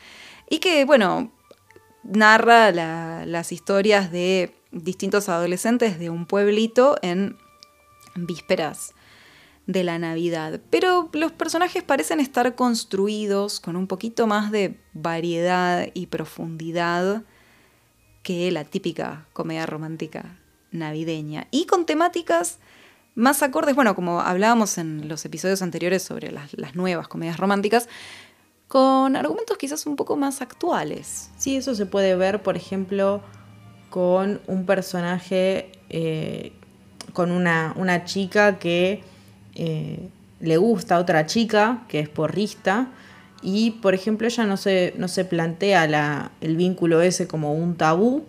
Y 0.50 0.60
que, 0.60 0.84
bueno, 0.84 1.32
narra 2.04 2.72
las 3.26 3.52
historias 3.52 4.12
de 4.12 4.54
distintos 4.84 5.30
adolescentes 5.30 5.98
de 6.00 6.10
un 6.10 6.26
pueblito 6.26 6.98
en 7.02 7.38
vísperas 8.16 8.94
de 9.68 9.84
la 9.84 9.98
Navidad. 9.98 10.60
Pero 10.70 11.10
los 11.14 11.32
personajes 11.32 11.84
parecen 11.84 12.20
estar 12.20 12.56
construidos 12.56 13.60
con 13.60 13.76
un 13.76 13.88
poquito 13.88 14.28
más 14.28 14.52
de 14.52 14.80
variedad 14.94 15.88
y 15.94 16.08
profundidad 16.08 17.24
que 18.22 18.52
la 18.52 18.64
típica 18.66 19.28
comedia 19.34 19.66
romántica 19.66 20.40
navideña. 20.72 21.48
Y 21.52 21.66
con 21.66 21.86
temáticas 21.86 22.60
más 23.16 23.42
acordes, 23.44 23.76
bueno, 23.76 23.96
como 23.96 24.20
hablábamos 24.20 24.78
en 24.78 25.08
los 25.08 25.24
episodios 25.26 25.62
anteriores 25.62 26.04
sobre 26.04 26.32
las, 26.32 26.54
las 26.58 26.76
nuevas 26.76 27.08
comedias 27.08 27.38
románticas, 27.38 27.88
con 28.68 29.16
argumentos 29.16 29.58
quizás 29.58 29.86
un 29.86 29.96
poco 29.96 30.18
más 30.18 30.42
actuales. 30.42 31.32
Sí, 31.38 31.56
eso 31.56 31.76
se 31.76 31.86
puede 31.86 32.16
ver, 32.16 32.44
por 32.44 32.58
ejemplo, 32.58 33.22
con 33.96 34.42
un 34.48 34.66
personaje, 34.66 35.70
eh, 35.90 36.52
con 37.14 37.32
una, 37.32 38.04
chica 38.04 38.60
que 38.60 39.00
eh, 39.56 40.10
le 40.42 40.58
gusta 40.58 40.98
a 40.98 41.00
otra 41.00 41.26
chica, 41.28 41.84
que 41.88 42.02
es 42.02 42.10
porrista, 42.10 42.90
y 43.42 43.72
por 43.72 43.94
ejemplo 43.94 44.28
ella 44.28 44.44
no 44.46 44.58
se, 44.58 44.94
no 44.98 45.08
se 45.08 45.24
plantea 45.24 45.88
la, 45.88 46.32
el 46.42 46.58
vínculo 46.58 47.02
ese 47.02 47.26
como 47.26 47.54
un 47.54 47.76
tabú, 47.76 48.26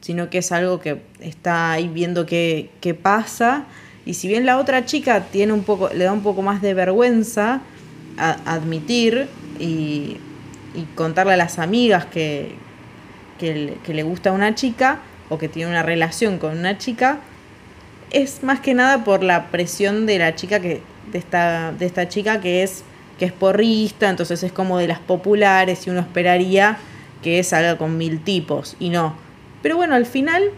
sino 0.00 0.30
que 0.30 0.38
es 0.38 0.52
algo 0.52 0.78
que 0.78 1.02
está 1.18 1.72
ahí 1.72 1.88
viendo 1.88 2.24
qué, 2.24 2.70
qué 2.80 2.94
pasa, 2.94 3.64
y 4.06 4.14
si 4.14 4.28
bien 4.28 4.46
la 4.46 4.58
otra 4.58 4.84
chica 4.84 5.24
tiene 5.32 5.52
un 5.52 5.64
poco, 5.64 5.88
le 5.92 6.04
da 6.04 6.12
un 6.12 6.22
poco 6.22 6.42
más 6.42 6.62
de 6.62 6.72
vergüenza 6.72 7.62
admitir 8.16 9.26
y, 9.58 10.18
y 10.76 10.84
contarle 10.94 11.32
a 11.32 11.36
las 11.36 11.58
amigas 11.58 12.06
que, 12.06 12.54
que 13.40 13.92
le, 13.94 14.02
gusta 14.02 14.30
a 14.30 14.32
una 14.32 14.54
chica 14.54 15.00
o 15.30 15.38
que 15.38 15.48
tiene 15.48 15.70
una 15.70 15.82
relación 15.82 16.38
con 16.38 16.58
una 16.58 16.76
chica, 16.78 17.20
es 18.10 18.42
más 18.42 18.60
que 18.60 18.74
nada 18.74 19.02
por 19.02 19.22
la 19.22 19.46
presión 19.46 20.06
de 20.06 20.18
la 20.18 20.34
chica 20.34 20.60
que, 20.60 20.82
de 21.10 21.18
esta, 21.18 21.72
de 21.72 21.86
esta 21.86 22.08
chica 22.08 22.40
que 22.40 22.62
es, 22.62 22.84
que 23.18 23.24
es 23.24 23.32
porrista, 23.32 24.10
entonces 24.10 24.42
es 24.42 24.52
como 24.52 24.78
de 24.78 24.88
las 24.88 24.98
populares 24.98 25.86
y 25.86 25.90
uno 25.90 26.00
esperaría 26.00 26.78
que 27.22 27.42
salga 27.42 27.78
con 27.78 27.96
mil 27.96 28.22
tipos 28.22 28.76
y 28.78 28.90
no. 28.90 29.14
Pero 29.62 29.76
bueno, 29.76 29.94
al 29.94 30.06
final, 30.06 30.50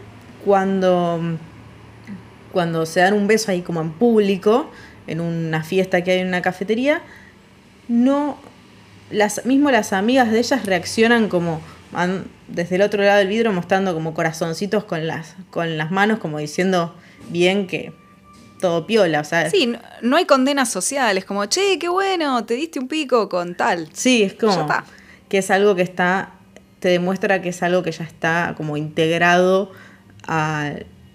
cuando, 0.43 1.21
cuando 2.51 2.85
se 2.85 2.99
dan 2.99 3.13
un 3.13 3.27
beso 3.27 3.51
ahí 3.51 3.61
como 3.61 3.81
en 3.81 3.91
público, 3.91 4.69
en 5.07 5.21
una 5.21 5.63
fiesta 5.63 6.03
que 6.03 6.11
hay 6.11 6.19
en 6.19 6.27
una 6.27 6.41
cafetería, 6.41 7.01
no, 7.87 8.37
las, 9.11 9.45
mismo 9.45 9.71
las 9.71 9.93
amigas 9.93 10.31
de 10.31 10.39
ellas 10.39 10.65
reaccionan 10.65 11.29
como, 11.29 11.61
desde 12.47 12.75
el 12.75 12.81
otro 12.81 13.03
lado 13.03 13.19
del 13.19 13.27
vidrio 13.27 13.51
mostrando 13.51 13.93
como 13.93 14.13
corazoncitos 14.13 14.83
con 14.83 15.07
las, 15.07 15.35
con 15.49 15.77
las 15.77 15.91
manos, 15.91 16.19
como 16.19 16.39
diciendo 16.39 16.95
bien 17.29 17.67
que 17.67 17.93
todo 18.59 18.87
piola, 18.87 19.19
o 19.19 19.23
sea. 19.23 19.49
Sí, 19.49 19.73
no, 20.01 20.15
hay 20.15 20.25
condenas 20.25 20.69
sociales, 20.69 21.25
como, 21.25 21.45
che, 21.45 21.77
qué 21.79 21.89
bueno, 21.89 22.45
te 22.45 22.53
diste 22.53 22.79
un 22.79 22.87
pico 22.87 23.27
con 23.29 23.55
tal. 23.55 23.89
Sí, 23.93 24.23
es 24.23 24.33
como 24.33 24.67
que 25.27 25.39
es 25.39 25.51
algo 25.51 25.75
que 25.75 25.81
está, 25.81 26.33
te 26.79 26.89
demuestra 26.89 27.41
que 27.41 27.49
es 27.49 27.63
algo 27.63 27.83
que 27.83 27.91
ya 27.91 28.05
está 28.05 28.53
como 28.55 28.77
integrado 28.77 29.71
a, 30.27 30.73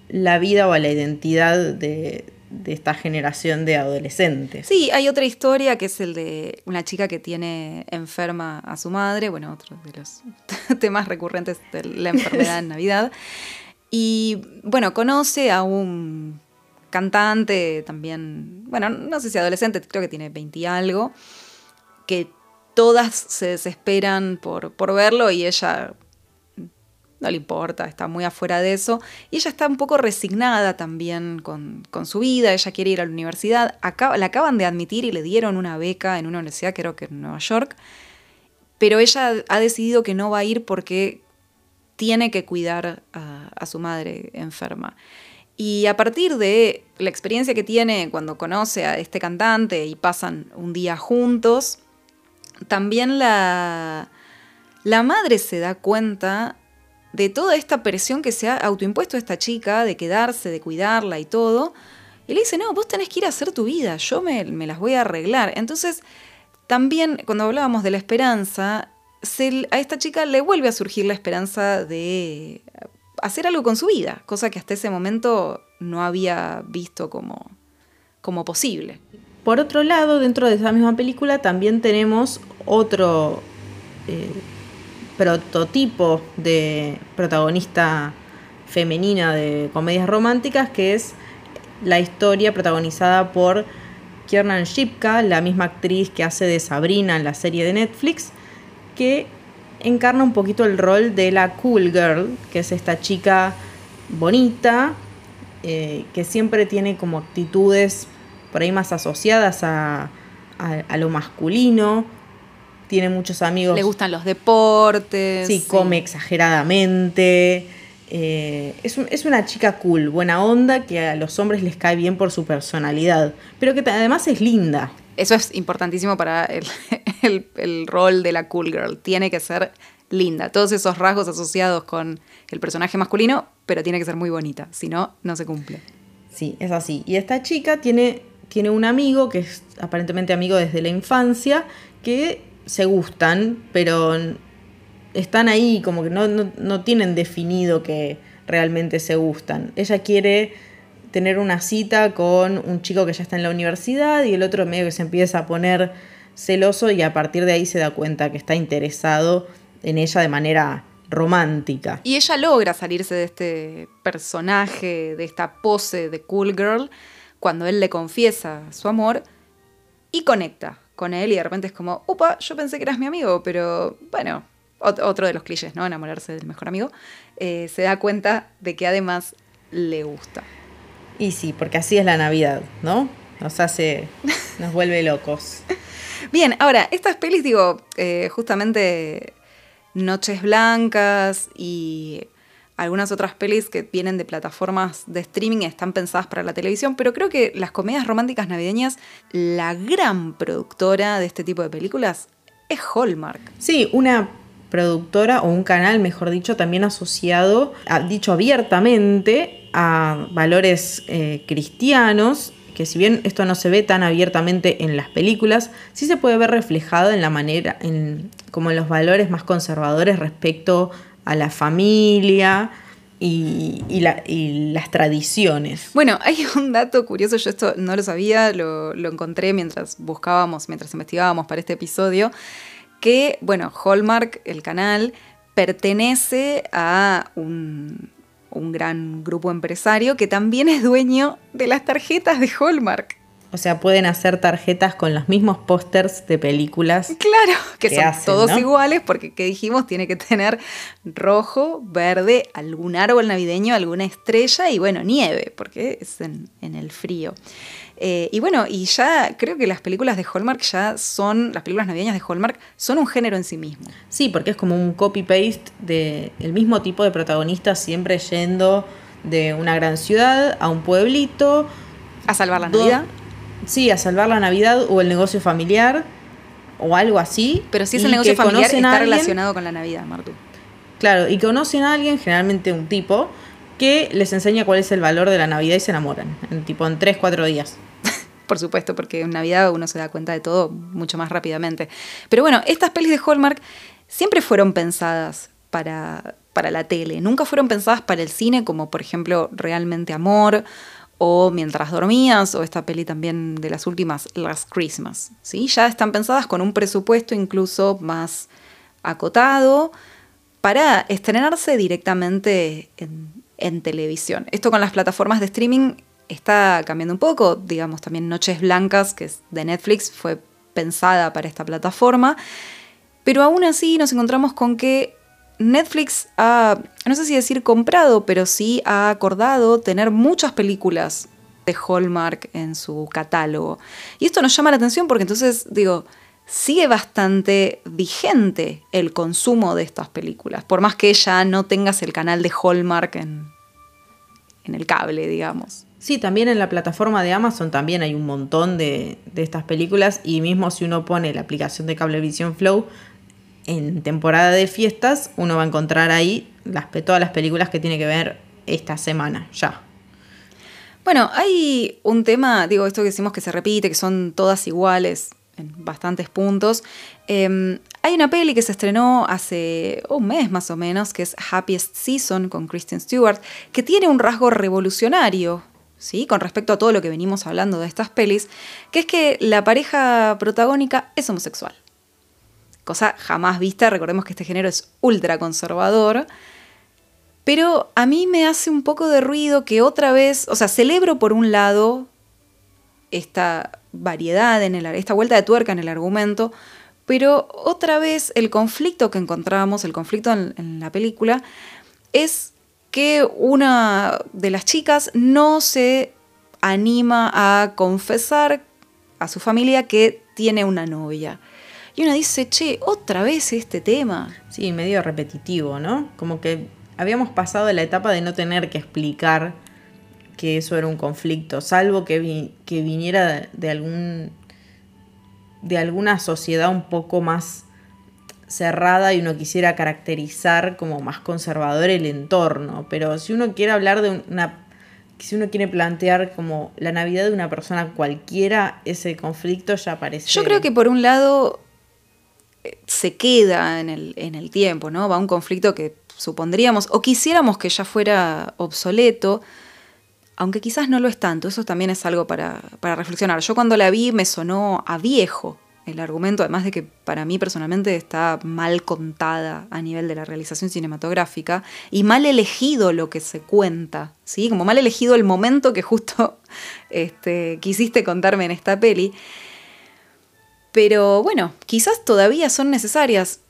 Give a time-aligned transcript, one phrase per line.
[0.09, 4.67] la vida o a la identidad de, de esta generación de adolescentes.
[4.67, 8.91] Sí, hay otra historia que es el de una chica que tiene enferma a su
[8.91, 10.23] madre, bueno, otro de los
[10.81, 13.13] temas recurrentes de la enfermedad en Navidad.
[13.91, 16.41] Y bueno, conoce a un
[16.91, 21.13] cantante también, bueno, no sé si adolescente, creo que tiene 20 y algo,
[22.07, 22.29] que
[22.75, 25.95] todas se desesperan por, por verlo y ella
[27.21, 29.01] no le importa, está muy afuera de eso.
[29.31, 33.13] Y ella está un poco resignada también con, su vida, ella quiere ir a la
[33.13, 33.79] universidad.
[33.81, 37.07] Acaba, la acaban de admitir y le dieron una beca en una universidad, creo que
[37.07, 37.77] en Nueva York.
[38.79, 41.21] Pero ella ha decidido que no va a ir porque
[41.97, 44.97] tiene que cuidar a, a su madre enferma.
[45.57, 50.53] Y a partir de la experiencia que tiene cuando conoce a este cantante y pasan
[50.55, 51.81] un día juntos,
[52.69, 54.09] también la,
[54.85, 56.57] la madre se da cuenta
[57.19, 61.19] de toda esta presión que se ha autoimpuesto a esta chica, de quedarse, de cuidarla
[61.19, 61.75] y todo.
[62.29, 64.79] Y le dice, no, vos tenés que ir a hacer tu vida, yo me, las
[64.79, 65.53] voy a arreglar.
[65.57, 66.03] Entonces,
[66.69, 68.89] también cuando hablábamos de la esperanza,
[69.71, 72.63] a esta chica le vuelve a surgir la esperanza de
[73.21, 77.51] hacer algo con su vida, cosa que hasta ese momento no había visto como,
[78.21, 79.01] como posible.
[79.43, 83.43] Por otro lado, dentro de esa misma película también tenemos otro
[84.07, 84.31] eh,
[85.19, 88.15] prototipo de protagonista
[88.67, 91.15] femenina de comedias románticas, que es
[91.85, 93.65] la historia protagonizada por
[94.27, 98.31] Kiernan Shipka, la misma actriz que hace de Sabrina en la serie de Netflix,
[98.95, 99.27] que
[99.81, 103.55] encarna un poquito el rol de la cool girl, que es esta chica
[104.09, 104.93] bonita,
[105.65, 108.07] eh, que siempre tiene como actitudes
[108.53, 110.11] por ahí más asociadas a
[110.97, 112.05] lo masculino,
[112.89, 113.77] tiene muchos amigos.
[113.77, 115.47] Le gustan los deportes.
[115.47, 117.67] Sí, come exageradamente.
[118.11, 122.31] Eh, es, una chica cool, buena onda, que a los hombres les cae bien por
[122.31, 124.91] su personalidad, pero que además es linda.
[125.17, 126.45] Eso es importantísimo para
[127.23, 128.99] el, el rol de la cool girl.
[128.99, 129.73] Tiene que ser
[130.11, 130.51] linda.
[130.51, 132.21] Todos esos rasgos asociados con
[132.51, 135.81] el personaje masculino, pero tiene que ser muy bonita, si no, no se cumple.
[136.33, 137.03] Sí, es así.
[137.07, 141.67] Y esta chica tiene, tiene un amigo que es aparentemente amigo desde la infancia,
[142.03, 144.15] que se gustan, pero
[145.15, 149.73] están ahí, como que no, tienen definido que realmente se gustan.
[149.75, 150.53] Ella quiere
[151.11, 154.67] tener una cita con un chico que ya está en la universidad y el otro
[154.67, 155.93] medio que se empieza a poner
[156.35, 159.49] celoso y a partir de ahí se da cuenta que está interesado
[159.83, 162.01] en ella de manera romántica.
[162.05, 166.91] Y ella logra salirse de este personaje, de esta pose de cool girl,
[167.41, 169.23] cuando él le confiesa su amor
[170.13, 173.07] y conecta con él y de repente es como, upa, yo pensé que eras mi
[173.07, 174.43] amigo, pero bueno,
[174.81, 175.87] otro de los clichés, ¿no?
[175.87, 176.91] Enamorarse del mejor amigo.
[177.37, 179.37] Eh, se da cuenta de que además
[179.71, 180.43] le gusta.
[181.21, 183.09] Y sí, porque así es la Navidad, ¿no?
[183.39, 184.09] Nos hace,
[184.59, 185.61] nos vuelve locos.
[186.33, 189.35] Bien, ahora, estas pelis, digo, eh, justamente
[189.95, 192.27] Noches Blancas y
[192.79, 197.13] algunas otras pelis que vienen de plataformas de streaming están pensadas para la televisión, pero
[197.13, 198.99] creo que las comedias románticas navideñas,
[199.33, 202.29] la gran productora de este tipo de películas
[202.69, 203.41] es Hallmark.
[203.59, 204.29] Sí, una
[204.71, 207.75] productora o un canal, mejor dicho, también asociado,
[208.09, 214.85] dicho abiertamente, a valores eh, cristianos que si bien esto no se ve tan abiertamente
[214.85, 218.89] en las películas, sí se puede ver reflejado en la manera, en, como en los
[218.89, 222.71] valores más conservadores respecto a la familia
[223.21, 224.01] y,
[224.73, 225.91] las tradiciones.
[225.95, 230.93] Bueno, hay un dato curioso, yo esto no lo sabía, lo, encontré mientras buscábamos, mientras
[230.93, 232.31] investigábamos para este episodio,
[233.01, 235.13] que, bueno, Hallmark, el canal,
[235.55, 238.11] pertenece a un
[238.51, 243.19] gran grupo empresario que también es dueño de las tarjetas de Hallmark.
[243.51, 247.13] O sea, pueden hacer tarjetas con los mismos pósters de películas.
[247.19, 249.87] Claro, que, son todos iguales porque, ¿qué dijimos?
[249.87, 250.59] Tiene que tener
[251.05, 257.35] rojo, verde, algún árbol navideño, alguna estrella y, bueno, nieve, porque es en, el frío.
[257.97, 261.87] Eh, y bueno, y ya creo que las películas de Hallmark ya son, las películas
[261.87, 263.87] navideñas de Hallmark son un género en sí mismo.
[264.11, 268.87] Sí, porque es como un copy-paste del el mismo tipo de protagonistas siempre yendo
[269.25, 271.67] de una gran ciudad a un pueblito.
[272.27, 273.05] A salvar la Navidad.
[273.69, 276.05] Sí, a salvar la Navidad o el negocio familiar
[276.79, 277.63] o algo así.
[277.71, 280.33] Pero si es el negocio familiar, está relacionado con la Navidad, Martu.
[280.99, 283.29] Claro, y conocen a alguien, generalmente un tipo,
[283.77, 286.35] que les enseña cuál es el valor de la Navidad y se enamoran.
[286.51, 287.77] En tipo en 3, 4 días.
[288.47, 291.91] Por supuesto, porque en Navidad uno se da cuenta de todo mucho más rápidamente.
[292.31, 293.61] Pero bueno, estas pelis de Hallmark
[294.09, 299.03] siempre fueron pensadas para, para la tele, nunca fueron pensadas para el cine como por
[299.03, 300.65] ejemplo Realmente Amor
[301.19, 305.67] o Mientras dormías o esta peli también de las últimas Last Christmas, ¿sí?
[305.67, 308.49] Ya están pensadas con un presupuesto incluso más
[309.03, 309.91] acotado
[310.61, 314.47] para estrenarse directamente en, en televisión.
[314.53, 315.95] Esto con las plataformas de streaming
[316.29, 320.41] está cambiando un poco, digamos también Noches Blancas, que es de Netflix, fue
[320.73, 322.37] pensada para esta plataforma,
[323.25, 325.18] pero aún así nos encontramos con que
[325.59, 331.29] Netflix ha, no sé si decir comprado, pero sí ha acordado tener muchas películas
[331.67, 333.79] de Hallmark en su catálogo.
[334.19, 336.05] Y esto nos llama la atención porque entonces, digo,
[336.47, 342.13] sigue bastante vigente el consumo de estas películas, por más que ya no tengas el
[342.13, 343.49] canal de Hallmark en,
[344.65, 345.85] en el cable, digamos.
[345.99, 350.21] Sí, también en la plataforma de Amazon también hay un montón de, de estas películas
[350.25, 352.87] y mismo si uno pone la aplicación de Cablevisión Flow,
[353.69, 356.51] en temporada de fiestas uno va a encontrar ahí
[357.05, 359.83] todas las películas que tiene que ver esta semana, ya.
[361.05, 365.31] Bueno, hay un tema, digo, esto que decimos que se repite, que son todas iguales
[365.57, 366.83] en bastantes puntos.
[367.29, 371.37] Eh, hay una peli que se estrenó hace un mes más o menos, que es
[371.51, 373.41] Happiest Season con Kristen Stewart,
[373.73, 375.63] que tiene un rasgo revolucionario,
[375.99, 376.27] ¿sí?
[376.27, 378.49] Con respecto a todo lo que venimos hablando de estas pelis,
[378.93, 381.75] que es que la pareja protagónica es homosexual
[382.89, 383.91] cosa jamás vista.
[383.91, 386.27] Recordemos que este género es ultra conservador.
[387.45, 391.19] Pero a mí me hace un poco de ruido que otra vez, o sea, celebro
[391.19, 392.07] por un lado
[393.11, 396.51] esta variedad, en esta vuelta de tuerca en el argumento,
[397.05, 401.43] pero otra vez el conflicto que encontramos, el conflicto en la película,
[402.15, 402.55] es
[402.91, 406.13] que una de las chicas no se
[406.63, 408.63] anima a confesar
[409.19, 411.39] a su familia que tiene una novia.
[411.99, 414.33] Y uno dice, che, otra vez este tema.
[414.51, 416.09] Sí, medio repetitivo, ¿no?
[416.15, 419.55] Como que habíamos pasado de la etapa de no tener que explicar
[420.37, 424.31] que eso era un conflicto, salvo que, que viniera de, algún
[425.63, 427.65] de alguna sociedad un poco más
[428.47, 434.03] cerrada y uno quisiera caracterizar como más conservador el entorno, pero si uno quiere hablar
[434.03, 434.67] de una
[435.19, 440.31] si uno quiere plantear como la Navidad de una persona cualquiera, ese conflicto ya aparece.
[440.31, 441.59] Yo creo que por un lado
[442.87, 445.09] se queda en el, en el tiempo, ¿no?
[445.09, 449.41] Va a un conflicto que supondríamos o quisiéramos que ya fuera obsoleto,
[450.37, 453.41] aunque quizás no lo es tanto, eso también es algo para, para reflexionar.
[453.41, 455.59] Yo cuando la vi me sonó a viejo
[455.91, 460.25] el argumento, además de que para mí personalmente está mal contada a nivel de la
[460.25, 464.49] realización cinematográfica y mal elegido lo que se cuenta, ¿sí?
[464.49, 466.39] Como mal elegido el momento que justo
[466.91, 469.13] este, quisiste contarme en esta peli.
[470.79, 473.41] Pero bueno, quizás todavía son necesarias.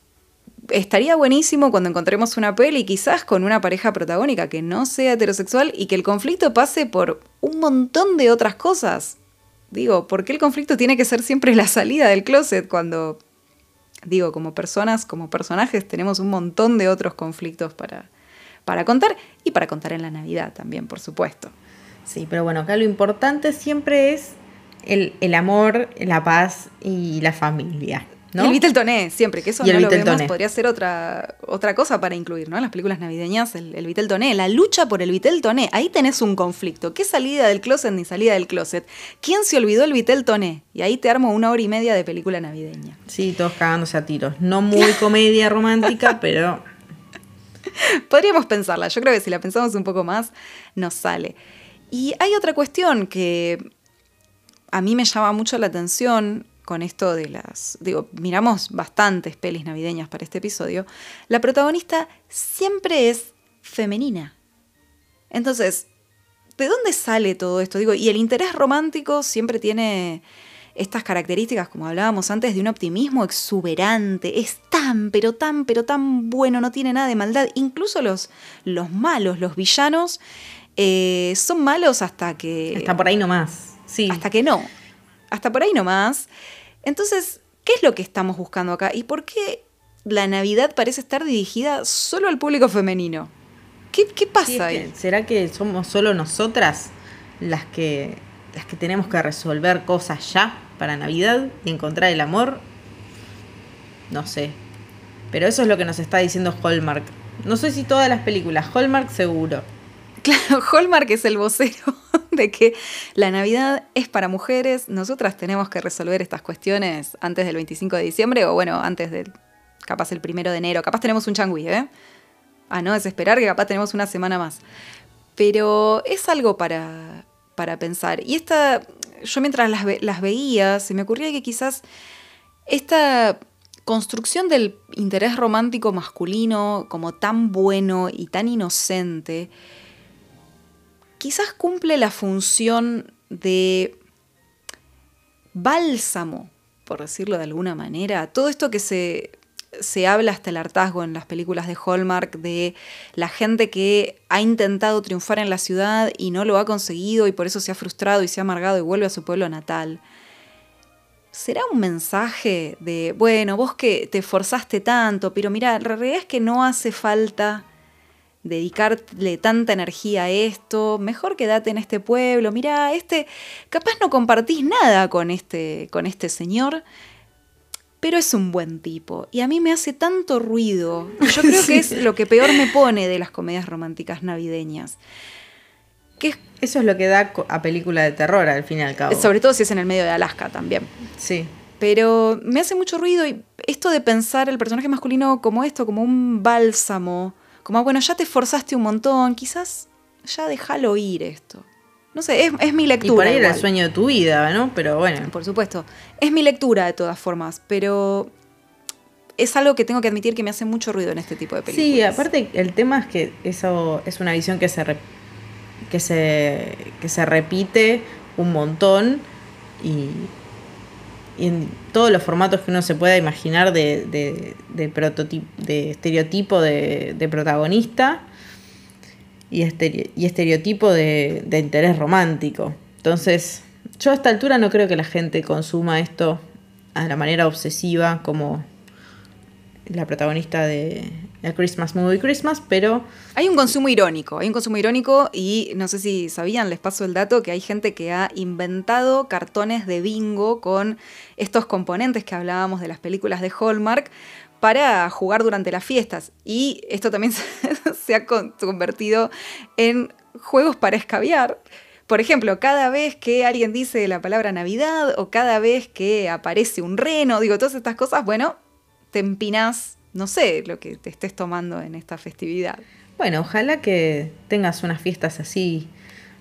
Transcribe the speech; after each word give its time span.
Estaría 0.70 1.14
buenísimo 1.14 1.70
cuando 1.70 1.90
encontremos 1.90 2.38
una 2.38 2.54
peli, 2.54 2.86
quizás 2.86 3.22
con 3.22 3.44
una 3.44 3.60
pareja 3.60 3.92
protagónica 3.92 4.48
que 4.48 4.62
no 4.62 4.86
sea 4.86 5.12
heterosexual 5.12 5.70
y 5.74 5.88
que 5.88 5.94
el 5.94 6.02
conflicto 6.02 6.54
pase 6.54 6.86
por 6.86 7.20
un 7.42 7.60
montón 7.60 8.16
de 8.16 8.30
otras 8.30 8.54
cosas. 8.54 9.18
Digo, 9.70 10.06
¿por 10.06 10.24
qué 10.24 10.32
el 10.32 10.38
conflicto 10.38 10.78
tiene 10.78 10.96
que 10.96 11.04
ser 11.04 11.22
siempre 11.22 11.54
la 11.54 11.66
salida 11.66 12.08
del 12.08 12.24
closet 12.24 12.66
cuando, 12.66 13.18
digo, 14.06 14.32
como 14.32 14.54
personas, 14.54 15.04
como 15.04 15.28
personajes, 15.28 15.86
tenemos 15.86 16.20
un 16.20 16.30
montón 16.30 16.78
de 16.78 16.88
otros 16.88 17.12
conflictos 17.12 17.74
para, 17.74 18.08
para 18.64 18.86
contar 18.86 19.18
y 19.44 19.50
para 19.50 19.66
contar 19.66 19.92
en 19.92 20.00
la 20.00 20.10
Navidad 20.10 20.54
también, 20.54 20.86
por 20.86 20.98
supuesto? 20.98 21.50
Sí, 22.06 22.26
pero 22.30 22.42
bueno, 22.42 22.60
acá 22.60 22.78
lo 22.78 22.84
importante 22.84 23.52
siempre 23.52 24.14
es 24.14 24.30
el, 24.88 25.34
amor, 25.34 25.88
la 25.98 26.24
paz 26.24 26.68
y 26.82 27.20
la 27.20 27.32
familia. 27.32 28.06
¿no? 28.32 28.44
Y 28.44 28.46
el 28.46 28.52
Viteltoné, 28.52 29.10
siempre, 29.10 29.42
que 29.42 29.50
eso 29.50 29.64
no 29.64 29.80
lo 29.80 29.88
vemos, 29.88 30.22
podría 30.22 30.48
ser 30.48 30.66
otra, 30.66 31.36
otra 31.46 31.74
cosa 31.74 32.00
para 32.00 32.14
incluir, 32.14 32.48
¿no? 32.48 32.56
En 32.56 32.62
las 32.62 32.70
películas 32.70 32.98
navideñas, 32.98 33.54
el, 33.54 33.74
el 33.74 33.86
Viteltoné, 33.86 34.34
la 34.34 34.48
lucha 34.48 34.86
por 34.86 35.00
el 35.00 35.10
Viteltoné, 35.10 35.68
ahí 35.72 35.88
tenés 35.88 36.20
un 36.20 36.36
conflicto. 36.36 36.92
¿Qué 36.92 37.04
salida 37.04 37.48
del 37.48 37.60
closet 37.60 37.92
ni 37.92 38.04
salida 38.04 38.34
del 38.34 38.46
closet? 38.46 38.86
¿Quién 39.20 39.44
se 39.44 39.56
olvidó 39.56 39.84
el 39.84 39.92
Viteltoné? 39.92 40.62
Y 40.74 40.82
ahí 40.82 40.98
te 40.98 41.08
armo 41.08 41.32
una 41.32 41.50
hora 41.50 41.62
y 41.62 41.68
media 41.68 41.94
de 41.94 42.04
película 42.04 42.40
navideña. 42.40 42.98
Sí, 43.06 43.34
todos 43.36 43.52
cagándose 43.52 43.96
a 43.96 44.04
tiros. 44.04 44.34
No 44.40 44.60
muy 44.60 44.92
comedia 45.00 45.48
romántica, 45.48 46.20
pero... 46.20 46.62
Podríamos 48.08 48.46
pensarla, 48.46 48.88
yo 48.88 49.00
creo 49.00 49.12
que 49.12 49.20
si 49.20 49.30
la 49.30 49.40
pensamos 49.40 49.74
un 49.74 49.84
poco 49.84 50.02
más, 50.02 50.32
nos 50.74 50.94
sale. 50.94 51.36
Y 51.90 52.14
hay 52.18 52.34
otra 52.34 52.54
cuestión 52.54 53.06
que 53.06 53.58
a 54.70 54.80
mí 54.80 54.94
me 54.94 55.04
llama 55.04 55.32
mucho 55.32 55.58
la 55.58 55.66
atención 55.66 56.46
con 56.64 56.82
esto 56.82 57.14
de 57.14 57.28
las, 57.28 57.78
digo, 57.80 58.08
miramos 58.12 58.70
bastantes 58.70 59.36
pelis 59.36 59.64
navideñas 59.64 60.08
para 60.08 60.24
este 60.24 60.38
episodio, 60.38 60.84
la 61.28 61.40
protagonista 61.40 62.08
siempre 62.28 63.08
es 63.08 63.32
femenina. 63.62 64.34
Entonces, 65.30 65.86
¿de 66.58 66.68
dónde 66.68 66.92
sale 66.92 67.34
todo 67.34 67.60
esto? 67.60 67.78
Digo, 67.78 67.94
y 67.94 68.08
el 68.08 68.16
interés 68.16 68.52
romántico 68.52 69.22
siempre 69.22 69.58
tiene 69.58 70.22
estas 70.74 71.02
características, 71.02 71.68
como 71.68 71.86
hablábamos 71.86 72.30
antes, 72.30 72.54
de 72.54 72.60
un 72.60 72.68
optimismo 72.68 73.24
exuberante. 73.24 74.38
Es 74.38 74.58
tan, 74.70 75.10
pero 75.10 75.34
tan, 75.34 75.64
pero 75.64 75.84
tan 75.84 76.30
bueno, 76.30 76.60
no 76.60 76.70
tiene 76.70 76.92
nada 76.92 77.08
de 77.08 77.16
maldad. 77.16 77.48
Incluso 77.54 78.00
los, 78.00 78.30
los 78.64 78.90
malos, 78.90 79.40
los 79.40 79.56
villanos, 79.56 80.20
eh, 80.76 81.32
son 81.36 81.64
malos 81.64 82.00
hasta 82.00 82.38
que... 82.38 82.74
Está 82.74 82.96
por 82.96 83.08
ahí 83.08 83.16
nomás. 83.16 83.67
Hasta 84.10 84.30
que 84.30 84.42
no. 84.42 84.62
Hasta 85.30 85.50
por 85.50 85.62
ahí 85.62 85.72
nomás. 85.72 86.28
Entonces, 86.82 87.40
¿qué 87.64 87.72
es 87.74 87.82
lo 87.82 87.94
que 87.94 88.02
estamos 88.02 88.36
buscando 88.36 88.72
acá? 88.72 88.90
¿Y 88.94 89.04
por 89.04 89.24
qué 89.24 89.64
la 90.04 90.26
Navidad 90.26 90.74
parece 90.74 91.00
estar 91.00 91.24
dirigida 91.24 91.84
solo 91.84 92.28
al 92.28 92.38
público 92.38 92.68
femenino? 92.68 93.28
¿Qué, 93.92 94.26
pasa 94.26 94.66
ahí? 94.66 94.92
¿Será 94.94 95.26
que 95.26 95.48
somos 95.48 95.88
solo 95.88 96.14
nosotras 96.14 96.90
las 97.40 97.64
que, 97.64 98.16
las 98.54 98.64
que 98.64 98.76
tenemos 98.76 99.08
que 99.08 99.20
resolver 99.20 99.84
cosas 99.84 100.32
ya 100.32 100.56
para 100.78 100.96
Navidad 100.96 101.48
y 101.64 101.70
encontrar 101.70 102.12
el 102.12 102.20
amor? 102.20 102.60
No 104.12 104.24
sé. 104.24 104.50
Pero 105.32 105.48
eso 105.48 105.62
es 105.62 105.68
lo 105.68 105.76
que 105.76 105.84
nos 105.84 105.98
está 105.98 106.18
diciendo 106.18 106.54
Hallmark. 106.62 107.02
No 107.44 107.56
sé 107.56 107.72
si 107.72 107.82
todas 107.82 108.08
las 108.08 108.20
películas, 108.20 108.66
Hallmark 108.72 109.10
seguro. 109.10 109.62
Claro, 110.22 110.62
Hallmark 110.72 111.10
es 111.10 111.24
el 111.24 111.38
vocero 111.38 111.94
de 112.30 112.50
que 112.50 112.74
la 113.14 113.30
Navidad 113.30 113.84
es 113.94 114.08
para 114.08 114.28
mujeres, 114.28 114.88
nosotras 114.88 115.36
tenemos 115.36 115.68
que 115.68 115.80
resolver 115.80 116.22
estas 116.22 116.42
cuestiones 116.42 117.16
antes 117.20 117.46
del 117.46 117.56
25 117.56 117.96
de 117.96 118.02
diciembre 118.02 118.44
o 118.46 118.54
bueno, 118.54 118.80
antes 118.80 119.10
del, 119.10 119.32
capaz 119.86 120.12
el 120.12 120.20
primero 120.20 120.50
de 120.50 120.58
enero, 120.58 120.82
capaz 120.82 121.00
tenemos 121.00 121.26
un 121.26 121.34
changüí, 121.34 121.68
¿eh? 121.68 121.88
a 122.68 122.82
no 122.82 122.92
desesperar 122.92 123.38
que 123.38 123.46
capaz 123.46 123.66
tenemos 123.66 123.94
una 123.94 124.06
semana 124.06 124.38
más. 124.38 124.60
Pero 125.34 126.02
es 126.04 126.28
algo 126.28 126.56
para, 126.56 127.24
para 127.54 127.78
pensar. 127.78 128.20
Y 128.24 128.34
esta, 128.34 128.82
yo 129.22 129.40
mientras 129.40 129.70
las, 129.70 129.84
las 130.02 130.20
veía, 130.20 130.80
se 130.80 130.94
me 130.94 131.02
ocurría 131.02 131.30
que 131.30 131.42
quizás 131.42 131.82
esta 132.66 133.38
construcción 133.84 134.48
del 134.48 134.76
interés 134.96 135.36
romántico 135.36 135.92
masculino 135.92 136.86
como 136.90 137.12
tan 137.12 137.52
bueno 137.52 138.08
y 138.12 138.26
tan 138.26 138.48
inocente, 138.48 139.48
quizás 141.18 141.52
cumple 141.52 141.96
la 141.96 142.10
función 142.10 143.12
de 143.28 143.98
bálsamo, 145.52 146.50
por 146.84 147.00
decirlo 147.00 147.36
de 147.36 147.44
alguna 147.44 147.74
manera. 147.74 148.28
Todo 148.28 148.48
esto 148.48 148.70
que 148.70 148.78
se, 148.78 149.32
se 149.80 150.06
habla 150.06 150.32
hasta 150.32 150.50
el 150.50 150.56
hartazgo 150.56 151.04
en 151.04 151.12
las 151.12 151.26
películas 151.26 151.66
de 151.66 151.76
Hallmark 151.76 152.38
de 152.38 152.74
la 153.14 153.28
gente 153.28 153.70
que 153.70 154.20
ha 154.28 154.40
intentado 154.40 155.02
triunfar 155.02 155.38
en 155.38 155.50
la 155.50 155.58
ciudad 155.58 156.10
y 156.16 156.30
no 156.30 156.44
lo 156.44 156.58
ha 156.58 156.64
conseguido 156.64 157.26
y 157.26 157.32
por 157.32 157.46
eso 157.46 157.60
se 157.60 157.72
ha 157.72 157.74
frustrado 157.74 158.22
y 158.22 158.28
se 158.28 158.40
ha 158.40 158.42
amargado 158.42 158.78
y 158.78 158.82
vuelve 158.82 159.06
a 159.06 159.10
su 159.10 159.24
pueblo 159.24 159.48
natal. 159.48 160.00
¿Será 161.30 161.60
un 161.70 161.78
mensaje 161.78 162.76
de, 162.80 163.14
bueno, 163.16 163.56
vos 163.56 163.74
que 163.74 164.08
te 164.10 164.18
esforzaste 164.18 164.80
tanto, 164.80 165.34
pero 165.34 165.50
mira, 165.50 165.78
la 165.78 165.96
realidad 165.96 166.18
es 166.18 166.24
que 166.24 166.40
no 166.40 166.64
hace 166.64 166.90
falta 166.90 167.64
dedicarle 168.42 169.36
tanta 169.38 169.72
energía 169.72 170.24
a 170.24 170.30
esto, 170.30 170.98
mejor 170.98 171.36
quédate 171.36 171.70
en 171.70 171.78
este 171.78 172.00
pueblo, 172.00 172.52
mira, 172.52 172.94
este, 172.94 173.26
capaz 173.68 173.92
no 174.00 174.10
compartís 174.10 174.64
nada 174.64 175.08
con 175.08 175.30
este, 175.30 175.88
con 175.90 176.06
este 176.06 176.28
señor, 176.28 176.84
pero 178.00 178.16
es 178.16 178.32
un 178.34 178.52
buen 178.52 178.80
tipo. 178.80 179.28
Y 179.30 179.40
a 179.40 179.48
mí 179.48 179.60
me 179.60 179.72
hace 179.72 179.92
tanto 179.92 180.38
ruido. 180.38 181.10
Yo 181.20 181.42
creo 181.42 181.62
que 181.66 181.78
es 181.78 181.92
lo 181.92 182.14
que 182.14 182.26
peor 182.26 182.52
me 182.52 182.68
pone 182.68 183.08
de 183.08 183.18
las 183.18 183.30
comedias 183.30 183.66
románticas 183.66 184.22
navideñas. 184.22 184.98
Que 186.18 186.34
Eso 186.60 186.78
es 186.80 186.84
lo 186.84 186.96
que 186.96 187.06
da 187.06 187.32
a 187.48 187.62
película 187.62 188.02
de 188.02 188.12
terror, 188.12 188.48
al 188.48 188.64
fin 188.64 188.78
y 188.78 188.82
al 188.82 188.96
cabo. 188.96 189.20
Sobre 189.20 189.40
todo 189.40 189.52
si 189.52 189.64
es 189.64 189.70
en 189.70 189.78
el 189.78 189.86
medio 189.86 190.04
de 190.04 190.10
Alaska 190.10 190.48
también. 190.48 190.82
Sí. 191.16 191.46
Pero 191.78 192.40
me 192.42 192.60
hace 192.60 192.74
mucho 192.74 192.98
ruido 192.98 193.26
y 193.26 193.42
esto 193.66 193.90
de 193.90 194.00
pensar 194.00 194.48
el 194.48 194.58
personaje 194.58 194.88
masculino 194.88 195.40
como 195.40 195.62
esto, 195.62 195.86
como 195.86 196.02
un 196.02 196.42
bálsamo, 196.42 197.34
como, 197.68 197.84
bueno, 197.84 198.00
ya 198.00 198.14
te 198.14 198.22
esforzaste 198.22 198.74
un 198.76 198.80
montón, 198.80 199.34
quizás 199.34 199.88
ya 200.24 200.48
déjalo 200.48 200.96
ir 200.96 201.22
esto. 201.22 201.62
No 202.14 202.22
sé, 202.22 202.46
es, 202.46 202.72
mi 202.72 202.86
lectura. 202.86 203.12
Y 203.12 203.16
por 203.16 203.26
ahí 203.26 203.36
era 203.36 203.50
el 203.50 203.60
sueño 203.60 203.84
de 203.84 203.90
tu 203.90 204.06
vida, 204.06 204.54
¿no? 204.54 204.72
Pero 204.74 204.96
bueno. 204.96 205.28
Por 205.30 205.44
supuesto. 205.44 205.84
Es 206.18 206.32
mi 206.32 206.42
lectura 206.42 206.86
de 206.86 206.94
todas 206.94 207.18
formas, 207.18 207.60
pero 207.66 208.30
es 209.36 209.54
algo 209.54 209.74
que 209.74 209.84
tengo 209.84 210.00
que 210.00 210.08
admitir 210.08 210.34
que 210.34 210.42
me 210.42 210.48
hace 210.48 210.64
mucho 210.64 210.94
ruido 210.94 211.12
en 211.12 211.18
este 211.18 211.36
tipo 211.36 211.56
de 211.56 211.62
películas. 211.62 211.94
Sí, 211.94 212.00
aparte 212.00 212.48
el 212.54 212.72
tema 212.72 213.00
es 213.00 213.06
que 213.06 213.34
eso 213.44 214.00
es 214.06 214.18
una 214.18 214.32
visión 214.32 214.58
que 214.58 214.70
se 214.70 214.96
que 215.90 216.00
se, 216.00 216.74
que 217.02 217.10
se 217.10 217.26
repite 217.26 218.00
un 218.38 218.50
montón 218.50 219.20
y, 219.84 220.08
en 221.38 221.68
todos 221.92 222.10
los 222.10 222.22
formatos 222.22 222.60
que 222.60 222.70
uno 222.70 222.82
se 222.82 222.94
pueda 222.94 223.16
imaginar 223.16 223.72
de, 223.72 224.06
de, 224.06 224.56
de 224.74 225.90
estereotipo 225.90 226.60
de, 226.60 227.28
protagonista 227.30 228.22
y, 229.50 229.62
y 230.16 230.26
estereotipo 230.26 230.90
de, 230.90 231.44
interés 231.52 231.98
romántico. 231.98 232.74
Entonces, 232.96 233.62
yo 233.98 234.10
a 234.10 234.14
esta 234.14 234.30
altura 234.30 234.58
no 234.58 234.70
creo 234.70 234.88
que 234.88 234.96
la 234.96 235.04
gente 235.04 235.42
consuma 235.42 236.00
esto 236.00 236.40
a 236.94 237.06
la 237.06 237.16
manera 237.16 237.46
obsesiva 237.46 238.22
como 238.22 238.64
la 239.86 240.06
protagonista 240.06 240.66
de 240.66 241.04
el 241.42 241.54
Christmas 241.54 241.94
Movie 241.94 242.18
Christmas, 242.18 242.62
pero... 242.68 243.04
Hay 243.34 243.48
un 243.48 243.56
consumo 243.56 243.88
irónico, 243.88 244.38
hay 244.38 244.48
un 244.48 244.52
consumo 244.52 244.76
irónico 244.76 245.30
y 245.32 245.72
no 245.76 245.88
sé 245.88 245.98
si 245.98 246.28
sabían, 246.28 246.70
les 246.70 246.78
paso 246.78 247.04
el 247.04 247.14
dato, 247.14 247.42
que 247.42 247.50
hay 247.50 247.60
gente 247.60 247.94
que 247.94 248.12
ha 248.12 248.30
inventado 248.34 249.28
cartones 249.28 249.86
de 249.86 250.00
bingo 250.00 250.60
con 250.60 250.98
estos 251.36 251.66
componentes 251.66 252.24
que 252.24 252.34
hablábamos 252.34 252.80
de 252.80 252.88
las 252.88 252.98
películas 252.98 253.40
de 253.40 253.50
Hallmark 253.50 254.10
para 254.60 255.08
jugar 255.10 255.44
durante 255.44 255.70
las 255.70 255.84
fiestas. 255.84 256.32
Y 256.44 256.80
esto 256.88 257.10
también 257.10 257.32
se 258.06 258.14
ha 258.14 258.26
convertido 258.26 259.30
en 259.76 260.12
juegos 260.40 260.76
para 260.76 260.96
escabiar. 260.96 261.62
Por 262.08 262.20
ejemplo, 262.20 262.58
cada 262.58 262.88
vez 262.88 263.16
que 263.16 263.44
alguien 263.44 263.72
dice 263.72 264.08
la 264.08 264.22
palabra 264.22 264.50
Navidad 264.50 265.14
o 265.18 265.30
cada 265.30 265.58
vez 265.58 265.88
que 265.88 266.30
aparece 266.30 266.80
un 266.80 266.96
reno, 266.96 267.38
digo, 267.38 267.58
todas 267.58 267.74
estas 267.74 267.96
cosas, 267.96 268.24
bueno, 268.24 268.56
te 269.10 269.18
empinás 269.18 269.97
no 270.12 270.26
sé 270.26 270.62
lo 270.66 270.78
que 270.78 270.96
te 270.96 271.10
estés 271.10 271.34
tomando 271.34 271.80
en 271.80 271.94
esta 271.94 272.18
festividad. 272.18 272.78
Bueno, 273.16 273.40
ojalá 273.40 273.80
que 273.80 274.30
tengas 274.48 274.82
unas 274.82 275.00
fiestas 275.00 275.40
así, 275.40 275.88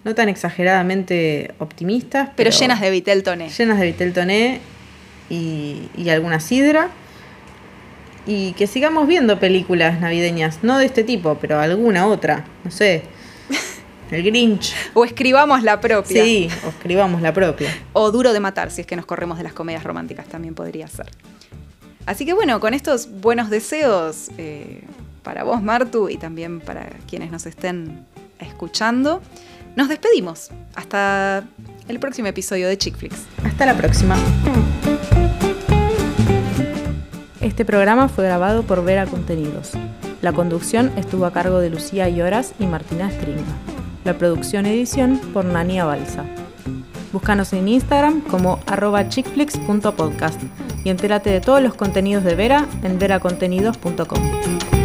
no 0.04 0.16
tan 0.16 0.30
exageradamente 0.30 1.54
optimistas. 1.60 2.30
Pero, 2.36 2.52
llenas 2.52 2.82
de 2.82 2.92
Vitel 2.92 3.24
Toné. 3.24 3.50
Llenas 3.50 3.80
de 3.80 3.86
Vitel 3.88 4.14
Toné 4.14 4.62
y, 5.30 5.90
y 5.98 6.10
alguna 6.10 6.40
sidra. 6.40 6.90
Y 8.26 8.54
que 8.54 8.68
sigamos 8.68 9.08
viendo 9.08 9.40
películas 9.40 10.00
navideñas, 10.02 10.60
no 10.62 10.78
de 10.78 10.86
este 10.86 11.04
tipo, 11.04 11.38
pero 11.40 11.60
alguna 11.60 12.08
otra, 12.08 12.46
no 12.64 12.72
sé. 12.72 13.04
El 14.12 14.24
Grinch. 14.24 14.74
o 14.94 15.06
escribamos 15.06 15.64
la 15.64 15.82
propia. 15.82 16.24
Sí, 16.24 16.50
o 16.66 16.70
escribamos 16.70 17.22
la 17.22 17.34
propia. 17.34 17.70
O 17.94 18.12
Duro 18.12 18.34
de 18.34 18.40
Matar, 18.40 18.72
si 18.72 18.82
es 18.82 18.88
que 18.88 18.96
nos 18.96 19.06
corremos 19.06 19.38
de 19.38 19.44
las 19.44 19.54
comedias 19.54 19.84
románticas, 19.84 20.28
también 20.28 20.56
podría 20.56 20.88
ser. 20.88 21.08
Así 22.08 22.26
que 22.26 22.32
bueno, 22.34 22.62
con 22.62 22.74
estos 22.74 23.10
buenos 23.20 23.50
deseos 23.50 24.32
eh, 24.38 24.82
para 25.24 25.44
vos, 25.44 25.62
Martu, 25.62 26.08
y 26.08 26.16
también 26.18 26.62
para 26.62 26.90
quienes 27.06 27.32
nos 27.32 27.46
estén 27.46 28.06
escuchando, 28.40 29.22
nos 29.76 29.90
despedimos. 29.90 30.50
Hasta 30.74 31.44
el 31.90 32.00
próximo 32.00 32.30
episodio 32.30 32.70
de 32.70 32.78
Chick 32.78 32.96
Flicks. 32.96 33.26
Hasta 33.44 33.66
la 33.66 33.76
próxima. 33.76 34.18
Este 37.42 37.66
programa 37.66 38.08
fue 38.08 38.24
grabado 38.24 38.64
por 38.64 38.86
Vera 38.86 39.06
Contenidos. 39.06 39.74
La 40.22 40.32
conducción 40.32 40.94
estuvo 40.98 41.26
a 41.26 41.34
cargo 41.34 41.60
de 41.60 41.70
Lucía 41.70 42.08
Lloras 42.08 42.54
y 42.58 42.68
Martina 42.68 43.12
Stringa. 43.12 43.44
La 44.06 44.18
producción 44.18 44.66
edición 44.66 45.20
por 45.34 45.44
Nania 45.44 45.84
Balsa. 45.84 46.24
Búscanos 47.18 47.52
en 47.54 47.68
Instagram 47.68 48.22
como 48.22 48.60
arroba 48.68 49.10
chickflix.podcast 49.10 50.40
y 50.84 50.90
entérate 50.92 51.32
de 51.32 51.42
todos 51.42 51.64
los 51.64 51.74
contenidos 51.74 52.24
de 52.24 52.36
Vera 52.36 52.68
en 52.84 53.00
veracontenidos.com. 53.00 54.77